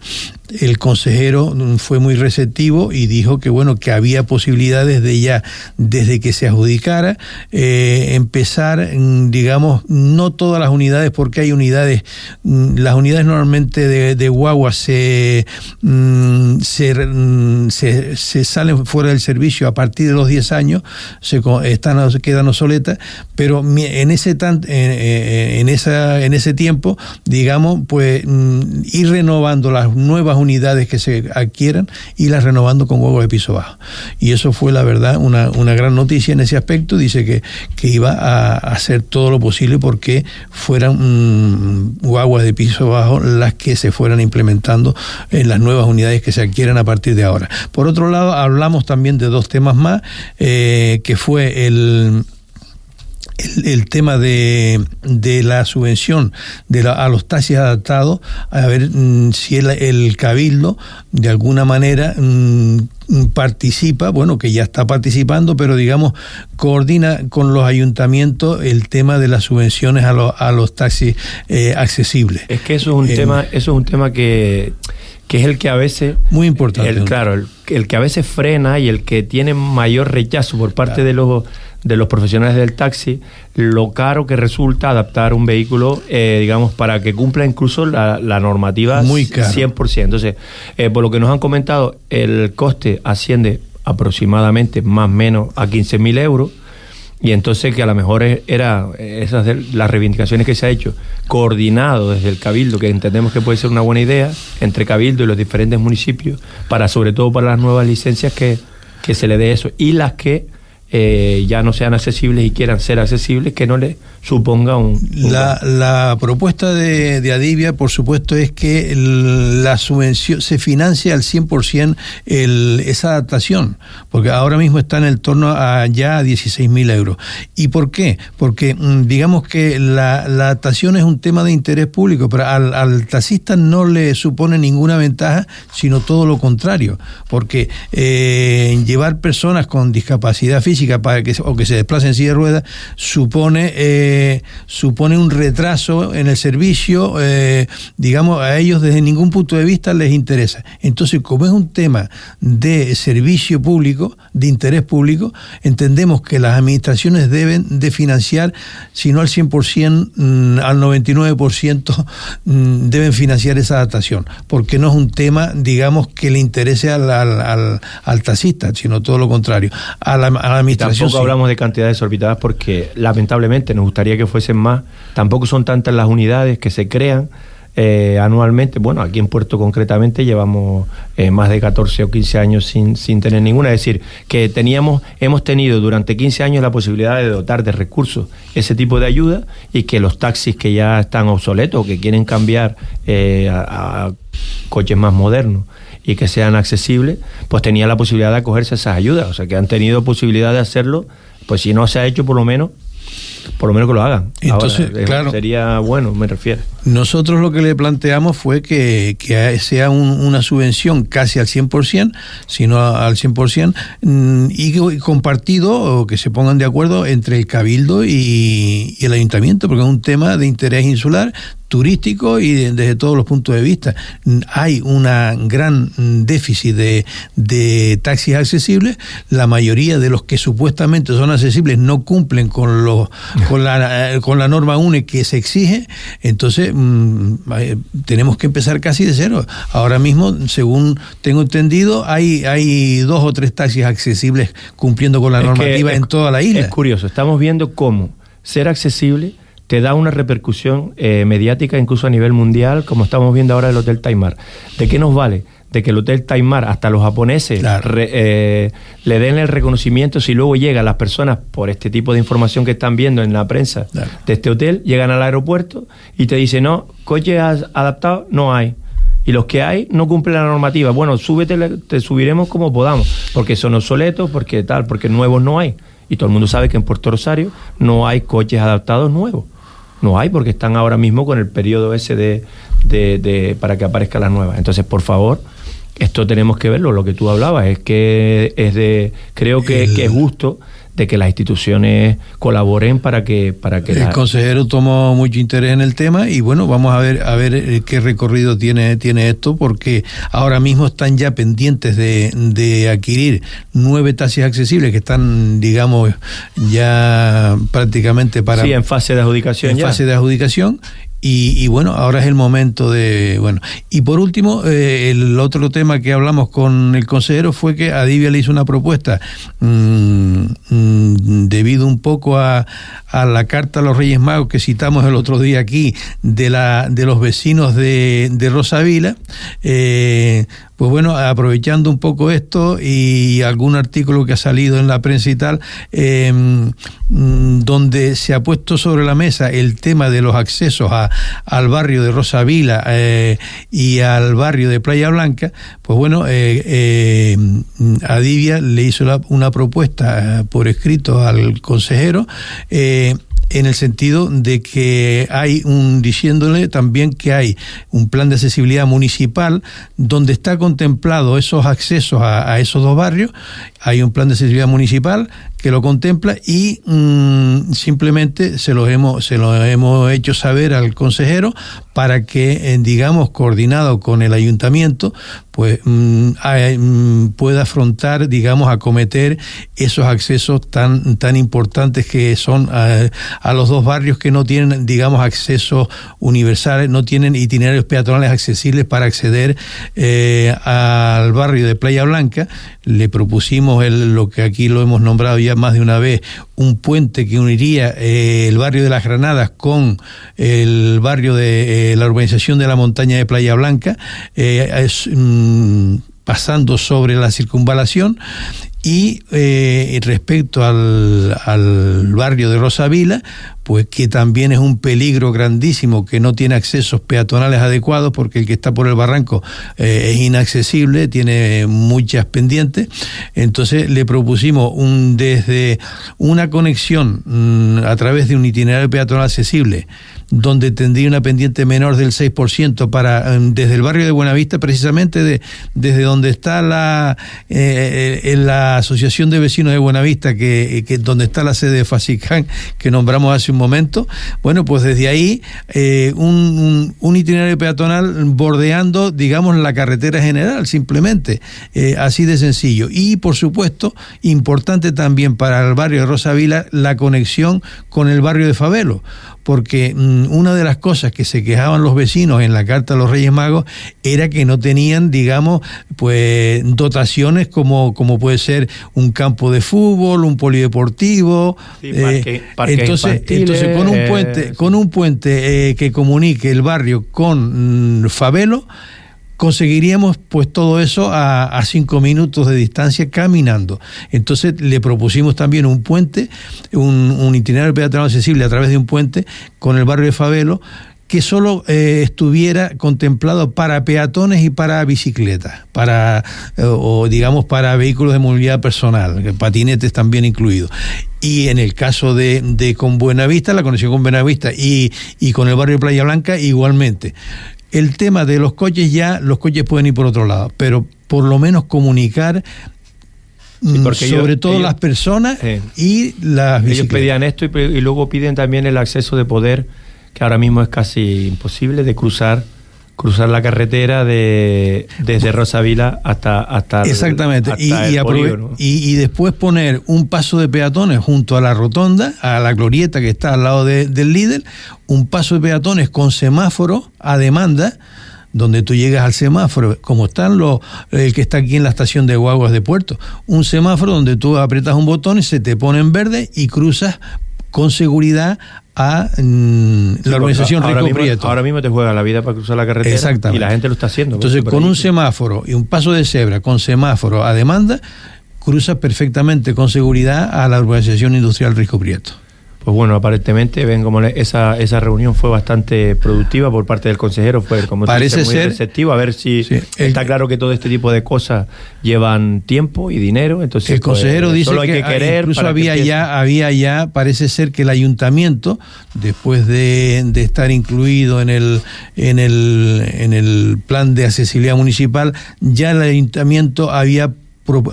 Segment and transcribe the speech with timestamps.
[0.61, 5.43] el consejero fue muy receptivo y dijo que bueno que había posibilidades de ya
[5.77, 7.17] desde que se adjudicara
[7.51, 12.03] eh, empezar mm, digamos no todas las unidades porque hay unidades
[12.43, 15.45] mm, las unidades normalmente de, de guagua se,
[15.81, 20.83] mm, se, se, salen fuera del servicio a partir de los 10 años
[21.21, 22.99] se están quedan obsoletas
[23.35, 30.42] pero en ese en, esa en ese tiempo digamos pues ir renovando las nuevas unidades
[30.87, 33.77] que se adquieran y las renovando con huevos de piso bajo.
[34.19, 36.97] Y eso fue, la verdad, una, una gran noticia en ese aspecto.
[36.97, 37.43] Dice que,
[37.75, 43.53] que iba a, hacer todo lo posible porque fueran mm, guaguas de piso bajo las
[43.53, 44.95] que se fueran implementando
[45.31, 47.49] en las nuevas unidades que se adquieran a partir de ahora.
[47.71, 50.01] Por otro lado, hablamos también de dos temas más,
[50.39, 52.25] eh, que fue el
[53.63, 56.33] el, tema de, de, la subvención
[56.67, 58.19] de a los taxis adaptados,
[58.49, 60.77] a ver mm, si el, el, cabildo
[61.11, 62.77] de alguna manera mm,
[63.33, 66.13] participa, bueno, que ya está participando, pero digamos,
[66.55, 71.15] coordina con los ayuntamientos el tema de las subvenciones a, los a los taxis
[71.47, 72.43] eh, accesibles.
[72.47, 74.73] Es que eso es un eh, tema, eso es un tema que
[75.27, 76.17] que es el que a veces...
[76.29, 76.91] Muy importante.
[76.91, 80.75] El, claro, el, el, que a veces frena y el que tiene mayor rechazo por
[80.75, 81.45] parte de los
[81.83, 83.21] de los profesionales del taxi
[83.55, 89.01] lo caro que resulta adaptar un vehículo, eh, digamos, para que cumpla incluso la, normativa
[89.03, 89.53] Muy caro.
[89.53, 90.03] 100%.
[90.03, 90.35] Entonces,
[90.77, 95.67] eh, por lo que nos han comentado, el coste asciende aproximadamente más o menos a
[95.67, 96.51] 15 mil euros.
[97.21, 100.93] Y entonces que a lo mejor era esas de las reivindicaciones que se ha hecho,
[101.29, 104.29] coordinado desde el Cabildo, que entendemos que puede ser una buena idea,
[104.59, 108.57] entre Cabildo y los diferentes municipios, para sobre todo para las nuevas licencias que,
[109.03, 110.47] que se le dé eso, y las que
[110.95, 114.99] eh, ya no sean accesibles y quieran ser accesibles, que no le suponga un...
[115.11, 121.21] la, la, propuesta de, de, Adivia, por supuesto, es que la subvención se financie al
[121.21, 121.95] 100%
[122.27, 123.77] el, esa adaptación,
[124.09, 127.17] porque ahora mismo está en el torno a ya 16 mil euros.
[127.55, 128.19] ¿Y por qué?
[128.37, 132.73] Porque mm, digamos que la, la, adaptación es un tema de interés público, pero al,
[132.73, 139.65] al, taxista no le supone ninguna ventaja, sino todo lo contrario, porque eh, llevar personas
[139.67, 142.63] con discapacidad física, para que, o que se desplacen en silla de ruedas
[142.95, 147.67] supone, eh, supone un retraso en el servicio, eh,
[147.97, 150.63] digamos, a ellos desde ningún punto de vista les interesa.
[150.81, 152.09] Entonces, como es un tema
[152.39, 158.53] de servicio público, de interés público, entendemos que las administraciones deben de financiar,
[158.93, 162.05] si no al 100%, mm, al 99%
[162.45, 167.09] mm, deben financiar esa adaptación, porque no es un tema, digamos, que le interese al,
[167.09, 169.69] al, al, taxista, sino todo lo contrario.
[169.99, 174.57] A la, a la Tampoco hablamos de cantidades orbitadas porque lamentablemente nos gustaría que fuesen
[174.57, 174.83] más.
[175.13, 177.29] Tampoco son tantas las unidades que se crean.
[177.75, 180.87] Eh, anualmente, bueno, aquí en Puerto concretamente llevamos
[181.17, 185.01] eh, más de 14 o 15 años sin, sin tener ninguna, es decir, que teníamos,
[185.19, 189.47] hemos tenido durante 15 años la posibilidad de dotar de recursos ese tipo de ayuda
[189.73, 192.75] y que los taxis que ya están obsoletos o que quieren cambiar
[193.07, 194.11] eh, a, a
[194.69, 195.63] coches más modernos
[196.03, 199.27] y que sean accesibles, pues tenía la posibilidad de acogerse a esas ayudas.
[199.29, 201.05] O sea, que han tenido posibilidad de hacerlo,
[201.47, 202.71] pues si no se ha hecho, por lo menos
[203.57, 204.31] por lo menos que lo hagan.
[204.41, 205.31] Entonces, Ahora, eh, claro.
[205.31, 206.61] Sería bueno, me refiero.
[206.85, 212.13] Nosotros lo que le planteamos fue que, que sea un- una subvención casi al 100%,
[212.47, 217.45] sino al 100%, mm, y, y compartido o que se pongan de acuerdo entre el
[217.45, 221.33] Cabildo y, y el Ayuntamiento, porque es un tema de interés insular
[221.77, 223.95] turístico y de- desde todos los puntos de vista.
[224.53, 225.89] Hay una gran
[226.27, 227.03] déficit de,
[227.35, 228.99] de taxis accesibles.
[229.31, 233.09] La mayoría de los que supuestamente son accesibles no cumplen con los
[233.49, 235.87] con la, con la norma UNE que se exige.
[236.21, 239.43] Entonces mm, eh, tenemos que empezar casi de cero.
[239.71, 245.39] Ahora mismo, según tengo entendido, hay hay dos o tres taxis accesibles cumpliendo con la
[245.39, 246.59] Es que normativa es- en toda la isla.
[246.59, 248.11] Es curioso, estamos viendo cómo
[248.43, 249.33] ser accesible
[249.67, 253.77] te da una repercusión eh, mediática incluso a nivel mundial, como estamos viendo ahora el
[253.77, 254.37] Hotel Taimar.
[254.77, 255.43] ¿De qué nos vale?
[255.71, 257.89] De que el Hotel Taimar, hasta los japoneses, Claro.
[257.89, 258.71] re- eh,
[259.05, 262.71] le den el reconocimiento si luego llegan las personas por este tipo de información que
[262.71, 264.11] están viendo en la prensa Claro.
[264.27, 265.85] de este hotel, llegan al aeropuerto
[266.17, 267.39] y te dicen, no, coches
[267.73, 268.75] adaptados no hay.
[269.25, 270.91] Y los que hay no cumplen la normativa.
[270.91, 271.57] Bueno, súbete,
[271.87, 275.75] te subiremos como podamos, porque son obsoletos, porque tal, porque nuevos no hay.
[276.09, 277.49] Y todo el mundo sabe que en Puerto Rosario
[277.79, 279.45] no hay coches adaptados nuevos.
[280.03, 282.43] No hay, porque están ahora mismo con el periodo ese de,
[282.85, 284.57] de- para que aparezcan las nuevas.
[284.57, 285.41] Entonces, por favor,
[285.97, 286.91] esto tenemos que verlo.
[286.91, 290.59] Lo que tú hablabas es que es de, creo que es justo
[290.95, 295.71] de que las instituciones colaboren para que, para que El la- consejero tomó mucho interés
[295.71, 299.27] en el tema y bueno, vamos a ver a ver eh, qué recorrido tiene tiene
[299.29, 303.41] esto porque ahora mismo están ya pendientes de, de adquirir
[303.73, 306.13] nueve taxis accesibles que están, digamos,
[306.71, 309.87] ya prácticamente para sí, en fase de adjudicación en ya.
[309.87, 310.79] fase de adjudicación
[311.25, 316.01] y, bueno, ahora es el momento de, bueno, y por último, eh, el otro tema
[316.01, 319.21] que hablamos con el consejero fue que a Divia le hizo una propuesta
[319.61, 322.67] mm, mm, debido un poco a,
[323.07, 326.89] a la carta a los Reyes Magos que citamos el otro día aquí de, la,
[326.89, 329.15] de los vecinos de, de Rosavila,
[329.61, 330.47] eh,
[330.83, 335.29] pues bueno, aprovechando un poco esto y algún artículo que ha salido en la prensa
[335.29, 335.61] y tal,
[335.93, 336.29] eh,
[337.07, 341.09] donde se ha puesto sobre la mesa el tema de los accesos a,
[341.45, 343.37] al barrio de Rosavila eh,
[343.71, 347.37] y al barrio de Playa Blanca, pues bueno, eh, eh,
[348.05, 352.27] a Divia le hizo la- una propuesta eh, por escrito al consejero.
[353.53, 357.57] En el sentido de que hay un diciéndole también que hay
[357.91, 359.63] un plan de accesibilidad municipal
[359.95, 363.31] donde está contemplado esos accesos a, a esos dos barrios
[363.83, 369.25] hay un plan de accesibilidad municipal que lo contempla y mm, simplemente se lo hemos
[369.25, 371.53] se lo hemos hecho saber al consejero
[371.93, 375.13] para que eh, digamos coordinado con el ayuntamiento
[375.51, 376.31] pues mm,
[376.77, 379.37] mm, pueda afrontar digamos acometer
[379.75, 383.09] esos accesos tan tan importantes que son a,
[383.41, 385.87] a los dos barrios que no tienen digamos accesos
[386.19, 389.57] universales no tienen itinerarios peatonales accesibles para acceder
[389.95, 392.47] eh, al barrio de Playa Blanca.
[392.83, 396.21] Le propusimos el- lo que aquí lo hemos nombrado ya más de una vez,
[396.55, 399.97] un puente que uniría eh, el barrio de las Granadas con
[400.37, 403.97] el barrio de eh, la urbanización de la montaña de Playa Blanca,
[404.35, 408.17] eh, mm, pasando sobre la circunvalación.
[408.83, 413.23] Y eh, respecto al, al barrio de Rosavila,
[413.63, 418.45] pues que también es un peligro grandísimo, que no tiene accesos peatonales adecuados, porque el
[418.45, 419.41] que está por el barranco
[419.77, 422.89] eh, es inaccesible, tiene muchas pendientes.
[423.35, 425.79] Entonces le propusimos un desde
[426.17, 429.87] una conexión mm, a través de un itinerario peatonal accesible,
[430.29, 435.23] donde tendría una pendiente menor del 6% para mm, desde el barrio de Buenavista, precisamente
[435.23, 435.41] de,
[435.73, 437.17] desde donde está la
[437.49, 441.85] eh, en la Asociación de Vecinos de Buenavista, que, que donde está la sede de
[441.85, 442.47] Fasicán,
[442.77, 444.07] que nombramos hace un momento.
[444.41, 451.41] Bueno, pues desde ahí eh, un, un, itinerario peatonal bordeando, digamos, la carretera general, simplemente,
[451.73, 452.87] eh, así de sencillo.
[452.89, 458.47] Y por supuesto, importante también para el barrio de Rosavila la conexión con el barrio
[458.47, 459.03] de Favelo
[459.43, 462.97] porque mmm, una de las cosas que se quejaban los vecinos en la carta a
[462.97, 463.65] los Reyes Magos
[464.01, 465.61] era que no tenían, digamos,
[465.95, 471.57] pues dotaciones como, como puede ser un campo de fútbol, un polideportivo.
[471.81, 471.91] Sí,
[472.55, 476.61] parque, eh, entonces, entonces con un eh, puente, con un puente eh, que comunique el
[476.61, 478.65] barrio con mmm, Favelo,
[479.37, 483.79] conseguiríamos pues todo eso a, cinco minutos de distancia caminando.
[484.11, 486.29] Entonces le propusimos también un puente,
[486.71, 489.25] un, un itinerario peatonal accesible a través de un puente
[489.59, 490.61] con el barrio de Favelo
[491.13, 496.23] que solo eh, estuviera contemplado para peatones y para bicicletas, para
[496.57, 500.71] eh, o digamos para vehículos de movilidad personal, patinetes también incluidos.
[501.21, 505.47] Y en el caso de, de con Buenavista, la conexión con Buenavista y, y con
[505.47, 507.13] el barrio Playa Blanca igualmente.
[507.73, 511.23] El tema de los coches ya, los coches pueden ir por otro lado, pero por
[511.23, 512.43] lo menos comunicar
[513.61, 515.39] mm, sobre todo las personas
[515.75, 516.71] y las bicicletas.
[516.71, 519.67] Ellos pedían esto y, y, luego piden también el acceso de poder,
[520.13, 522.43] que ahora mismo es casi imposible, de cruzar
[522.95, 528.51] cruzar la carretera de desde Rosavila hasta hasta exactamente hasta y, el y, polígono.
[528.57, 533.01] y, y, después poner un paso de peatones junto a la rotonda a la glorieta
[533.01, 534.43] que está al lado de, del líder
[534.87, 537.77] un paso de peatones con semáforo a demanda
[538.33, 542.07] donde tú llegas al semáforo, como están los, el que está aquí en la estación
[542.07, 545.79] de guaguas de puerto, un semáforo donde tú apretas un botón y se te pone
[545.79, 546.99] en verde y cruzas
[547.53, 548.39] con seguridad
[548.75, 551.27] a mm, Sí, la organización ahora Rico mismo, Prieto.
[551.27, 553.37] ahora mismo te juega la vida para cruzar la carretera Exactamente.
[553.37, 554.15] y la gente lo está haciendo.
[554.15, 557.79] Entonces, con un semáforo y un paso de cebra con semáforo a demanda,
[558.39, 562.13] cruza perfectamente con seguridad a la urbanización industrial Rico Prieto.
[562.63, 566.97] Pues bueno, aparentemente ven como le- esa, esa reunión fue bastante productiva por parte del
[566.97, 570.37] consejero, fue como Parece dices, muy ser- receptivo, a ver si Sí, está claro que
[570.37, 571.47] todo este tipo de cosas
[571.81, 575.41] llevan tiempo y dinero, entonces El pues, consejero dice solo hay que, que, querer incluso
[575.41, 578.59] que había ya, había ya, parece ser que el ayuntamiento,
[578.93, 581.61] después de, de estar incluido en el,
[581.97, 587.11] en el en el plan de accesibilidad municipal, ya el ayuntamiento había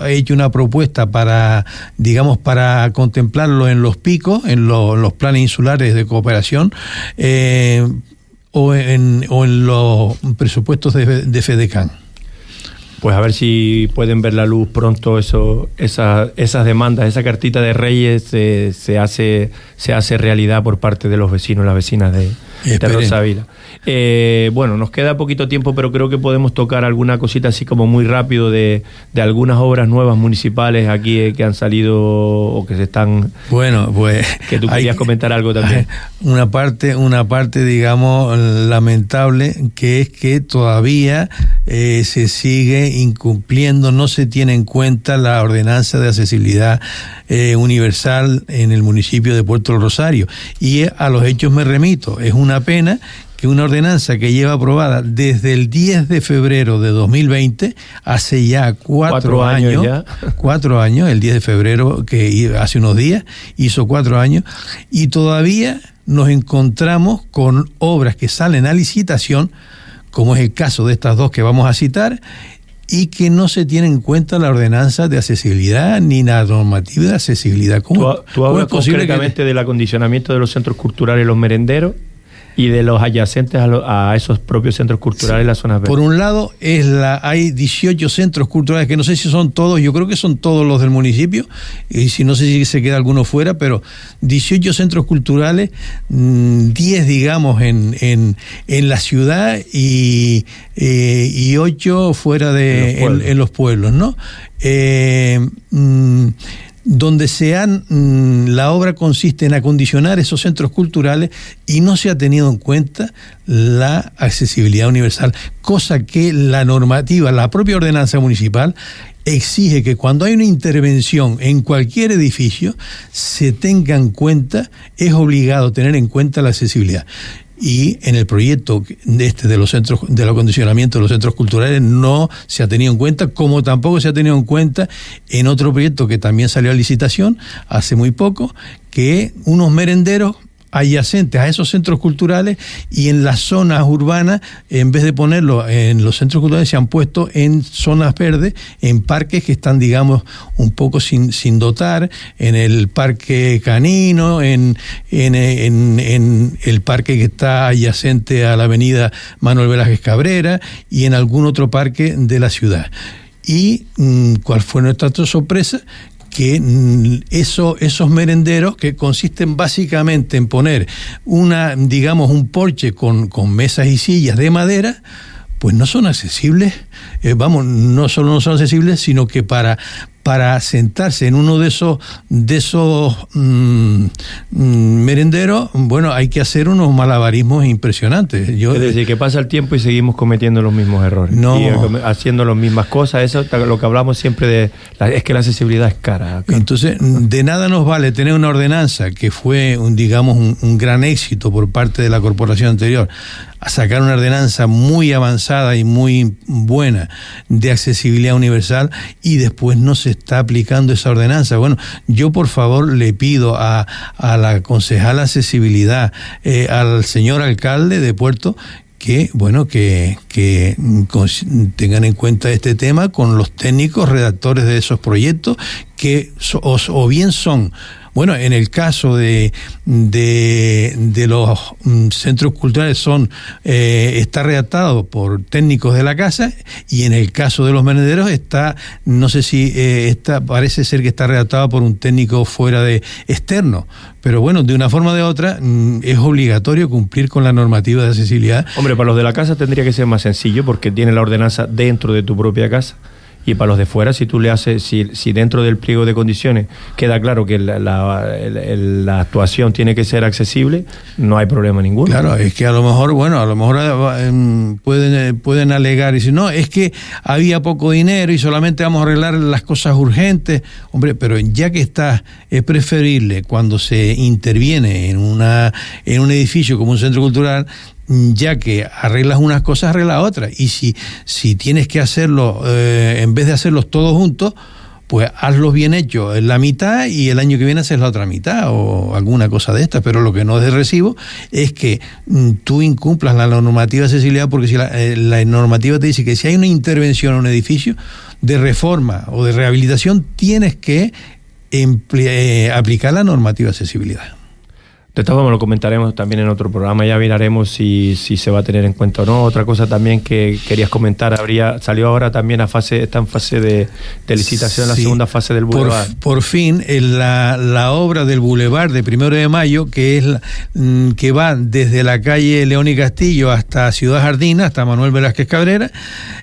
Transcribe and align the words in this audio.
hecho 0.07 0.33
una 0.33 0.51
propuesta 0.51 1.11
para, 1.11 1.65
digamos, 1.97 2.37
para 2.37 2.91
contemplarlo 2.93 3.67
en 3.69 3.81
los 3.81 3.97
picos, 3.97 4.45
en, 4.45 4.67
lo- 4.67 4.95
en 4.95 5.01
los 5.01 5.13
planes 5.13 5.41
insulares 5.41 5.93
de 5.93 6.05
cooperación, 6.05 6.73
eh, 7.17 7.87
o, 8.51 8.73
en, 8.75 9.25
o 9.29 9.45
en 9.45 9.65
los 9.65 10.17
presupuestos 10.37 10.93
de, 10.93 11.05
de 11.23 11.41
FEDECAN. 11.41 11.91
Pues 12.99 13.15
a 13.15 13.19
ver 13.19 13.33
si 13.33 13.89
pueden 13.95 14.21
ver 14.21 14.35
la 14.35 14.45
luz 14.45 14.67
pronto 14.67 15.17
eso, 15.17 15.69
esa, 15.77 16.29
esas 16.35 16.65
demandas, 16.65 17.07
esa 17.07 17.23
cartita 17.23 17.59
de 17.59 17.73
Reyes 17.73 18.25
se 18.25 18.99
hace 18.99 19.49
se 19.75 19.93
hace 19.93 20.19
realidad 20.19 20.61
por 20.61 20.77
parte 20.79 21.09
de 21.09 21.17
los 21.17 21.31
vecinos, 21.31 21.65
las 21.65 21.73
vecinas 21.73 22.13
de, 22.13 22.29
de. 22.65 22.77
Rosavila. 22.87 23.47
Eh, 23.85 24.51
bueno, 24.53 24.77
nos 24.77 24.91
queda 24.91 25.17
poquito 25.17 25.47
tiempo, 25.47 25.73
pero 25.73 25.91
creo 25.91 26.07
que 26.09 26.17
podemos 26.17 26.53
tocar 26.53 26.85
alguna 26.85 27.17
cosita 27.17 27.47
así 27.47 27.65
como 27.65 27.87
muy 27.87 28.05
rápido 28.05 28.51
de, 28.51 28.83
de 29.13 29.21
algunas 29.21 29.57
obras 29.57 29.87
nuevas 29.87 30.17
municipales 30.17 30.87
aquí 30.89 31.19
eh, 31.19 31.33
que 31.33 31.43
han 31.43 31.53
salido 31.55 31.99
o 31.99 32.65
que 32.67 32.75
se 32.75 32.83
están 32.83 33.31
Bueno, 33.49 33.91
pues. 33.95 34.27
que 34.49 34.59
tú 34.59 34.67
hay- 34.69 34.77
querías 34.81 34.95
comentar 34.95 35.31
algo 35.33 35.53
también. 35.53 35.87
Una 36.21 36.51
parte, 36.51 36.95
una 36.95 37.27
parte, 37.27 37.65
digamos, 37.65 38.37
lamentable, 38.37 39.55
que 39.75 40.01
es 40.01 40.09
que 40.09 40.39
todavía 40.39 41.29
eh, 41.65 42.03
se 42.05 42.27
sigue 42.27 42.89
incumpliendo, 42.89 43.91
no 43.91 44.07
se 44.07 44.25
tiene 44.27 44.53
en 44.53 44.63
cuenta 44.63 45.17
la 45.17 45.41
ordenanza 45.41 45.99
de 45.99 46.09
accesibilidad 46.09 46.79
eh, 47.29 47.55
universal 47.55 48.43
en 48.47 48.71
el 48.71 48.83
municipio 48.83 49.33
de 49.35 49.43
Puerto 49.43 49.77
Rosario. 49.77 50.27
Y 50.59 50.83
a 50.97 51.09
los 51.09 51.23
hechos 51.25 51.51
me 51.51 51.63
remito. 51.63 52.19
Es 52.19 52.33
una 52.33 52.50
pena 52.59 52.99
que 53.37 53.47
una 53.47 53.63
ordenanza 53.63 54.19
que 54.19 54.31
lleva 54.33 54.53
aprobada 54.53 55.01
desde 55.01 55.53
el 55.53 55.69
10 55.71 56.07
de 56.09 56.21
febrero 56.21 56.79
de 56.79 56.89
2020, 56.89 57.75
hace 58.03 58.45
ya 58.45 58.73
cuatro, 58.73 59.13
Cuatro 59.39 59.43
años 59.45 59.79
años, 59.83 60.05
ya. 60.21 60.33
cuatro 60.35 60.79
años, 60.79 61.09
el 61.09 61.19
10 61.19 61.33
de 61.35 61.41
febrero, 61.41 62.05
que 62.05 62.53
hace 62.59 62.77
unos 62.77 62.95
días, 62.97 63.23
hizo 63.57 63.87
cuatro 63.87 64.19
años, 64.19 64.43
y 64.91 65.07
todavía 65.07 65.81
nos 66.05 66.29
encontramos 66.29 67.21
con 67.31 67.71
obras 67.79 68.15
que 68.15 68.27
salen 68.27 68.67
a 68.67 68.73
licitación, 68.73 69.51
como 70.11 70.35
es 70.35 70.41
el 70.43 70.53
caso 70.53 70.85
de 70.85 70.93
estas 70.93 71.17
dos 71.17 71.31
que 71.31 71.41
vamos 71.41 71.67
a 71.67 71.73
citar, 71.73 72.21
y 72.87 73.07
que 73.07 73.29
no 73.31 73.47
se 73.47 73.65
tiene 73.65 73.87
en 73.87 74.01
cuenta 74.01 74.37
la 74.37 74.49
ordenanza 74.49 75.07
de 75.07 75.17
accesibilidad 75.17 75.99
ni 76.01 76.21
la 76.23 76.43
normativa 76.43 77.05
de 77.05 77.15
accesibilidad. 77.15 77.81
¿Cómo, 77.81 78.15
Tú, 78.15 78.23
cómo 78.35 78.47
hablas 78.47 78.63
es 78.65 78.69
posible 78.69 78.97
que- 78.99 79.07
concretamente 79.07 79.45
del 79.45 79.57
acondicionamiento 79.57 80.33
de 80.33 80.39
los 80.39 80.51
centros 80.51 80.75
culturales 80.75 81.25
los 81.25 81.37
merenderos 81.37 81.93
y 82.57 82.67
de 82.67 82.83
los 82.83 83.01
adyacentes 83.01 83.59
a, 83.61 83.67
lo- 83.67 83.83
a 83.89 84.15
esos 84.15 84.39
propios 84.39 84.75
centros 84.75 84.99
culturales 84.99 85.41
en 85.41 85.47
las 85.47 85.57
zonas 85.59 85.79
Por 85.81 85.99
verdes. 85.99 86.05
un 86.07 86.17
lado, 86.19 86.51
es 86.59 86.85
la, 86.85 87.19
hay 87.23 87.51
18 87.51 88.09
centros 88.09 88.47
culturales, 88.47 88.87
que 88.87 88.97
no 88.97 89.03
sé 89.03 89.15
si 89.15 89.29
son 89.29 89.51
todos, 89.51 89.79
yo 89.79 89.93
creo 89.93 90.07
que 90.07 90.15
son 90.15 90.37
todos 90.37 90.65
los 90.67 90.81
del 90.81 90.89
municipio, 90.89 91.47
y 91.89 92.09
si 92.09 92.23
no 92.23 92.35
sé 92.35 92.45
si 92.45 92.65
se 92.65 92.81
queda 92.81 92.97
alguno 92.97 93.23
fuera, 93.23 93.55
pero 93.57 93.81
18 94.21 94.73
centros 94.73 95.05
culturales, 95.05 95.71
mm, 96.09 96.69
10 96.73 97.07
digamos 97.07 97.61
en, 97.61 97.95
en, 98.01 98.35
en 98.67 98.89
la 98.89 98.97
ciudad 98.99 99.57
y, 99.71 100.45
eh, 100.75 101.31
y 101.33 101.57
8 101.57 102.13
fuera 102.13 102.51
de 102.53 102.71
En 102.71 102.97
los 102.99 102.99
pueblos. 102.99 103.21
en, 103.25 103.31
en 103.31 103.37
los 103.37 103.49
pueblos, 103.51 103.91
¿no? 103.93 104.17
Eh, 104.59 105.39
mm, 105.71 106.27
donde 106.83 107.27
se 107.27 107.55
han, 107.55 107.85
mm, 107.89 108.47
la 108.49 108.71
obra 108.71 108.93
consiste 108.93 109.45
en 109.45 109.53
acondicionar 109.53 110.19
esos 110.19 110.41
centros 110.41 110.71
culturales 110.71 111.29
y 111.65 111.81
no 111.81 111.97
se 111.97 112.09
ha 112.09 112.17
tenido 112.17 112.49
en 112.49 112.57
cuenta 112.57 113.13
la 113.45 114.13
accesibilidad 114.17 114.87
universal, 114.87 115.33
cosa 115.61 116.05
que 116.05 116.33
la 116.33 116.65
normativa, 116.65 117.31
la 117.31 117.49
propia 117.49 117.77
ordenanza 117.77 118.19
municipal 118.19 118.75
exige 119.25 119.83
que 119.83 119.95
cuando 119.95 120.25
hay 120.25 120.33
una 120.33 120.45
intervención 120.45 121.37
en 121.39 121.61
cualquier 121.61 122.11
edificio 122.11 122.75
se 123.11 123.51
tenga 123.51 123.95
en 123.95 124.09
cuenta, 124.09 124.71
es 124.97 125.13
obligado 125.13 125.71
tener 125.71 125.95
en 125.95 126.07
cuenta 126.07 126.41
la 126.41 126.49
accesibilidad 126.49 127.05
y 127.61 127.99
en 128.01 128.15
el 128.15 128.25
proyecto 128.25 128.83
de 129.05 129.27
este 129.27 129.47
de 129.47 129.57
los 129.57 129.69
centros 129.69 130.01
del 130.07 130.27
acondicionamiento 130.27 130.97
de 130.97 131.03
los 131.03 131.11
centros 131.11 131.35
culturales 131.35 131.81
no 131.81 132.29
se 132.47 132.63
ha 132.63 132.67
tenido 132.67 132.91
en 132.91 132.97
cuenta 132.97 133.27
como 133.27 133.61
tampoco 133.61 134.01
se 134.01 134.07
ha 134.07 134.13
tenido 134.13 134.35
en 134.35 134.43
cuenta 134.43 134.89
en 135.29 135.47
otro 135.47 135.71
proyecto 135.71 136.07
que 136.07 136.17
también 136.17 136.49
salió 136.49 136.71
a 136.71 136.73
licitación 136.73 137.37
hace 137.67 137.95
muy 137.95 138.11
poco 138.11 138.53
que 138.89 139.33
unos 139.45 139.71
merenderos 139.71 140.35
adyacentes 140.71 141.39
a 141.39 141.47
esos 141.47 141.69
centros 141.69 141.99
culturales 141.99 142.57
y 142.89 143.09
en 143.09 143.23
las 143.23 143.39
zonas 143.41 143.83
urbanas, 143.85 144.41
en 144.69 144.91
vez 144.91 145.03
de 145.03 145.13
ponerlo 145.13 145.67
en 145.67 146.03
los 146.03 146.17
centros 146.17 146.41
culturales, 146.41 146.69
se 146.69 146.77
han 146.77 146.87
puesto 146.87 147.29
en 147.33 147.63
zonas 147.63 148.15
verdes, 148.15 148.53
en 148.81 149.01
parques 149.01 149.43
que 149.43 149.51
están, 149.51 149.79
digamos, 149.79 150.23
un 150.57 150.71
poco 150.71 150.99
sin, 150.99 151.33
sin 151.33 151.59
dotar, 151.59 152.09
en 152.39 152.55
el 152.55 152.87
parque 152.87 153.61
canino, 153.63 154.41
en, 154.41 154.77
en, 155.11 155.35
en- 155.35 155.99
en 155.99 156.57
el 156.63 156.81
parque 156.81 157.17
que 157.17 157.25
está 157.25 157.67
adyacente 157.67 158.45
a 158.45 158.55
la 158.55 158.63
avenida 158.65 159.11
Manuel 159.39 159.67
Velázquez 159.67 159.99
Cabrera 160.01 160.61
y 160.89 161.05
en 161.05 161.13
algún 161.13 161.45
otro 161.45 161.69
parque 161.69 162.15
de 162.17 162.39
la 162.39 162.49
ciudad. 162.49 162.91
Y 163.43 163.85
mm, 163.97 164.35
cuál 164.43 164.61
fue 164.61 164.81
nuestra 164.83 165.09
sorpresa, 165.25 165.81
que 166.31 166.59
mm, 166.59 167.25
eso, 167.29 167.77
esos 167.79 168.09
merenderos 168.09 168.75
que 168.75 168.95
consisten 168.95 169.55
básicamente 169.55 170.37
en 170.37 170.47
poner 170.47 170.87
una, 171.25 171.75
digamos, 171.75 172.31
un 172.31 172.47
porche 172.47 172.93
con, 172.93 173.27
con 173.27 173.53
mesas 173.53 173.85
y 173.87 173.99
sillas 173.99 174.37
de 174.37 174.49
madera, 174.49 175.03
pues 175.61 175.75
no 175.75 175.85
son 175.85 176.07
accesibles, 176.07 176.73
eh, 177.21 177.35
vamos, 177.37 177.63
no 177.65 178.09
solo 178.09 178.33
no 178.33 178.41
son 178.41 178.53
accesibles, 178.53 178.99
sino 178.99 179.27
que 179.27 179.43
para, 179.43 179.77
para 180.23 180.59
sentarse 180.59 181.27
en 181.27 181.35
uno 181.35 181.59
de 181.59 181.67
esos 181.67 181.99
de 182.29 182.57
esos 182.57 183.15
mm, 183.35 184.05
mm, 184.49 185.03
merenderos, 185.03 185.69
bueno, 185.73 186.13
hay 186.13 186.29
que 186.29 186.41
hacer 186.41 186.67
unos 186.67 186.91
malabarismos 186.95 187.63
impresionantes. 187.67 188.57
Yo, 188.57 188.73
es 188.73 188.81
decir, 188.81 189.05
que 189.05 189.17
pasa 189.17 189.37
el 189.37 189.47
tiempo 189.47 189.75
y 189.75 189.79
seguimos 189.79 190.15
cometiendo 190.15 190.63
los 190.63 190.73
mismos 190.73 191.05
errores. 191.05 191.35
No. 191.35 191.59
Y 191.59 191.67
haciendo 192.05 192.43
las 192.43 192.55
mismas 192.55 192.87
cosas. 192.87 193.21
Eso 193.21 193.41
es 193.41 193.51
lo 193.51 193.79
que 193.79 193.85
hablamos 193.85 194.17
siempre 194.17 194.47
de... 194.47 194.71
es 195.13 195.23
que 195.23 195.33
la 195.33 195.41
accesibilidad 195.41 195.89
es 195.89 195.93
cara. 195.93 196.43
Entonces, 196.47 196.97
de 196.99 197.43
nada 197.43 197.69
nos 197.69 197.85
vale 197.85 198.11
tener 198.11 198.33
una 198.33 198.49
ordenanza 198.49 199.11
que 199.11 199.29
fue, 199.29 199.77
un, 199.77 199.95
digamos, 199.95 200.57
un 200.59 200.77
gran 200.79 201.03
éxito 201.03 201.51
por 201.51 201.71
parte 201.71 202.01
de 202.01 202.09
la 202.09 202.19
corporación 202.19 202.69
anterior 202.69 203.07
a 203.61 203.69
sacar 203.69 204.01
una 204.01 204.15
ordenanza 204.15 204.65
muy 204.65 205.13
avanzada 205.13 205.75
y 205.75 205.83
muy 205.83 206.35
buena 206.47 207.09
de 207.47 207.71
accesibilidad 207.71 208.35
universal 208.35 208.89
y 209.21 209.37
después 209.37 209.77
no 209.77 209.93
se 209.93 210.09
está 210.09 210.39
aplicando 210.39 210.93
esa 210.93 211.11
ordenanza. 211.11 211.57
Bueno, 211.57 211.77
yo 212.07 212.31
por 212.31 212.47
favor 212.47 212.91
le 212.91 213.13
pido 213.13 213.55
a, 213.55 213.85
a 214.17 214.37
la 214.37 214.61
concejal 214.61 215.19
accesibilidad, 215.19 216.11
eh, 216.43 216.67
al 216.71 217.05
señor 217.05 217.43
alcalde 217.43 217.99
de 217.99 218.15
Puerto, 218.15 218.57
que 218.97 219.29
bueno 219.33 219.67
que, 219.67 220.17
que, 220.27 220.75
tengan 221.75 222.03
en 222.03 222.13
cuenta 222.13 222.51
este 222.51 222.73
tema 222.73 223.09
con 223.09 223.37
los 223.37 223.51
técnicos 223.51 224.09
redactores 224.09 224.65
de 224.65 224.77
esos 224.77 224.99
proyectos 224.99 225.57
que 225.97 226.31
o 226.61 227.07
bien 227.07 227.31
son 227.31 227.73
bueno, 228.13 228.35
en 228.35 228.51
el 228.53 228.69
caso 228.69 229.15
de, 229.15 229.53
de, 229.85 231.25
los 231.27 231.73
mm, 231.83 232.09
centros 232.09 232.53
culturales 232.53 232.97
son 232.97 233.29
eh, 233.63 234.13
está 234.17 234.43
redactado 234.43 235.05
por 235.05 235.43
técnicos 235.43 235.95
de 235.95 236.03
la 236.03 236.15
casa 236.15 236.51
y 236.89 237.03
en 237.03 237.13
el 237.13 237.31
caso 237.31 237.65
de 237.65 237.71
los 237.71 237.83
merederos 237.83 238.29
está, 238.29 238.75
no 239.05 239.29
sé 239.29 239.43
si 239.43 239.71
eh, 239.75 240.15
parece 240.45 240.83
ser 240.83 241.01
que 241.01 241.07
está 241.07 241.27
redactado 241.27 241.69
por 241.69 241.83
un 241.83 241.97
técnico 241.97 242.43
fuera 242.45 242.83
de 242.83 243.01
externo. 243.27 243.87
Pero 244.21 244.39
bueno, 244.41 244.61
de 244.63 244.75
una 244.75 244.89
forma 244.89 245.11
o 245.11 245.15
de 245.15 245.23
otra, 245.23 245.57
mm, 245.59 246.01
es 246.03 246.17
obligatorio 246.17 246.89
cumplir 246.89 247.29
con 247.29 247.43
la 247.43 247.53
normativa 247.53 248.03
de 248.03 248.09
accesibilidad. 248.09 248.65
Hombre, 248.75 248.95
para 248.95 249.07
los 249.07 249.17
de 249.17 249.23
la 249.23 249.33
casa 249.33 249.55
tendría 249.55 249.83
que 249.83 249.93
ser 249.93 250.05
más 250.05 250.21
sencillo 250.21 250.63
porque 250.63 250.91
tiene 250.91 251.11
la 251.11 251.21
ordenanza 251.21 251.65
dentro 251.65 252.13
de 252.13 252.23
tu 252.23 252.37
propia 252.37 252.69
casa. 252.69 252.97
Y 253.45 253.55
para 253.55 253.69
los 253.69 253.77
de 253.77 253.85
fuera, 253.85 254.13
si 254.13 254.25
tú 254.25 254.39
le 254.39 254.51
haces, 254.51 254.83
si, 254.83 255.07
si 255.13 255.33
dentro 255.33 255.63
del 255.63 255.77
pliego 255.77 256.05
de 256.05 256.13
condiciones 256.13 256.67
queda 256.95 257.19
claro 257.19 257.45
que 257.45 257.57
la, 257.57 257.79
la, 257.79 259.19
actuación 259.21 259.73
tiene 259.73 259.95
que 259.95 260.03
ser 260.03 260.23
accesible, 260.23 260.85
no 261.17 261.37
hay 261.37 261.47
problema 261.47 261.81
ninguno. 261.81 262.11
Claro, 262.11 262.35
es 262.35 262.53
que 262.53 262.65
a 262.65 262.71
lo 262.71 262.83
mejor, 262.83 263.13
bueno, 263.13 263.39
a 263.39 263.45
lo 263.45 263.55
mejor 263.55 263.77
eh, 263.77 264.27
em, 264.27 264.77
pueden, 264.77 265.13
eh, 265.15 265.33
pueden 265.33 265.71
alegar 265.71 266.13
y 266.13 266.17
decir, 266.17 266.33
no, 266.33 266.49
es 266.49 266.69
que 266.69 266.93
había 267.23 267.61
poco 267.61 267.91
dinero 267.91 268.31
y 268.31 268.37
solamente 268.37 268.83
vamos 268.83 268.99
a 268.99 269.03
arreglar 269.03 269.33
las 269.33 269.63
cosas 269.63 269.95
urgentes. 269.95 270.61
Hombre, 270.91 271.15
pero 271.15 271.39
ya 271.39 271.71
que 271.71 271.81
está, 271.81 272.23
es 272.49 272.63
preferible 272.63 273.43
cuando 273.43 273.79
se 273.79 274.13
interviene 274.13 275.09
en, 275.09 275.17
una, 275.17 275.73
en 276.05 276.21
un 276.21 276.31
edificio 276.31 276.77
como 276.77 276.91
un 276.91 276.97
centro 276.97 277.21
cultural, 277.21 277.65
ya 278.33 278.57
que 278.57 278.85
arreglas 278.85 279.39
unas 279.39 279.61
cosas, 279.61 279.91
arregla 279.91 280.21
otras. 280.21 280.59
Y 280.59 280.67
si, 280.67 280.95
si 281.25 281.55
tienes 281.55 281.87
que 281.87 281.99
hacerlo, 281.99 282.61
eh, 282.65 283.19
en 283.21 283.33
vez 283.33 283.47
de 283.47 283.53
hacerlos 283.53 283.89
todos 283.89 284.15
juntos, 284.15 284.53
pues 285.07 285.29
hazlos 285.35 285.73
bien 285.73 285.93
hechos 285.93 286.37
en 286.37 286.47
la 286.47 286.57
mitad 286.57 287.07
y 287.07 287.29
el 287.29 287.39
año 287.39 287.57
que 287.57 287.65
viene 287.65 287.81
haces 287.81 287.99
la 287.99 288.07
otra 288.07 288.25
mitad 288.25 288.69
o 288.69 289.13
alguna 289.13 289.49
cosa 289.49 289.73
de 289.73 289.81
estas. 289.81 290.01
Pero 290.01 290.21
lo 290.21 290.31
que 290.31 290.45
no 290.45 290.57
es 290.57 290.63
de 290.63 290.71
recibo 290.71 291.17
es 291.51 291.73
que 291.73 291.99
mm, 292.27 292.51
tú 292.63 292.81
incumplas 292.81 293.35
la 293.35 293.47
normativa 293.47 294.01
de 294.01 294.05
accesibilidad 294.05 294.47
porque 294.47 294.67
si 294.67 294.77
la, 294.77 294.87
eh, 294.87 295.17
la, 295.17 295.43
normativa 295.43 295.99
te 295.99 296.07
dice 296.07 296.23
que 296.23 296.37
si 296.37 296.47
hay 296.47 296.55
una 296.55 296.67
intervención 296.67 297.33
en 297.33 297.39
un 297.41 297.47
edificio 297.47 297.97
de 298.39 298.57
reforma 298.57 299.25
o 299.27 299.43
de 299.43 299.51
rehabilitación, 299.51 300.25
tienes 300.37 300.77
que 300.77 301.11
eh, 301.71 302.71
aplicar 302.73 303.13
la 303.13 303.25
normativa 303.25 303.67
de 303.67 303.71
accesibilidad. 303.71 304.40
De 305.13 305.25
todas 305.25 305.39
formas, 305.39 305.51
lo 305.51 305.59
comentaremos 305.59 306.15
también 306.15 306.39
en 306.39 306.47
otro 306.47 306.71
programa, 306.71 307.05
ya 307.05 307.17
miraremos 307.17 307.69
si, 307.69 308.15
si, 308.15 308.37
se 308.37 308.49
va 308.49 308.59
a 308.59 308.63
tener 308.63 308.85
en 308.85 308.93
cuenta 308.93 309.23
o 309.23 309.25
no. 309.25 309.43
Otra 309.43 309.65
cosa 309.65 309.85
también 309.85 310.21
que 310.21 310.57
querías 310.65 310.89
comentar, 310.89 311.37
habría 311.37 311.79
salió 311.79 312.07
ahora 312.07 312.31
también 312.31 312.61
a 312.61 312.67
fase, 312.69 313.03
está 313.03 313.19
en 313.19 313.27
fase 313.27 313.59
de, 313.59 313.89
licitación, 314.29 314.87
la 314.87 314.95
segunda 314.95 315.27
fase 315.27 315.53
del 315.53 315.65
Boulevard. 315.65 316.07
Por, 316.21 316.41
fin, 316.43 316.81
en 316.87 317.19
la, 317.19 317.57
la, 317.57 317.91
obra 317.91 318.23
del 318.23 318.39
Boulevard 318.39 318.91
de 318.91 319.03
Primero 319.03 319.35
de 319.35 319.49
Mayo, 319.49 319.87
que 319.87 320.17
es 320.17 320.25
mm, 320.75 321.11
que 321.11 321.33
va 321.33 321.55
desde 321.55 322.03
la 322.03 322.21
calle 322.21 322.65
León 322.65 322.87
y 322.87 322.95
Castillo 322.95 323.51
hasta 323.51 323.91
Ciudad 323.91 324.21
Jardín, 324.21 324.61
hasta 324.61 324.85
Manuel 324.85 325.11
Velázquez 325.11 325.45
Cabrera, 325.45 325.91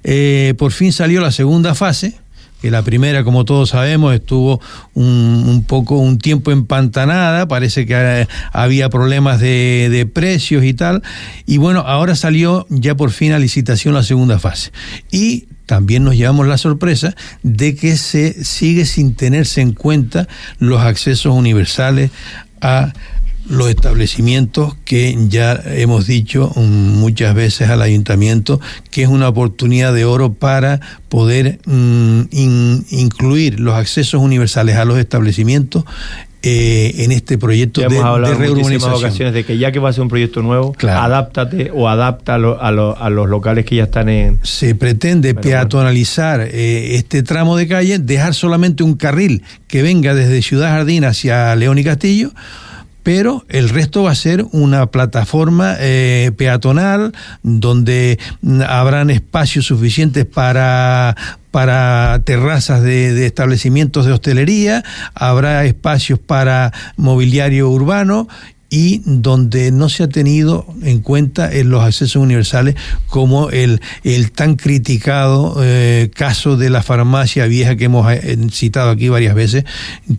eh, 0.05 0.53
por 0.59 0.73
fin 0.73 0.93
salió 0.93 1.23
la 1.23 1.33
segunda 1.33 1.75
fase 1.75 2.19
que 2.61 2.71
la 2.71 2.83
primera, 2.83 3.25
como 3.25 3.45
todos 3.45 3.71
sabemos, 3.71 4.15
estuvo 4.15 4.61
un, 4.95 5.65
poco, 5.67 5.97
un 5.99 6.19
tiempo 6.19 6.51
empantanada, 6.51 7.47
parece 7.49 7.87
que 7.87 8.27
había 8.53 8.89
problemas 8.91 9.41
de, 9.41 9.89
de, 9.91 10.07
precios 10.07 10.65
y 10.65 10.75
tal, 10.75 11.03
y 11.47 11.59
bueno, 11.59 11.81
ahora 11.81 12.17
salió 12.17 12.67
ya 12.69 12.97
por 12.97 13.11
fin 13.11 13.33
a 13.33 13.39
licitación 13.39 13.95
la 13.95 14.03
segunda 14.03 14.39
fase. 14.39 14.73
Y 15.11 15.47
también 15.67 16.03
nos 16.03 16.17
llevamos 16.17 16.47
la 16.47 16.57
sorpresa 16.57 17.15
de 17.43 17.77
que 17.77 17.97
se 17.99 18.43
sigue 18.43 18.87
sin 18.87 19.15
tenerse 19.15 19.61
en 19.61 19.73
cuenta 19.73 20.27
los 20.59 20.81
accesos 20.81 21.35
universales 21.35 22.11
a 22.61 22.93
los 23.49 23.69
establecimientos 23.69 24.77
que 24.85 25.17
ya 25.29 25.61
hemos 25.65 26.07
dicho 26.07 26.53
muchas 26.57 27.35
veces 27.35 27.71
al 27.71 27.83
ayuntamiento 27.83 28.61
que 28.91 29.03
es 29.03 29.09
una 29.09 29.29
oportunidad 29.29 29.95
de 29.95 30.05
oro 30.05 30.35
para 30.35 30.81
poder 31.09 31.59
mm, 31.65 32.23
incluir 32.91 33.61
los 33.61 33.75
accesos 33.75 34.21
universales 34.21 34.77
a 34.77 34.85
los 34.85 34.99
establecimientos 34.99 35.85
eh, 36.41 36.95
en 36.99 37.11
este 37.11 37.37
proyecto 37.37 37.81
de, 37.81 37.89
de 37.89 38.35
reurbanización. 38.35 38.93
ocasiones 38.93 39.35
de 39.35 39.45
que 39.45 39.59
ya 39.59 39.73
que 39.73 39.81
va 39.81 39.89
a 39.89 39.93
ser 39.93 40.03
un 40.03 40.09
proyecto 40.09 40.41
nuevo, 40.41 40.73
adáptate 40.81 41.73
o 41.75 41.89
adapta 41.89 42.35
a, 42.35 42.69
a, 42.69 43.11
los 43.11 43.29
locales 43.29 43.65
que 43.65 43.75
ya 43.75 43.85
están 43.85 44.09
en... 44.09 44.39
Se 44.45 44.77
pretende 44.77 45.35
peatonalizar 45.35 46.43
eh, 46.43 46.95
este 46.95 47.25
tramo 47.25 47.57
de 47.57 47.67
calle, 47.67 47.99
dejar 47.99 48.35
solamente 48.35 48.85
un 48.85 48.95
carril 48.95 49.43
que 49.67 49.83
venga 49.83 50.15
desde 50.15 50.41
Ciudad 50.41 50.69
Jardín 50.69 51.05
hacia 51.05 51.57
León 51.57 51.79
y 51.79 51.83
Castillo, 51.83 52.31
pero 53.03 53.45
el 53.49 53.69
resto 53.69 54.03
va 54.03 54.11
a 54.11 54.15
ser 54.15 54.45
una 54.53 54.87
plataforma 54.87 55.77
eh, 55.79 56.33
peatonal 56.37 57.15
donde 57.43 58.19
habrán 58.67 59.11
espacios 59.11 59.67
suficientes 59.67 60.25
para 60.27 61.17
para 61.51 62.21
terrazas 62.25 62.83
de, 62.83 63.27
establecimientos 63.27 64.05
de 64.05 64.13
hostelería, 64.13 64.85
habrá 65.15 65.65
espacios 65.65 66.19
para 66.19 66.73
mobiliario 66.97 67.71
urbano 67.71 68.29
y 68.71 69.01
donde 69.05 69.71
no 69.71 69.89
se 69.89 70.03
ha 70.03 70.09
tenido 70.09 70.67
en 70.83 71.01
cuenta 71.01 71.53
en 71.53 71.71
los 71.71 71.83
accesos 71.83 72.17
universales 72.17 72.75
como 73.07 73.51
el, 73.51 73.81
el 74.05 74.31
tan 74.33 74.57
criticado 74.57 75.57
eh, 75.63 76.11
caso 76.15 76.57
de 76.57 76.69
la 76.69 76.83
farmacia 76.83 77.47
vieja 77.47 77.77
que 77.77 77.85
hemos 77.85 78.11
eh, 78.13 78.37
citado 78.51 78.91
aquí 78.91 79.09
varias 79.09 79.35
veces, 79.35 79.65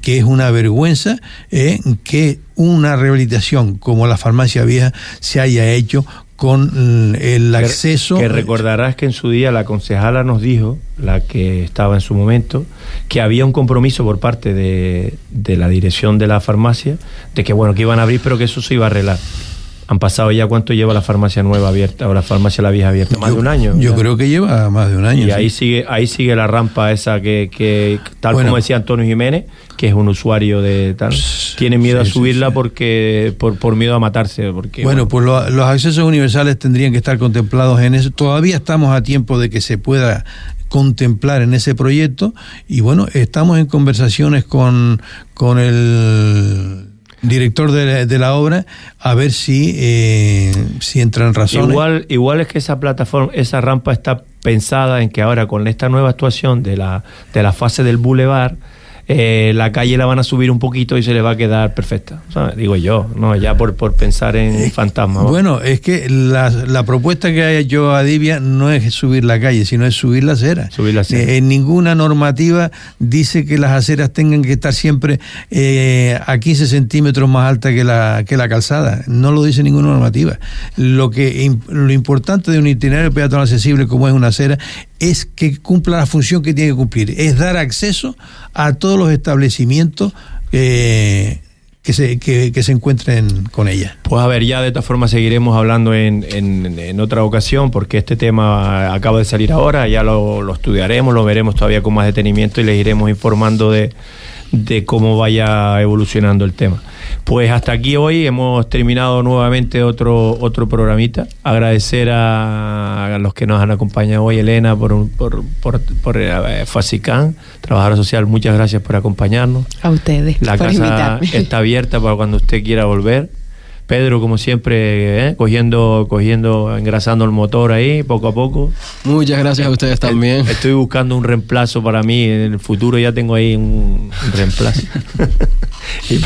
que 0.02 0.18
es 0.18 0.24
una 0.24 0.50
vergüenza 0.50 1.18
eh, 1.52 1.80
que 2.04 2.39
una 2.56 2.95
rehabilitación 2.95 3.78
como 3.78 4.08
la 4.08 4.18
farmacia 4.18 4.66
vieja 4.66 4.93
se 5.20 5.39
haya 5.39 5.72
hecho 5.72 6.06
con 6.40 7.18
el 7.20 7.54
acceso. 7.54 8.18
Que, 8.18 8.30
recordarás 8.30 8.96
que 8.96 9.06
en 9.06 9.12
su 9.12 9.30
día 9.30 9.52
la 9.52 9.66
concejala 9.66 10.24
nos 10.24 10.42
dijo, 10.42 10.78
la 10.98 11.20
que 11.20 11.66
estaba 11.66 11.96
en 11.96 12.02
su 12.02 12.14
momento, 12.14 12.66
que 13.10 13.20
había 13.20 13.46
un 13.46 13.52
compromiso 13.52 14.06
por 14.06 14.22
parte 14.22 14.54
de, 14.54 15.16
de 15.32 15.58
la 15.58 15.68
dirección 15.68 16.18
de 16.18 16.28
la 16.28 16.40
farmacia 16.40 16.98
de 17.36 17.44
que 17.44 17.52
bueno 17.52 17.74
que 17.74 17.82
iban 17.82 18.00
a 18.00 18.04
abrir, 18.04 18.22
pero 18.24 18.38
que 18.38 18.46
eso 18.46 18.62
se 18.62 18.76
iba 18.76 18.86
a 18.86 18.88
arreglar. 18.88 19.18
Han 19.92 19.98
pasado 19.98 20.32
ya 20.32 20.46
cuánto 20.46 20.76
lleva 20.76 20.94
la 20.94 21.02
farmacia 21.02 21.42
nueva 21.42 21.70
abierta 21.70 22.08
o 22.08 22.14
la 22.14 22.22
farmacia 22.22 22.62
la 22.62 22.70
vieja 22.70 22.90
abierta, 22.90 23.18
más 23.18 23.34
de 23.34 23.40
un 23.40 23.48
año. 23.48 23.74
Yo 23.80 23.96
creo 23.96 24.18
que 24.18 24.30
lleva 24.30 24.70
más 24.70 24.92
de 24.92 24.96
un 24.96 25.06
año. 25.06 25.26
Y 25.26 25.32
ahí 25.32 25.50
sigue, 25.50 25.84
ahí 25.90 26.06
sigue 26.06 26.36
la 26.36 26.46
rampa 26.46 26.92
esa 26.92 27.22
que, 27.22 27.50
que 27.52 28.00
tal 28.20 28.36
como 28.36 28.56
decía 28.56 28.76
Antonio 28.76 29.04
Jiménez, 29.04 29.46
que 29.78 29.88
es 29.88 29.96
un 29.96 30.08
usuario 30.08 30.62
de 30.62 30.94
tal, 30.94 31.16
tiene 31.58 31.80
miedo 31.80 32.02
a 32.02 32.06
subirla 32.06 32.52
porque 32.52 33.34
por, 33.40 33.58
por 33.58 33.76
miedo 33.76 33.96
a 33.96 34.00
matarse. 34.00 34.52
Porque, 34.54 34.84
bueno, 34.84 35.08
pues 35.08 35.26
los 35.26 35.66
accesos 35.66 36.04
universales 36.04 36.60
tendrían 36.60 36.92
que 36.92 37.00
estar 37.00 37.18
contemplados 37.18 37.82
en 37.82 37.96
eso. 37.96 38.12
Todavía 38.12 38.58
estamos 38.58 38.96
a 38.96 39.02
tiempo 39.02 39.40
de 39.40 39.50
que 39.50 39.60
se 39.60 39.80
pueda 39.80 40.24
contemplar 40.68 41.42
en 41.42 41.56
ese 41.56 41.74
proyecto 41.74 42.36
y 42.68 42.82
bueno, 42.82 43.08
estamos 43.14 43.58
en 43.58 43.66
conversaciones 43.66 44.46
con, 44.46 45.02
con 45.34 45.58
el 45.58 46.89
director 47.22 47.72
de, 47.72 48.20
la 48.20 48.34
obra 48.34 48.65
a 48.99 49.13
ver 49.13 49.32
si, 49.32 49.76
eh, 49.78 50.51
si 50.80 51.01
entra 51.01 51.28
en 51.28 51.34
razón. 51.34 51.70
Igual, 51.70 52.05
igual 52.09 52.41
es 52.41 52.47
que 52.47 52.57
esa 52.57 52.80
plataforma, 52.80 53.32
esa 53.34 53.61
rampa 53.61 53.91
está 53.91 54.24
pensada 54.43 55.01
en 55.01 55.09
que 55.09 55.22
ahora 55.22 55.47
con 55.47 55.67
esta 55.67 55.89
nueva 55.89 56.09
actuación 56.09 56.63
de 56.63 56.78
la, 56.78 57.03
de 57.34 57.43
la 57.43 57.51
fase 57.51 57.84
del 57.84 57.97
boulevard, 57.97 58.55
eh, 59.12 59.53
la 59.55 59.72
calle 59.72 59.97
la 59.97 60.05
van 60.05 60.20
a 60.20 60.24
subir 60.24 60.51
un 60.51 60.60
poquito 60.60 60.95
y 60.95 61.01
se 61.01 61.16
le 61.16 61.22
va 61.24 61.32
a 61.32 61.36
quedar 61.36 61.74
perfecta. 61.74 62.22
Digo 62.55 62.76
yo, 62.76 63.07
no, 63.16 63.36
ya 63.36 63.57
por, 63.57 63.74
por 63.74 63.95
pensar 63.95 64.36
en 64.36 64.72
fantasmas. 64.72 65.24
Bueno, 65.24 65.62
es 65.62 65.82
que 65.82 66.07
la, 66.07 66.51
la, 66.51 66.84
propuesta 66.84 67.32
que 67.32 67.41
ha 67.41 67.51
hecho 67.51 67.95
Adivia 67.95 68.39
no 68.39 68.72
es 68.72 68.93
subir 68.93 69.26
la 69.26 69.39
calle, 69.39 69.66
sino 69.66 69.88
es 69.88 69.95
subir 69.95 70.24
la 70.24 70.34
acera. 70.34 70.70
Subir 70.70 70.93
la 70.93 71.01
acera. 71.01 71.24
Eh, 71.24 71.38
en 71.38 71.47
ninguna 71.47 71.95
normativa 71.95 72.70
dice 72.99 73.45
que 73.45 73.57
las 73.57 73.72
aceras 73.72 74.14
tengan 74.14 74.43
que 74.43 74.51
estar 74.51 74.76
siempre 74.76 75.20
eh, 75.49 76.20
a 76.24 76.38
15 76.38 76.68
centímetros 76.68 77.28
más 77.28 77.49
alta 77.49 77.74
que 77.74 77.84
la, 77.84 78.24
que 78.28 78.38
la 78.38 78.47
calzada. 78.47 79.03
No 79.07 79.32
lo 79.32 79.41
dice 79.41 79.64
ninguna 79.64 79.88
normativa. 79.88 80.38
Lo, 80.78 81.10
que, 81.10 81.51
lo 81.68 81.91
importante 81.91 82.51
de 82.51 82.60
un 82.60 82.68
itinerario 82.68 83.12
peatonal 83.12 83.45
accesible 83.45 83.88
como 83.88 84.07
es 84.07 84.14
una 84.14 84.28
acera 84.28 84.60
es 85.00 85.26
que 85.26 85.58
cumpla 85.58 85.97
la 85.97 86.06
función 86.06 86.41
que 86.41 86.54
tiene 86.54 86.72
que 86.72 86.76
cumplir, 86.76 87.14
es 87.18 87.38
dar 87.38 87.58
acceso 87.58 88.16
a 88.54 88.74
todos 88.74 89.00
los 89.00 89.12
establecimientos 89.12 90.14
eh, 90.52 91.39
que, 91.82 91.93
se, 91.93 92.20
que, 92.20 92.64
se 92.64 92.72
encuentren 92.72 93.45
con 93.45 93.68
ella. 93.68 93.97
Pues 94.04 94.22
a 94.22 94.28
ver, 94.28 94.43
ya 94.43 94.62
de 94.62 94.68
esta 94.68 94.82
forma 94.82 95.08
seguiremos 95.08 95.58
hablando 95.58 95.93
en, 95.93 96.26
en, 96.30 97.00
otra 97.00 97.24
ocasión, 97.24 97.72
porque 97.72 97.97
este 97.97 98.16
tema 98.16 98.93
acaba 98.93 99.20
de 99.20 99.26
salir 99.26 99.52
ahora, 99.52 99.88
ya 99.88 100.04
lo, 100.04 100.41
lo 100.41 100.54
estudiaremos, 100.54 101.14
lo 101.14 101.24
veremos 101.24 101.56
todavía 101.56 101.82
con 101.82 101.93
más 101.93 102.06
detenimiento 102.06 102.62
y 102.62 102.66
les 102.66 102.78
iremos 102.78 103.10
informando 103.10 103.72
de, 103.72 103.93
de 104.52 104.86
cómo 104.86 105.18
vaya 105.18 105.82
evolucionando 105.82 106.45
el 106.45 106.54
tema. 106.54 106.82
Pues 107.24 107.51
hasta 107.51 107.72
aquí 107.72 107.95
hoy 107.95 108.26
hemos 108.26 108.70
terminado 108.70 109.24
nuevamente 109.24 109.84
otro, 109.84 110.38
otro 110.39 110.68
programita. 110.68 111.28
Agradecer 111.43 112.10
a, 112.12 113.18
los 113.20 113.34
que 113.34 113.45
nos 113.47 113.62
han 113.62 113.72
acompañado 113.72 114.24
hoy, 114.24 114.39
Elena, 114.39 114.76
por, 114.76 115.10
por, 115.10 115.43
por, 115.62 115.82
por 115.82 116.18
eh, 116.18 116.66
trabajadora 117.62 117.95
social, 117.95 118.26
muchas 118.26 118.55
gracias 118.55 118.82
por 118.82 118.95
acompañarnos. 118.95 119.66
A 119.82 119.89
ustedes. 119.89 120.41
La 120.41 120.57
casa 120.57 121.20
está 121.22 121.57
abierta 121.57 121.99
para 121.99 122.16
cuando 122.16 122.38
usted 122.38 122.64
quiera 122.64 122.86
volver. 122.86 123.30
Pedro, 123.90 124.22
como 124.22 124.38
siempre, 124.38 125.30
¿eh? 125.30 125.36
cogiendo, 125.36 126.06
cogiendo, 126.08 126.78
engrasando 126.78 127.26
el 127.26 127.32
motor 127.32 127.72
ahí, 127.72 128.04
poco 128.04 128.28
a 128.28 128.34
poco. 128.36 128.72
Muchas 129.04 129.40
gracias 129.40 129.66
a 129.66 129.72
ustedes 129.72 130.00
también. 130.00 130.48
Estoy 130.48 130.74
buscando 130.74 131.18
un 131.18 131.24
reemplazo 131.24 131.82
para 131.82 132.04
mí. 132.04 132.26
En 132.26 132.54
el 132.54 132.60
futuro 132.60 133.00
ya 133.00 133.12
tengo 133.14 133.34
ahí 133.34 133.56
un, 133.56 134.12
reemplazo. 134.36 134.84
y 136.12 136.20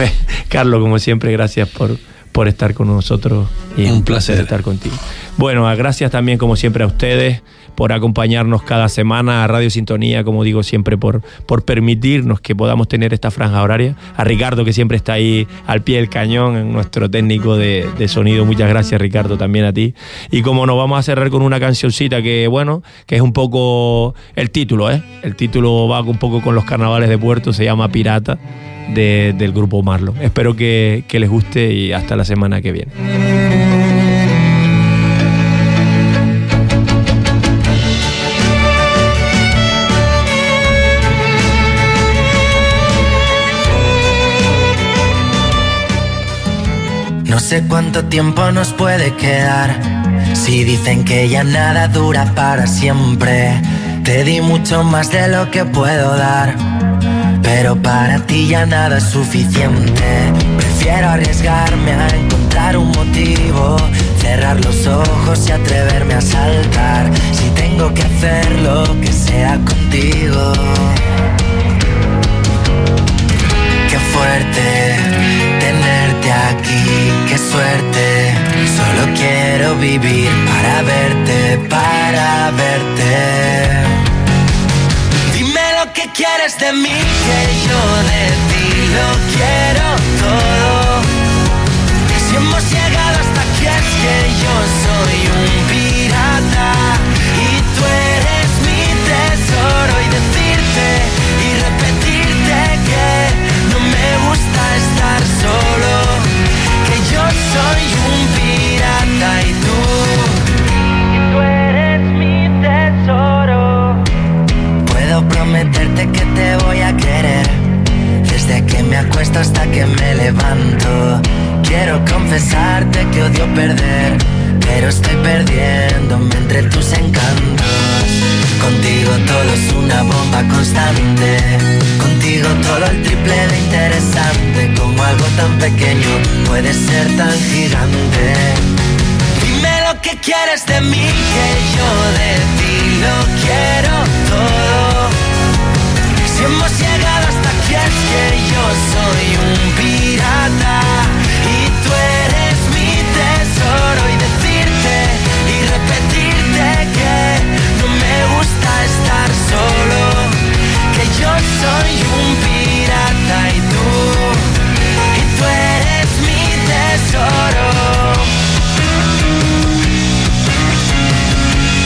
Carlos, 0.49 0.81
como 0.81 0.99
siempre, 0.99 1.31
gracias 1.31 1.69
por, 1.69 1.97
por 2.33 2.49
estar 2.49 2.73
con 2.73 2.87
nosotros. 2.87 3.47
Y 3.77 3.85
un, 3.85 4.03
placer 4.03 4.41
estar 4.41 4.61
contigo. 4.61 4.97
Bueno, 5.37 5.63
gracias 5.75 6.11
también, 6.11 6.37
como 6.37 6.55
siempre, 6.55 6.83
a 6.83 6.87
ustedes 6.87 7.41
por 7.75 7.91
acompañarnos 7.91 8.61
cada 8.63 8.87
semana 8.87 9.43
a 9.43 9.47
Radio 9.47 9.69
Sintonía, 9.69 10.23
como 10.23 10.43
digo 10.43 10.63
siempre, 10.63 10.97
por, 10.97 11.21
por 11.45 11.65
permitirnos 11.65 12.39
que 12.39 12.55
podamos 12.55 12.87
tener 12.87 13.13
esta 13.13 13.31
franja 13.31 13.61
horaria. 13.61 13.95
A 14.15 14.23
Ricardo, 14.23 14.63
que 14.63 14.73
siempre 14.73 14.97
está 14.97 15.13
ahí 15.13 15.47
al 15.65 15.81
pie 15.81 15.97
del 15.97 16.09
cañón, 16.09 16.71
nuestro 16.71 17.09
técnico 17.09 17.57
de, 17.57 17.89
sonido. 18.07 18.45
Muchas 18.45 18.69
gracias, 18.69 19.01
Ricardo, 19.01 19.37
también 19.37 19.65
a 19.65 19.73
ti. 19.73 19.95
Y 20.29 20.41
como 20.41 20.65
nos 20.65 20.77
vamos 20.77 20.99
a 20.99 21.03
cerrar 21.03 21.29
con 21.29 21.41
una 21.41 21.59
cancioncita 21.59 22.21
que, 22.21 22.47
bueno, 22.47 22.83
que 23.07 23.15
es 23.15 23.21
un 23.21 23.33
poco 23.33 24.13
el 24.35 24.51
título, 24.51 24.91
¿eh? 24.91 25.01
El 25.23 25.35
título 25.35 25.87
va 25.87 26.01
un 26.01 26.17
poco 26.17 26.41
con 26.41 26.53
los 26.53 26.65
carnavales 26.65 27.09
de 27.09 27.17
Puerto, 27.17 27.53
se 27.53 27.65
llama 27.65 27.89
Pirata. 27.89 28.37
del 28.93 29.51
grupo 29.53 29.81
Marlo. 29.81 30.13
Espero 30.21 30.55
que 30.55 31.03
les 31.09 31.29
guste 31.29 31.73
y 31.73 31.93
hasta 31.93 32.15
la 32.15 32.25
semana 32.25 32.61
que 32.61 32.71
viene. 32.71 32.91
No 47.33 47.39
sé 47.39 47.63
cuánto 47.67 48.05
tiempo 48.05 48.51
nos 48.51 48.73
puede 48.73 49.15
quedar. 49.15 49.75
Si 50.35 50.63
dicen 50.63 51.03
que 51.03 51.27
ya 51.27 51.43
nada 51.43 51.87
dura 51.87 52.31
para 52.35 52.67
siempre. 52.67 53.59
Te 54.03 54.23
di 54.23 54.39
mucho 54.39 54.83
más 54.83 55.09
de 55.09 55.29
lo 55.29 55.49
que 55.49 55.65
puedo 55.65 56.15
dar. 56.15 56.53
Pero 57.41 57.75
para 57.75 58.19
ti 58.27 58.49
ya 58.49 58.67
nada 58.67 58.99
es 58.99 59.05
suficiente. 59.05 60.31
Prefiero 60.57 61.09
arriesgarme 61.09 61.93
a 61.93 62.07
encontrar 62.09 62.77
un 62.77 62.89
motivo. 62.91 63.77
Cerrar 64.21 64.63
los 64.63 64.85
ojos 64.85 65.49
y 65.49 65.53
atreverme 65.53 66.13
a 66.13 66.21
saltar. 66.21 67.09
Si 67.31 67.49
tengo 67.55 67.91
que 67.95 68.03
hacerlo, 68.03 68.83
que 69.01 69.11
sea 69.11 69.55
contigo. 69.65 70.53
Qué 73.89 73.97
fuerte 73.97 75.23
tenerte 75.63 76.31
aquí, 76.31 76.82
suerte. 77.37 78.33
Solo 78.77 79.13
quiero 79.15 79.75
vivir 79.75 80.31
para 80.49 80.81
verte, 80.81 81.57
para 81.69 82.51
verte. 82.51 83.13
Dime 85.33 85.65
lo 85.79 85.91
que 85.93 86.09
quieres 86.11 86.57
de 86.59 86.73
mí, 86.73 86.97
que 87.25 87.39
yo 87.67 87.81
de 88.11 88.25
ti 88.49 88.67
lo 88.97 89.09
quiero 89.33 89.85
todo. 90.23 91.01
Si 92.27 92.35
hemos 92.35 92.63
llegado 92.71 93.15
hasta 93.23 93.41
aquí 93.41 93.65
es 93.79 93.87
que 94.03 94.17
yo 94.43 94.55
soy 94.85 95.17
un 95.37 95.51
pirata 95.71 96.71
y 97.45 97.51
tú 97.73 97.81
eres 98.15 98.49
mi 98.67 98.83
tesoro 99.09 99.93
y 100.01 100.07
decirte 100.17 100.87
y 101.45 101.49
repetirte 101.65 102.59
que 102.89 103.07
no 103.71 103.79
me 103.93 104.09
gusta 104.27 104.61
estar 104.83 105.21
solo, 105.41 106.02
que 106.87 106.97
yo 107.13 107.23
soy 107.53 107.83
un 108.07 108.19
pirata 108.35 109.31
y 109.41 109.51
tú, 109.63 109.79
tú 111.31 111.41
eres 111.41 112.01
mi 112.19 112.37
tesoro. 112.61 113.95
Puedo 114.91 115.27
prometerte 115.29 116.07
que 116.09 116.25
te 116.37 116.57
voy 116.63 116.79
a 116.81 116.95
querer, 116.95 117.47
desde 118.31 118.65
que 118.65 118.83
me 118.83 118.97
acuesto 118.97 119.39
hasta 119.39 119.63
que 119.67 119.85
me 119.85 120.15
levanto. 120.15 121.21
Quiero 121.63 122.03
confesarte 122.05 123.05
que 123.11 123.23
odio 123.23 123.45
perder, 123.55 124.17
pero 124.65 124.89
estoy 124.89 125.15
perdiéndome 125.17 126.35
entre 126.35 126.63
tus 126.63 126.93
encantos. 126.93 128.07
Contigo 128.61 129.11
todo 129.27 129.53
es 129.53 129.73
una 129.73 130.03
bomba 130.03 130.43
constante. 130.53 131.37
Contigo 131.99 132.47
todo 132.61 132.85
el 132.85 133.03
triple 133.03 133.47
de 133.47 133.59
interesante. 133.59 134.73
Como 134.77 135.03
algo 135.03 135.25
tan 135.37 135.57
pequeño 135.59 136.09
puede 136.45 136.73
ser 136.73 137.05
tan 137.17 137.37
gigante. 137.51 138.33
Dime 139.43 139.73
lo 139.87 140.01
que 140.01 140.17
quieres 140.17 140.65
de 140.65 140.79
mí, 140.81 141.07
que 141.33 141.47
yo 141.75 141.89
de 142.19 142.33
ti 142.57 142.75
lo 143.05 143.17
quiero 143.43 143.95
todo. 144.29 145.09
Si 146.33 146.43
hemos 146.43 146.71
llegado 146.79 147.27
hasta 147.31 147.49
aquí 147.55 147.75
es 147.87 147.95
que 148.09 148.23
yo 148.51 148.63
soy 148.93 149.25
un 149.45 149.59
pirata 149.77 150.92
solo, 159.53 160.03
que 160.95 161.05
yo 161.19 161.31
soy 161.61 161.93
un 162.17 162.29
pirata 162.43 163.39
y 163.57 163.59
tú, 163.71 163.87
y 165.19 165.23
tú 165.35 165.43
eres 165.45 166.09
mi 166.27 166.43
tesoro. 166.71 167.69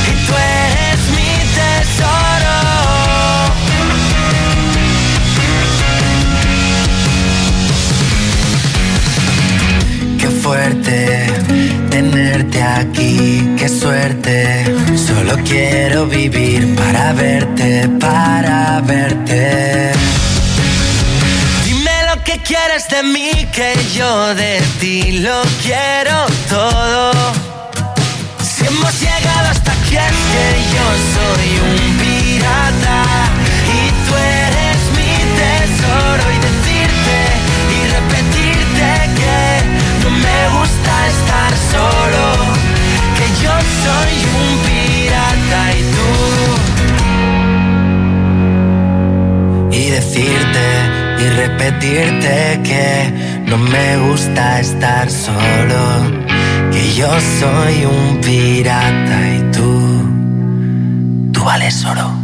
Y 0.09 0.13
tú 0.25 0.33
eres 0.63 1.01
mi 1.17 1.31
tesoro. 1.57 2.57
Qué 10.19 10.29
fuerte 10.43 10.95
tenerte 11.89 12.59
aquí, 12.61 13.55
qué 13.57 13.67
suerte 13.69 14.76
Solo 15.17 15.35
quiero 15.43 16.05
vivir 16.05 16.75
para 16.75 17.11
verte, 17.11 17.89
para 17.99 18.79
verte. 18.81 19.91
Dime 21.65 21.95
lo 22.09 22.23
que 22.23 22.37
quieres 22.43 22.87
de 22.87 23.01
mí, 23.01 23.31
que 23.51 23.73
yo 23.95 24.35
de 24.35 24.61
ti 24.79 25.13
lo 25.13 25.41
quiero 25.63 26.27
todo. 26.47 27.11
Si 28.43 28.67
hemos 28.67 28.93
llegado 29.01 29.47
hasta 29.49 29.71
aquí 29.71 29.95
es 29.95 30.17
que 30.33 30.47
yo 30.75 30.85
soy 31.15 31.49
un 31.67 31.97
pirata 31.97 33.01
y 33.73 33.81
tú 34.05 34.13
eres 34.43 34.79
mi 34.97 35.13
tesoro 35.41 36.25
y 36.35 36.37
decirte 36.47 37.17
y 37.75 37.79
repetirte 37.97 38.89
que 39.19 39.39
no 40.03 40.11
me 40.11 40.39
gusta 40.59 40.93
estar 41.15 41.51
solo, 41.73 42.23
que 43.17 43.25
yo 43.41 43.53
soy 43.83 44.13
un 44.41 44.57
pirata 44.59 44.86
Y 49.87 49.89
decirte 49.89 50.65
y 51.17 51.29
repetirte 51.29 52.59
que 52.61 53.41
no 53.45 53.57
me 53.57 53.97
gusta 54.09 54.59
estar 54.59 55.09
solo, 55.09 56.11
que 56.73 56.93
yo 56.93 57.07
soy 57.39 57.85
un 57.85 58.19
pirata 58.19 59.33
y 59.33 59.51
tú, 59.53 61.31
tú 61.31 61.41
vales 61.41 61.85
oro. 61.85 62.16